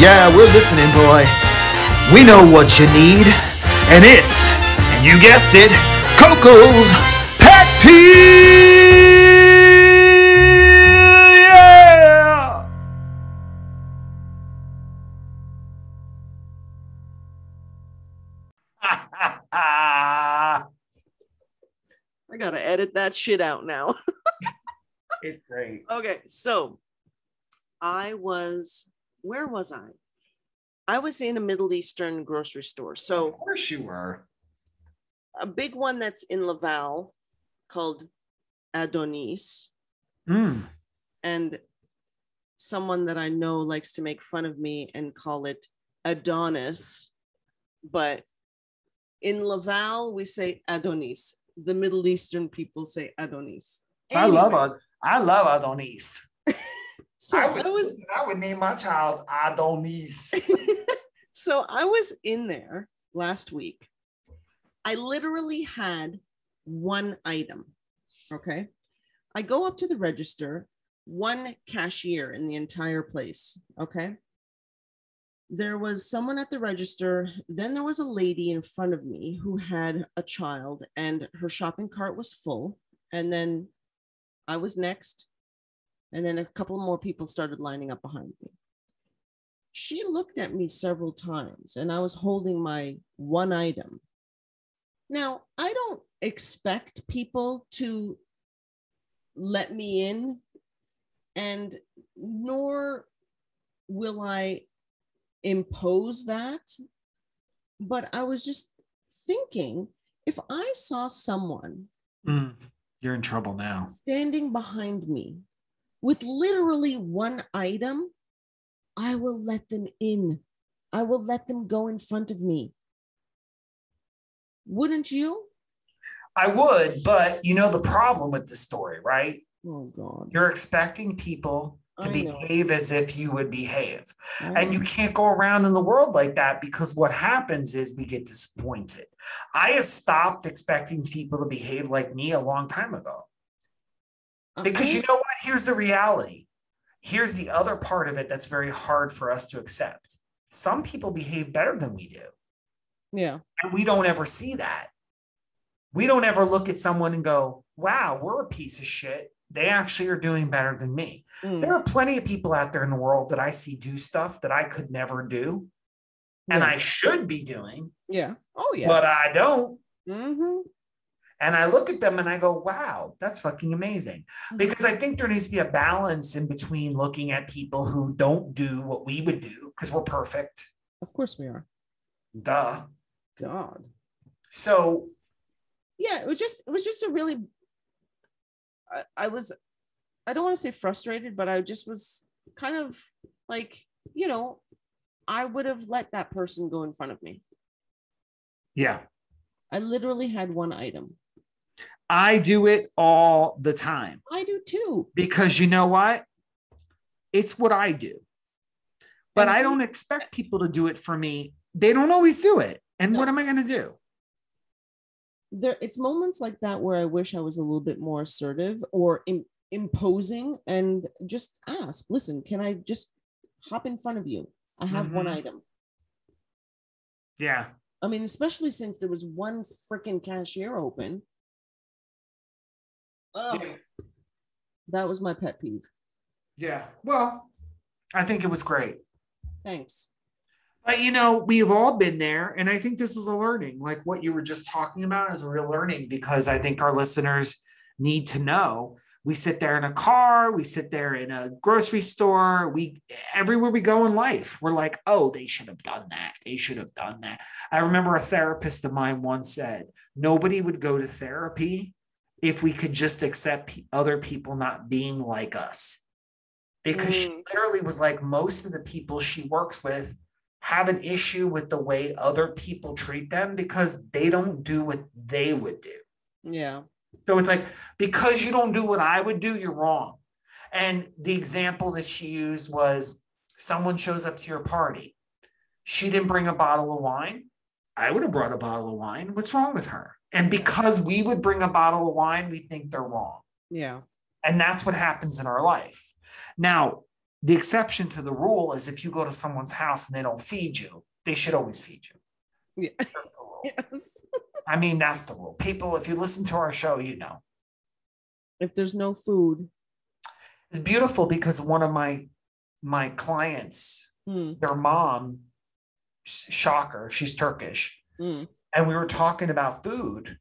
Yeah, 0.00 0.34
we're 0.34 0.50
listening, 0.54 0.90
boy. 0.92 1.26
We 2.14 2.24
know 2.24 2.50
what 2.50 2.78
you 2.78 2.86
need, 2.86 3.26
and 3.92 4.02
it's, 4.02 4.42
and 4.94 5.04
you 5.04 5.20
guessed 5.20 5.50
it, 5.52 5.70
Coco's 6.16 6.90
Pet 7.36 7.68
Peeve! 7.82 9.12
Yeah! 11.52 12.66
I 19.52 20.66
gotta 22.38 22.66
edit 22.66 22.94
that 22.94 23.14
shit 23.14 23.42
out 23.42 23.66
now. 23.66 23.96
it's 25.22 25.38
great. 25.48 25.84
okay, 25.90 26.18
so 26.26 26.78
I 27.80 28.14
was 28.14 28.90
where 29.22 29.46
was 29.46 29.72
I? 29.72 29.88
I 30.88 30.98
was 30.98 31.20
in 31.20 31.36
a 31.36 31.40
Middle 31.40 31.72
Eastern 31.72 32.24
grocery 32.24 32.62
store. 32.62 32.96
So 32.96 33.24
of 33.24 33.32
course 33.38 33.70
you 33.70 33.82
were. 33.82 34.26
a 35.40 35.46
big 35.46 35.74
one 35.74 35.98
that's 35.98 36.24
in 36.24 36.46
Laval 36.46 37.14
called 37.70 38.08
Adonis. 38.74 39.70
Mm. 40.28 40.62
and 41.24 41.58
someone 42.56 43.06
that 43.06 43.18
I 43.18 43.28
know 43.28 43.58
likes 43.60 43.94
to 43.94 44.02
make 44.02 44.22
fun 44.22 44.46
of 44.46 44.56
me 44.56 44.88
and 44.94 45.12
call 45.12 45.46
it 45.46 45.66
Adonis. 46.04 47.10
But 47.82 48.22
in 49.20 49.44
Laval, 49.44 50.12
we 50.12 50.24
say 50.24 50.62
Adonis. 50.68 51.38
The 51.56 51.74
Middle 51.74 52.06
Eastern 52.06 52.48
people 52.48 52.86
say 52.86 53.12
Adonis. 53.18 53.82
I 54.14 54.26
love 54.26 54.52
Anyway, 54.52 54.78
I 55.02 55.18
love 55.18 55.60
Adonis. 55.60 56.26
So 57.24 57.38
I 57.38 57.44
I, 57.44 57.52
would, 57.52 57.64
was 57.66 58.02
I 58.16 58.26
would 58.26 58.38
name 58.38 58.58
my 58.58 58.74
child 58.74 59.20
Adonis. 59.28 60.34
so 61.32 61.64
I 61.68 61.84
was 61.84 62.18
in 62.24 62.48
there 62.48 62.88
last 63.14 63.52
week. 63.52 63.86
I 64.84 64.96
literally 64.96 65.62
had 65.62 66.18
one 66.64 67.16
item. 67.24 67.66
Okay. 68.32 68.70
I 69.36 69.42
go 69.42 69.68
up 69.68 69.78
to 69.78 69.86
the 69.86 69.96
register, 69.96 70.66
one 71.04 71.54
cashier 71.68 72.32
in 72.32 72.48
the 72.48 72.56
entire 72.56 73.02
place. 73.02 73.56
Okay. 73.80 74.16
There 75.48 75.78
was 75.78 76.10
someone 76.10 76.40
at 76.40 76.50
the 76.50 76.58
register. 76.58 77.30
Then 77.48 77.72
there 77.72 77.84
was 77.84 78.00
a 78.00 78.04
lady 78.04 78.50
in 78.50 78.62
front 78.62 78.94
of 78.94 79.06
me 79.06 79.38
who 79.40 79.58
had 79.58 80.06
a 80.16 80.24
child, 80.24 80.86
and 80.96 81.28
her 81.34 81.48
shopping 81.48 81.88
cart 81.88 82.16
was 82.16 82.32
full. 82.32 82.78
And 83.12 83.32
then 83.32 83.68
I 84.48 84.56
was 84.56 84.76
next. 84.76 85.26
And 86.12 86.26
then 86.26 86.38
a 86.38 86.44
couple 86.44 86.78
more 86.78 86.98
people 86.98 87.26
started 87.26 87.58
lining 87.60 87.90
up 87.90 88.02
behind 88.02 88.32
me 88.42 88.50
she 89.72 90.04
looked 90.04 90.38
at 90.38 90.54
me 90.54 90.68
several 90.68 91.12
times 91.12 91.76
and 91.76 91.90
I 91.90 91.98
was 91.98 92.14
holding 92.14 92.60
my 92.60 92.98
one 93.16 93.52
item. 93.52 94.00
Now, 95.08 95.42
I 95.58 95.72
don't 95.72 96.02
expect 96.20 97.06
people 97.08 97.66
to 97.72 98.18
let 99.34 99.72
me 99.72 100.08
in, 100.08 100.38
and 101.36 101.78
nor 102.16 103.06
will 103.88 104.22
I 104.22 104.62
impose 105.42 106.26
that. 106.26 106.60
But 107.80 108.14
I 108.14 108.22
was 108.22 108.44
just 108.44 108.70
thinking 109.26 109.88
if 110.26 110.38
I 110.48 110.70
saw 110.74 111.08
someone 111.08 111.88
Mm, 112.26 112.54
you're 113.02 113.14
in 113.14 113.22
trouble 113.22 113.54
now. 113.54 113.86
standing 113.86 114.52
behind 114.52 115.08
me 115.08 115.38
with 116.00 116.22
literally 116.22 116.96
one 116.96 117.42
item, 117.52 118.10
I 118.96 119.16
will 119.16 119.42
let 119.42 119.68
them 119.68 119.88
in. 120.00 120.40
I 120.92 121.02
will 121.02 121.22
let 121.22 121.48
them 121.48 121.66
go 121.66 121.88
in 121.88 121.98
front 121.98 122.30
of 122.30 122.40
me. 122.40 122.72
Wouldn't 124.66 125.10
you? 125.10 125.44
I 126.36 126.48
would, 126.48 127.02
but 127.04 127.44
you 127.44 127.54
know 127.54 127.70
the 127.70 127.80
problem 127.80 128.30
with 128.30 128.46
the 128.46 128.54
story, 128.54 128.98
right? 129.04 129.40
Oh 129.66 129.92
God. 129.96 130.30
You're 130.32 130.50
expecting 130.50 131.16
people 131.16 131.78
to 132.04 132.10
I 132.10 132.12
know. 132.12 132.32
behave 132.32 132.70
as 132.70 132.90
if 132.92 133.16
you 133.16 133.32
would 133.32 133.50
behave. 133.50 134.04
And 134.40 134.72
you 134.72 134.80
can't 134.80 135.14
go 135.14 135.26
around 135.26 135.64
in 135.64 135.72
the 135.72 135.82
world 135.82 136.14
like 136.14 136.34
that 136.36 136.60
because 136.60 136.94
what 136.94 137.12
happens 137.12 137.74
is 137.74 137.94
we 137.96 138.04
get 138.04 138.24
disappointed. 138.26 139.06
I 139.54 139.70
have 139.72 139.86
stopped 139.86 140.46
expecting 140.46 141.02
people 141.02 141.38
to 141.38 141.46
behave 141.46 141.88
like 141.88 142.14
me 142.14 142.32
a 142.32 142.40
long 142.40 142.68
time 142.68 142.94
ago. 142.94 143.22
Because 144.62 144.94
you 144.94 145.02
know 145.08 145.14
what? 145.14 145.24
Here's 145.42 145.64
the 145.64 145.74
reality. 145.74 146.46
Here's 147.00 147.34
the 147.34 147.50
other 147.50 147.76
part 147.76 148.08
of 148.08 148.16
it 148.18 148.28
that's 148.28 148.46
very 148.46 148.70
hard 148.70 149.10
for 149.12 149.30
us 149.30 149.48
to 149.48 149.58
accept. 149.58 150.18
Some 150.50 150.82
people 150.82 151.10
behave 151.10 151.52
better 151.52 151.76
than 151.78 151.94
we 151.94 152.08
do. 152.08 152.22
yeah. 153.12 153.38
And 153.62 153.72
we 153.72 153.84
don't 153.84 154.06
ever 154.06 154.24
see 154.24 154.56
that. 154.56 154.88
We 155.94 156.06
don't 156.06 156.24
ever 156.24 156.44
look 156.44 156.68
at 156.68 156.76
someone 156.76 157.14
and 157.14 157.24
go, 157.24 157.64
wow, 157.76 158.18
we're 158.22 158.42
a 158.42 158.46
piece 158.46 158.78
of 158.78 158.84
shit. 158.86 159.32
They 159.52 159.66
actually 159.66 160.08
are 160.08 160.16
doing 160.18 160.50
better 160.50 160.76
than 160.76 160.94
me. 160.94 161.24
Mm, 161.44 161.60
There 161.60 161.74
are 161.74 161.82
plenty 161.82 162.16
of 162.18 162.24
people 162.24 162.52
out 162.54 162.72
there 162.72 162.84
in 162.84 162.90
the 162.90 162.96
world 162.96 163.28
that 163.30 163.38
I 163.38 163.50
see 163.50 163.76
do 163.76 163.96
stuff 163.96 164.40
that 164.40 164.50
I 164.52 164.64
could 164.64 164.90
never 164.90 165.22
do 165.26 165.68
and 166.50 166.64
I 166.64 166.76
should 166.78 167.28
be 167.28 167.42
doing, 167.44 167.92
yeah. 168.08 168.34
Oh 168.56 168.72
yeah. 168.74 168.88
but 168.88 169.04
I 169.04 169.30
don't. 169.32 169.78
Mhm. 170.08 170.62
And 171.40 171.56
I 171.56 171.66
look 171.66 171.90
at 171.90 172.00
them 172.00 172.18
and 172.18 172.28
I 172.28 172.38
go, 172.38 172.52
wow, 172.58 173.14
that's 173.20 173.40
fucking 173.40 173.72
amazing. 173.72 174.24
Mhm. 174.52 174.58
Because 174.58 174.84
I 174.84 174.96
think 174.96 175.18
there 175.18 175.28
needs 175.28 175.46
to 175.46 175.50
be 175.52 175.58
a 175.58 175.64
balance 175.64 176.36
in 176.36 176.46
between 176.46 176.96
looking 176.96 177.30
at 177.32 177.48
people 177.50 177.84
who 177.86 178.14
don't 178.14 178.54
do 178.54 178.80
what 178.82 179.04
we 179.06 179.20
would 179.22 179.40
do 179.40 179.72
because 179.74 179.92
we're 179.92 180.02
perfect. 180.02 180.70
Of 181.00 181.12
course 181.12 181.38
we 181.38 181.46
are. 181.46 181.66
Duh. 182.40 182.86
God. 183.38 183.84
So, 184.50 185.08
yeah 185.98 186.20
it 186.22 186.26
was 186.26 186.38
just 186.38 186.62
it 186.66 186.70
was 186.70 186.84
just 186.84 187.02
a 187.04 187.10
really 187.10 187.36
I, 188.92 189.02
I 189.16 189.28
was 189.28 189.52
i 190.26 190.32
don't 190.32 190.44
want 190.44 190.56
to 190.56 190.62
say 190.62 190.70
frustrated 190.70 191.36
but 191.36 191.48
i 191.48 191.60
just 191.60 191.88
was 191.88 192.24
kind 192.56 192.76
of 192.76 192.96
like 193.48 193.76
you 194.14 194.28
know 194.28 194.60
i 195.26 195.44
would 195.44 195.66
have 195.66 195.88
let 195.88 196.12
that 196.12 196.30
person 196.30 196.68
go 196.68 196.82
in 196.82 196.92
front 196.92 197.12
of 197.12 197.22
me 197.22 197.42
yeah. 198.74 199.00
i 199.70 199.78
literally 199.78 200.28
had 200.28 200.50
one 200.50 200.72
item 200.72 201.16
I 202.10 202.38
do 202.38 202.66
it 202.66 202.90
all 202.94 203.56
the 203.58 203.72
time 203.72 204.20
I 204.30 204.44
do 204.44 204.60
too. 204.66 205.08
because 205.14 205.58
you 205.58 205.66
know 205.66 205.86
what? 205.86 206.24
It's 207.32 207.58
what 207.58 207.72
I 207.72 207.92
do. 207.92 208.20
But 209.34 209.48
And 209.48 209.56
I 209.56 209.62
don't 209.62 209.80
expect 209.80 210.34
people 210.34 210.58
to 210.58 210.68
do 210.68 210.88
it 210.88 210.98
for 210.98 211.16
me. 211.16 211.54
They 211.74 211.94
don't 211.94 212.10
always 212.10 212.42
do 212.42 212.60
it. 212.60 212.82
And 212.98 213.12
No. 213.12 213.18
what 213.18 213.28
am 213.28 213.38
I 213.38 213.44
going 213.44 213.56
to 213.56 213.64
do? 213.64 213.94
There, 215.54 215.76
it's 215.82 215.98
moments 215.98 216.40
like 216.40 216.58
that 216.60 216.80
where 216.80 216.96
I 216.96 217.04
wish 217.04 217.34
I 217.34 217.40
was 217.40 217.58
a 217.58 217.62
little 217.62 217.80
bit 217.82 218.00
more 218.00 218.22
assertive 218.22 218.82
or 218.90 219.22
im- 219.26 219.44
imposing 219.70 220.58
and 220.66 221.06
just 221.26 221.58
ask, 221.68 222.06
listen, 222.08 222.42
can 222.42 222.60
I 222.60 222.72
just 222.74 223.12
hop 223.66 223.84
in 223.86 223.98
front 223.98 224.16
of 224.18 224.26
you? 224.26 224.48
I 224.78 224.86
have 224.86 225.12
one 225.12 225.26
Mhm. 225.26 225.32
item. 225.36 225.62
Yeah. 227.38 227.70
I 228.00 228.08
mean, 228.08 228.22
especially 228.22 228.70
since 228.70 228.98
there 228.98 229.08
was 229.10 229.24
one 229.24 229.62
freaking 229.62 230.22
cashier 230.24 230.76
open. 230.76 231.22
Oh, 233.34 233.54
Yeah. 233.62 233.76
that 234.88 235.08
was 235.08 235.20
my 235.20 235.34
pet 235.34 235.60
peeve. 235.60 235.88
Yeah. 236.56 236.88
Well, 237.04 237.50
I 238.14 238.24
think 238.24 238.44
it 238.44 238.48
was 238.50 238.62
great. 238.62 239.02
Thanks. 239.64 240.11
But 240.84 241.00
you 241.00 241.12
know, 241.12 241.38
we've 241.38 241.70
all 241.70 241.96
been 241.96 242.18
there, 242.18 242.54
and 242.58 242.68
I 242.68 242.78
think 242.78 242.98
this 242.98 243.16
is 243.16 243.26
a 243.28 243.36
learning. 243.36 243.78
Like 243.78 244.00
what 244.04 244.22
you 244.22 244.32
were 244.32 244.42
just 244.42 244.68
talking 244.68 245.04
about 245.04 245.34
is 245.34 245.42
a 245.42 245.48
real 245.48 245.70
learning 245.70 246.08
because 246.08 246.48
I 246.48 246.58
think 246.58 246.82
our 246.82 246.94
listeners 246.94 247.62
need 247.98 248.26
to 248.28 248.38
know. 248.38 248.96
We 249.24 249.36
sit 249.36 249.60
there 249.60 249.78
in 249.78 249.84
a 249.84 249.92
car, 249.92 250.50
we 250.50 250.64
sit 250.64 250.90
there 250.90 251.14
in 251.14 251.30
a 251.30 251.50
grocery 251.60 252.02
store, 252.02 252.68
we 252.70 253.00
everywhere 253.32 253.70
we 253.70 253.80
go 253.80 254.04
in 254.06 254.16
life, 254.16 254.60
we're 254.60 254.72
like, 254.72 254.98
oh, 255.06 255.30
they 255.30 255.46
should 255.46 255.68
have 255.68 255.78
done 255.84 256.06
that. 256.10 256.34
They 256.44 256.56
should 256.56 256.78
have 256.78 256.92
done 256.96 257.20
that. 257.20 257.40
I 257.70 257.78
remember 257.78 258.16
a 258.16 258.18
therapist 258.18 258.84
of 258.84 258.92
mine 258.92 259.22
once 259.22 259.54
said, 259.54 259.86
nobody 260.16 260.60
would 260.60 260.80
go 260.80 260.98
to 260.98 261.06
therapy 261.06 261.94
if 262.42 262.64
we 262.64 262.72
could 262.72 262.92
just 262.92 263.22
accept 263.22 263.78
other 263.92 264.18
people 264.18 264.56
not 264.56 264.88
being 264.88 265.20
like 265.22 265.54
us. 265.54 265.98
Because 266.82 267.14
she 267.14 267.28
Mm. 267.28 267.44
literally 267.48 267.80
was 267.82 268.00
like, 268.00 268.24
most 268.24 268.66
of 268.66 268.72
the 268.72 268.80
people 268.80 269.20
she 269.20 269.42
works 269.42 269.84
with 269.84 270.16
have 270.62 270.88
an 270.88 271.02
issue 271.02 271.48
with 271.48 271.68
the 271.70 271.80
way 271.80 272.14
other 272.16 272.46
people 272.48 272.94
treat 272.94 273.28
them 273.30 273.56
because 273.56 274.00
they 274.12 274.30
don't 274.30 274.62
do 274.62 274.84
what 274.84 275.00
they 275.26 275.52
would 275.52 275.80
do. 275.80 275.90
Yeah. 276.44 276.82
So 277.26 277.36
it's 277.38 277.48
like, 277.48 277.66
because 277.98 278.44
you 278.44 278.52
don't 278.52 278.72
do 278.72 278.84
what 278.84 279.00
I 279.00 279.20
would 279.20 279.40
do, 279.40 279.56
you're 279.56 279.72
wrong. 279.72 280.18
And 280.72 281.08
the 281.20 281.34
example 281.34 281.90
that 281.92 282.04
she 282.04 282.28
used 282.28 282.72
was 282.72 283.20
someone 283.58 283.96
shows 283.96 284.24
up 284.24 284.38
to 284.38 284.48
your 284.48 284.60
party. 284.60 285.16
She 285.82 286.10
didn't 286.10 286.28
bring 286.28 286.46
a 286.46 286.54
bottle 286.54 286.96
of 286.96 287.02
wine. 287.02 287.46
I 287.96 288.12
would 288.12 288.22
have 288.22 288.32
brought 288.32 288.52
a 288.52 288.56
bottle 288.56 288.90
of 288.90 288.94
wine. 288.94 289.34
What's 289.34 289.52
wrong 289.52 289.74
with 289.74 289.88
her? 289.88 290.16
And 290.30 290.48
because 290.48 291.00
we 291.00 291.22
would 291.22 291.42
bring 291.42 291.62
a 291.62 291.68
bottle 291.68 292.08
of 292.08 292.14
wine, 292.14 292.50
we 292.50 292.58
think 292.58 292.90
they're 292.92 293.02
wrong. 293.02 293.40
Yeah. 293.68 294.02
And 294.44 294.60
that's 294.60 294.86
what 294.86 294.94
happens 294.94 295.40
in 295.40 295.46
our 295.48 295.62
life. 295.62 296.14
Now, 296.56 297.02
the 297.42 297.54
exception 297.56 298.08
to 298.10 298.22
the 298.22 298.32
rule 298.32 298.72
is 298.72 298.88
if 298.88 299.04
you 299.04 299.10
go 299.10 299.24
to 299.24 299.32
someone's 299.32 299.72
house 299.72 300.08
and 300.08 300.16
they 300.16 300.22
don't 300.22 300.40
feed 300.40 300.78
you, 300.78 301.02
they 301.24 301.34
should 301.34 301.54
always 301.54 301.78
feed 301.80 302.06
you. 302.06 302.84
Yeah. 302.84 302.90
That's 302.98 303.12
the 303.12 303.18
rule. 303.40 303.60
Yes. 303.64 304.24
I 304.66 304.76
mean, 304.76 304.98
that's 304.98 305.24
the 305.24 305.34
rule. 305.34 305.54
People, 305.54 305.94
if 305.96 306.08
you 306.08 306.16
listen 306.16 306.44
to 306.46 306.56
our 306.56 306.72
show, 306.72 306.98
you 306.98 307.16
know. 307.16 307.42
If 308.58 308.74
there's 308.74 308.94
no 308.94 309.14
food, 309.14 309.68
It's 310.70 310.78
beautiful 310.80 311.26
because 311.26 311.60
one 311.60 311.82
of 311.82 311.92
my 311.92 312.28
my 312.82 313.10
clients, 313.10 314.08
hmm, 314.26 314.54
their 314.60 314.74
mom, 314.74 315.40
shocker, 316.24 317.08
she's 317.12 317.34
Turkish, 317.36 317.96
hmm, 318.18 318.44
and 318.74 318.88
we 318.88 318.94
were 318.94 319.06
talking 319.06 319.50
about 319.50 319.84
food, 319.84 320.38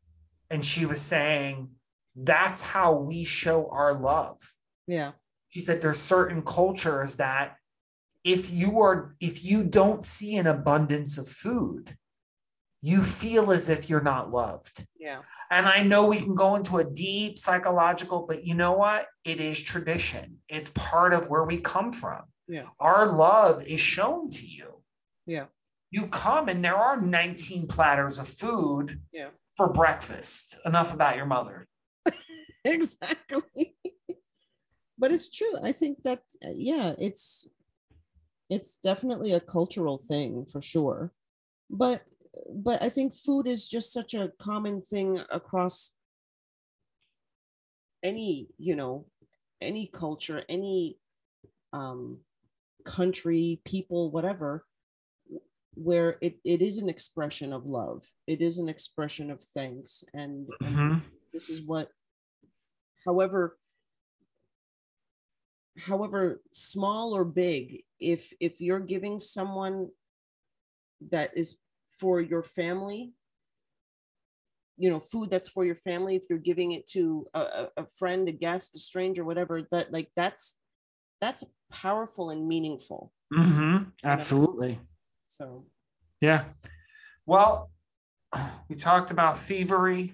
and 0.50 0.64
she 0.66 0.86
was 0.88 1.02
saying 1.02 1.70
that's 2.16 2.62
how 2.62 2.94
we 2.94 3.24
show 3.24 3.70
our 3.72 3.94
love. 3.94 4.38
yeah. 4.88 5.12
She 5.52 5.60
said 5.60 5.82
there's 5.82 6.00
certain 6.00 6.42
cultures 6.42 7.18
that 7.18 7.58
if 8.24 8.52
you 8.52 8.80
are 8.82 9.16
if 9.20 9.44
you 9.44 9.64
don't 9.64 10.04
see 10.04 10.36
an 10.38 10.48
abundance 10.48 11.18
of 11.18 11.28
food, 11.28 11.98
you 12.82 13.02
feel 13.02 13.52
as 13.52 13.70
if 13.70 13.90
you're 13.90 14.02
not 14.02 14.32
loved. 14.32 14.86
Yeah. 15.00 15.20
And 15.52 15.68
I 15.68 15.84
know 15.84 16.08
we 16.08 16.18
can 16.18 16.34
go 16.36 16.56
into 16.56 16.78
a 16.78 16.90
deep 16.90 17.38
psychological, 17.38 18.26
but 18.28 18.44
you 18.44 18.56
know 18.56 18.72
what? 18.74 19.08
It 19.26 19.40
is 19.40 19.60
tradition. 19.60 20.38
It's 20.50 20.72
part 20.74 21.14
of 21.14 21.30
where 21.30 21.44
we 21.44 21.60
come 21.60 21.92
from. 21.92 22.24
Yeah. 22.48 22.68
Our 22.80 23.06
love 23.08 23.62
is 23.64 23.80
shown 23.80 24.30
to 24.32 24.46
you. 24.48 24.82
Yeah. 25.26 25.46
You 25.92 26.08
come 26.08 26.48
and 26.48 26.64
there 26.64 26.76
are 26.78 27.00
19 27.00 27.68
platters 27.68 28.18
of 28.20 28.28
food 28.28 29.02
Yeah. 29.12 29.30
for 29.58 29.70
breakfast. 29.72 30.58
Enough 30.66 30.94
about 30.94 31.18
your 31.18 31.26
mother. 31.26 31.68
exactly 32.66 33.76
but 35.02 35.12
it's 35.12 35.30
true. 35.30 35.56
I 35.64 35.74
think 35.74 36.04
that 36.04 36.24
uh, 36.46 36.56
yeah 36.56 36.94
it's 37.00 37.50
it's 38.50 38.78
definitely 38.78 39.34
a 39.34 39.40
cultural 39.40 39.98
thing 39.98 40.46
for 40.46 40.62
sure. 40.62 41.12
But 41.70 42.04
but 42.50 42.82
i 42.82 42.90
think 42.90 43.14
food 43.14 43.46
is 43.46 43.68
just 43.68 43.92
such 43.92 44.14
a 44.14 44.32
common 44.40 44.82
thing 44.82 45.20
across 45.30 45.98
any 48.04 48.48
you 48.58 48.76
know 48.76 49.06
any 49.60 49.88
culture 49.88 50.44
any 50.50 50.98
um 51.74 52.20
country 52.86 53.62
people 53.66 54.12
whatever 54.12 54.66
where 55.76 56.18
it, 56.22 56.38
it 56.44 56.62
is 56.62 56.78
an 56.78 56.90
expression 56.90 57.54
of 57.54 57.66
love. 57.66 58.04
It 58.28 58.42
is 58.42 58.60
an 58.60 58.68
expression 58.70 59.32
of 59.32 59.42
thanks 59.42 60.04
and, 60.14 60.48
and 60.64 60.76
Mhm. 60.76 61.02
this 61.34 61.50
is 61.50 61.62
what 61.62 61.90
however 63.06 63.58
however 65.78 66.42
small 66.52 67.16
or 67.16 67.24
big 67.24 67.84
if 68.00 68.34
if 68.40 68.60
you're 68.60 68.80
giving 68.80 69.20
someone 69.20 69.88
that 71.10 71.32
is 71.36 71.58
for 71.98 72.20
your 72.20 72.44
family 72.44 73.14
you 74.78 74.90
know 74.90 75.00
food 75.00 75.30
that's 75.30 75.48
for 75.48 75.64
your 75.66 75.76
family 75.76 76.16
if 76.16 76.24
you're 76.30 76.40
giving 76.40 76.72
it 76.72 76.88
to 76.88 77.26
a, 77.34 77.68
a, 77.78 77.86
friend 77.88 78.28
a 78.28 78.32
guest 78.32 78.76
a 78.76 78.80
stranger 78.80 79.24
whatever 79.24 79.68
that 79.72 79.92
like 79.94 80.10
that's 80.16 80.60
that's 81.22 81.44
powerful 81.72 82.32
and 82.32 82.48
meaningful 82.48 83.14
mm-hmm. 83.34 83.84
Absolutely. 84.04 84.80
so 85.28 85.66
Yeah. 86.22 86.46
Well, 87.26 87.72
we 88.70 88.76
talked 88.76 89.12
about 89.12 89.38
thievery. 89.38 90.14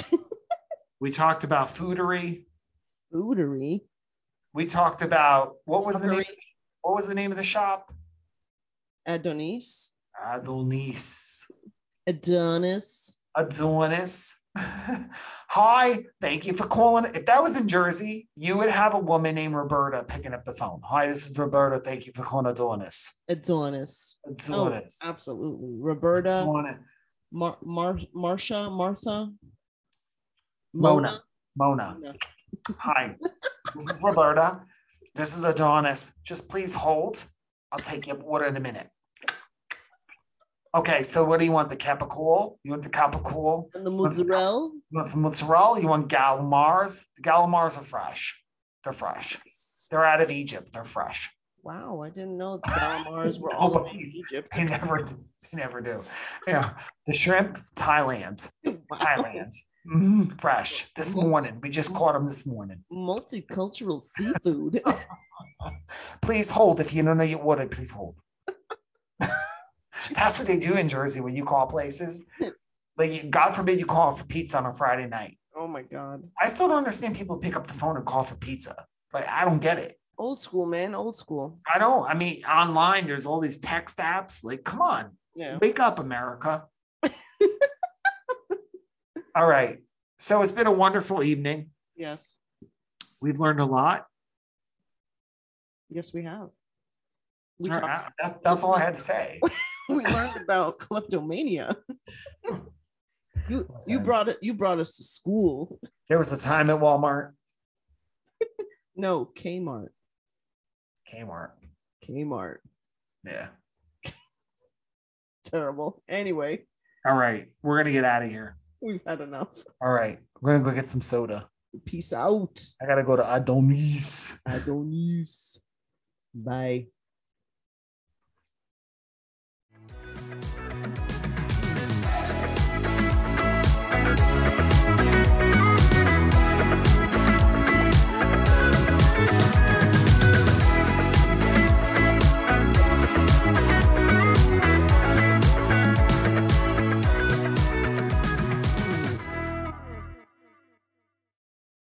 we 1.00 1.10
talked 1.10 1.44
about 1.44 1.68
foodery. 1.68 2.44
foodery 3.12 3.82
We 4.54 4.66
talked 4.66 5.02
about 5.02 5.56
what 5.64 5.84
was 5.84 6.00
the 6.00 6.12
name? 6.12 6.24
What 6.82 6.94
was 6.94 7.08
the 7.08 7.14
name 7.14 7.30
of 7.32 7.36
the 7.36 7.44
shop? 7.44 7.92
adonis 9.06 9.94
Adonis. 10.32 11.46
adonis 12.06 13.18
Adonis. 13.36 14.36
Hi, 14.56 16.04
thank 16.20 16.46
you 16.46 16.52
for 16.52 16.66
calling. 16.66 17.04
If 17.12 17.26
that 17.26 17.42
was 17.42 17.56
in 17.56 17.66
Jersey, 17.66 18.28
you 18.36 18.56
would 18.56 18.70
have 18.70 18.94
a 18.94 18.98
woman 18.98 19.34
named 19.34 19.54
Roberta 19.56 20.04
picking 20.04 20.32
up 20.32 20.44
the 20.44 20.52
phone. 20.52 20.80
Hi, 20.84 21.06
this 21.08 21.28
is 21.28 21.36
Roberta. 21.36 21.78
Thank 21.80 22.06
you 22.06 22.12
for 22.14 22.22
calling 22.22 22.46
Adonis. 22.46 23.12
adonis 23.28 24.16
Adonis. 24.24 24.98
oh 25.02 25.08
absolutely 25.08 25.74
roberta 25.80 26.42
Adonis. 26.42 26.78
Mar- 27.32 27.58
Mar- 27.64 27.98
Marsha, 28.16 28.70
Martha, 28.70 29.32
Mona. 30.72 31.20
Mona. 31.56 31.96
Mona. 31.98 32.14
Hi, 32.78 33.16
this 33.74 33.90
is 33.90 34.02
Roberta. 34.02 34.60
This 35.14 35.36
is 35.36 35.44
Adonis. 35.44 36.12
Just 36.24 36.48
please 36.48 36.74
hold. 36.74 37.24
I'll 37.72 37.78
take 37.78 38.06
your 38.06 38.20
order 38.22 38.46
in 38.46 38.56
a 38.56 38.60
minute. 38.60 38.88
Okay, 40.74 41.02
so 41.02 41.24
what 41.24 41.38
do 41.38 41.46
you 41.46 41.52
want? 41.52 41.70
The 41.70 41.76
capicool? 41.76 42.56
You 42.64 42.72
want 42.72 42.82
the 42.82 42.88
capicool? 42.90 43.68
And 43.74 43.86
the 43.86 43.90
mozzarella. 43.92 44.70
You 44.72 44.82
want 44.92 45.06
some 45.08 45.22
mozzarella? 45.22 45.80
You 45.80 45.86
want 45.88 46.08
galamars? 46.08 47.06
The 47.16 47.22
galamars 47.22 47.78
are 47.78 47.84
fresh. 47.84 48.40
They're 48.82 48.92
fresh. 48.92 49.38
They're 49.90 50.04
out 50.04 50.20
of 50.20 50.30
Egypt. 50.32 50.72
They're 50.72 50.82
fresh. 50.84 51.30
Wow, 51.62 52.02
I 52.02 52.10
didn't 52.10 52.36
know 52.36 52.56
the 52.58 52.70
calamars 52.70 53.38
were 53.40 53.54
all 53.54 53.72
No, 53.72 53.86
in 53.86 54.00
Egypt. 54.14 54.52
They 54.54 54.64
never 54.64 54.98
do. 55.04 55.14
They 55.50 55.58
never 55.58 55.80
do. 55.80 56.02
Yeah. 56.46 56.70
The 57.06 57.12
shrimp, 57.12 57.58
Thailand. 57.78 58.50
Wow. 58.66 58.98
Thailand. 58.98 59.54
Mhm, 59.86 60.40
Fresh. 60.40 60.92
This 60.94 61.14
morning. 61.14 61.58
We 61.62 61.68
just 61.68 61.92
caught 61.94 62.14
them 62.14 62.24
this 62.26 62.46
morning. 62.46 62.84
Multicultural 62.92 64.00
seafood. 64.00 64.82
Please 66.22 66.50
hold. 66.50 66.80
If 66.80 66.94
you 66.94 67.02
don't 67.02 67.18
know 67.18 67.24
your 67.24 67.40
order, 67.40 67.66
please 67.66 67.90
hold. 67.90 68.16
That's 70.14 70.38
what 70.38 70.46
they 70.48 70.58
do 70.58 70.74
in 70.74 70.88
Jersey 70.88 71.20
when 71.20 71.34
you 71.34 71.44
call 71.44 71.66
places. 71.66 72.24
Like, 72.96 73.12
you- 73.12 73.30
God 73.30 73.52
forbid 73.54 73.78
you 73.78 73.86
call 73.86 74.12
for 74.12 74.24
pizza 74.26 74.58
on 74.58 74.66
a 74.66 74.72
Friday 74.72 75.06
night. 75.06 75.38
oh 75.56 75.66
my 75.68 75.82
god. 75.82 76.22
I 76.40 76.48
still 76.48 76.68
don't 76.68 76.78
understand 76.78 77.16
people 77.16 77.36
pick 77.38 77.56
up 77.56 77.66
the 77.66 77.74
phone 77.74 77.96
and 77.96 78.04
call 78.04 78.22
for 78.22 78.34
pizza. 78.36 78.86
Like, 79.12 79.28
I 79.28 79.44
don't 79.44 79.60
get 79.62 79.78
it. 79.78 79.98
Old 80.18 80.40
school, 80.40 80.66
man. 80.66 80.94
Old 80.94 81.16
school. 81.16 81.58
I 81.72 81.78
don't. 81.78 82.06
I 82.08 82.14
mean, 82.14 82.42
online, 82.44 83.06
there's 83.06 83.26
all 83.26 83.40
these 83.40 83.58
text 83.58 83.98
apps. 83.98 84.44
Like, 84.44 84.64
come 84.64 84.80
on, 84.82 85.12
Yeah. 85.34 85.58
wake 85.60 85.80
up, 85.80 85.98
America. 85.98 86.66
all 89.34 89.46
right. 89.46 89.78
So 90.18 90.42
it's 90.42 90.52
been 90.52 90.66
a 90.66 90.72
wonderful 90.72 91.22
evening. 91.22 91.70
Yes. 91.96 92.34
We've 93.20 93.38
learned 93.38 93.60
a 93.60 93.64
lot. 93.64 94.06
Yes, 95.90 96.12
we 96.12 96.24
have. 96.24 96.48
We, 97.58 97.70
All 97.70 97.80
right, 97.80 98.08
that- 98.20 98.42
that's 98.42 98.64
all 98.64 98.74
I 98.74 98.80
had 98.80 98.94
to 98.94 99.00
say. 99.00 99.40
we 99.88 100.04
learned 100.06 100.42
about 100.42 100.78
kleptomania. 100.78 101.76
you 103.48 103.68
you 103.86 104.00
brought 104.00 104.28
it. 104.28 104.38
You 104.42 104.54
brought 104.54 104.80
us 104.80 104.96
to 104.96 105.04
school. 105.04 105.78
There 106.08 106.18
was 106.18 106.32
a 106.32 106.38
time 106.38 106.68
at 106.70 106.80
Walmart, 106.80 107.32
No, 108.96 109.26
Kmart. 109.36 109.88
Kmart. 111.14 111.50
Kmart. 112.04 112.56
Yeah. 113.24 113.48
Terrible. 115.44 116.02
Anyway, 116.08 116.64
All 117.06 117.14
right, 117.16 117.48
we're 117.62 117.76
gonna 117.78 117.92
get 117.92 118.04
out 118.04 118.22
of 118.22 118.30
here. 118.30 118.56
We've 118.84 119.00
had 119.06 119.22
enough. 119.22 119.64
All 119.80 119.92
right, 119.92 120.18
we're 120.42 120.52
gonna 120.52 120.64
go 120.64 120.70
get 120.76 120.86
some 120.86 121.00
soda. 121.00 121.48
Peace 121.86 122.12
out. 122.12 122.62
I 122.82 122.86
gotta 122.86 123.02
go 123.02 123.16
to 123.16 123.34
Adonis. 123.34 124.38
Adonis. 124.46 125.58
Bye. 126.34 126.88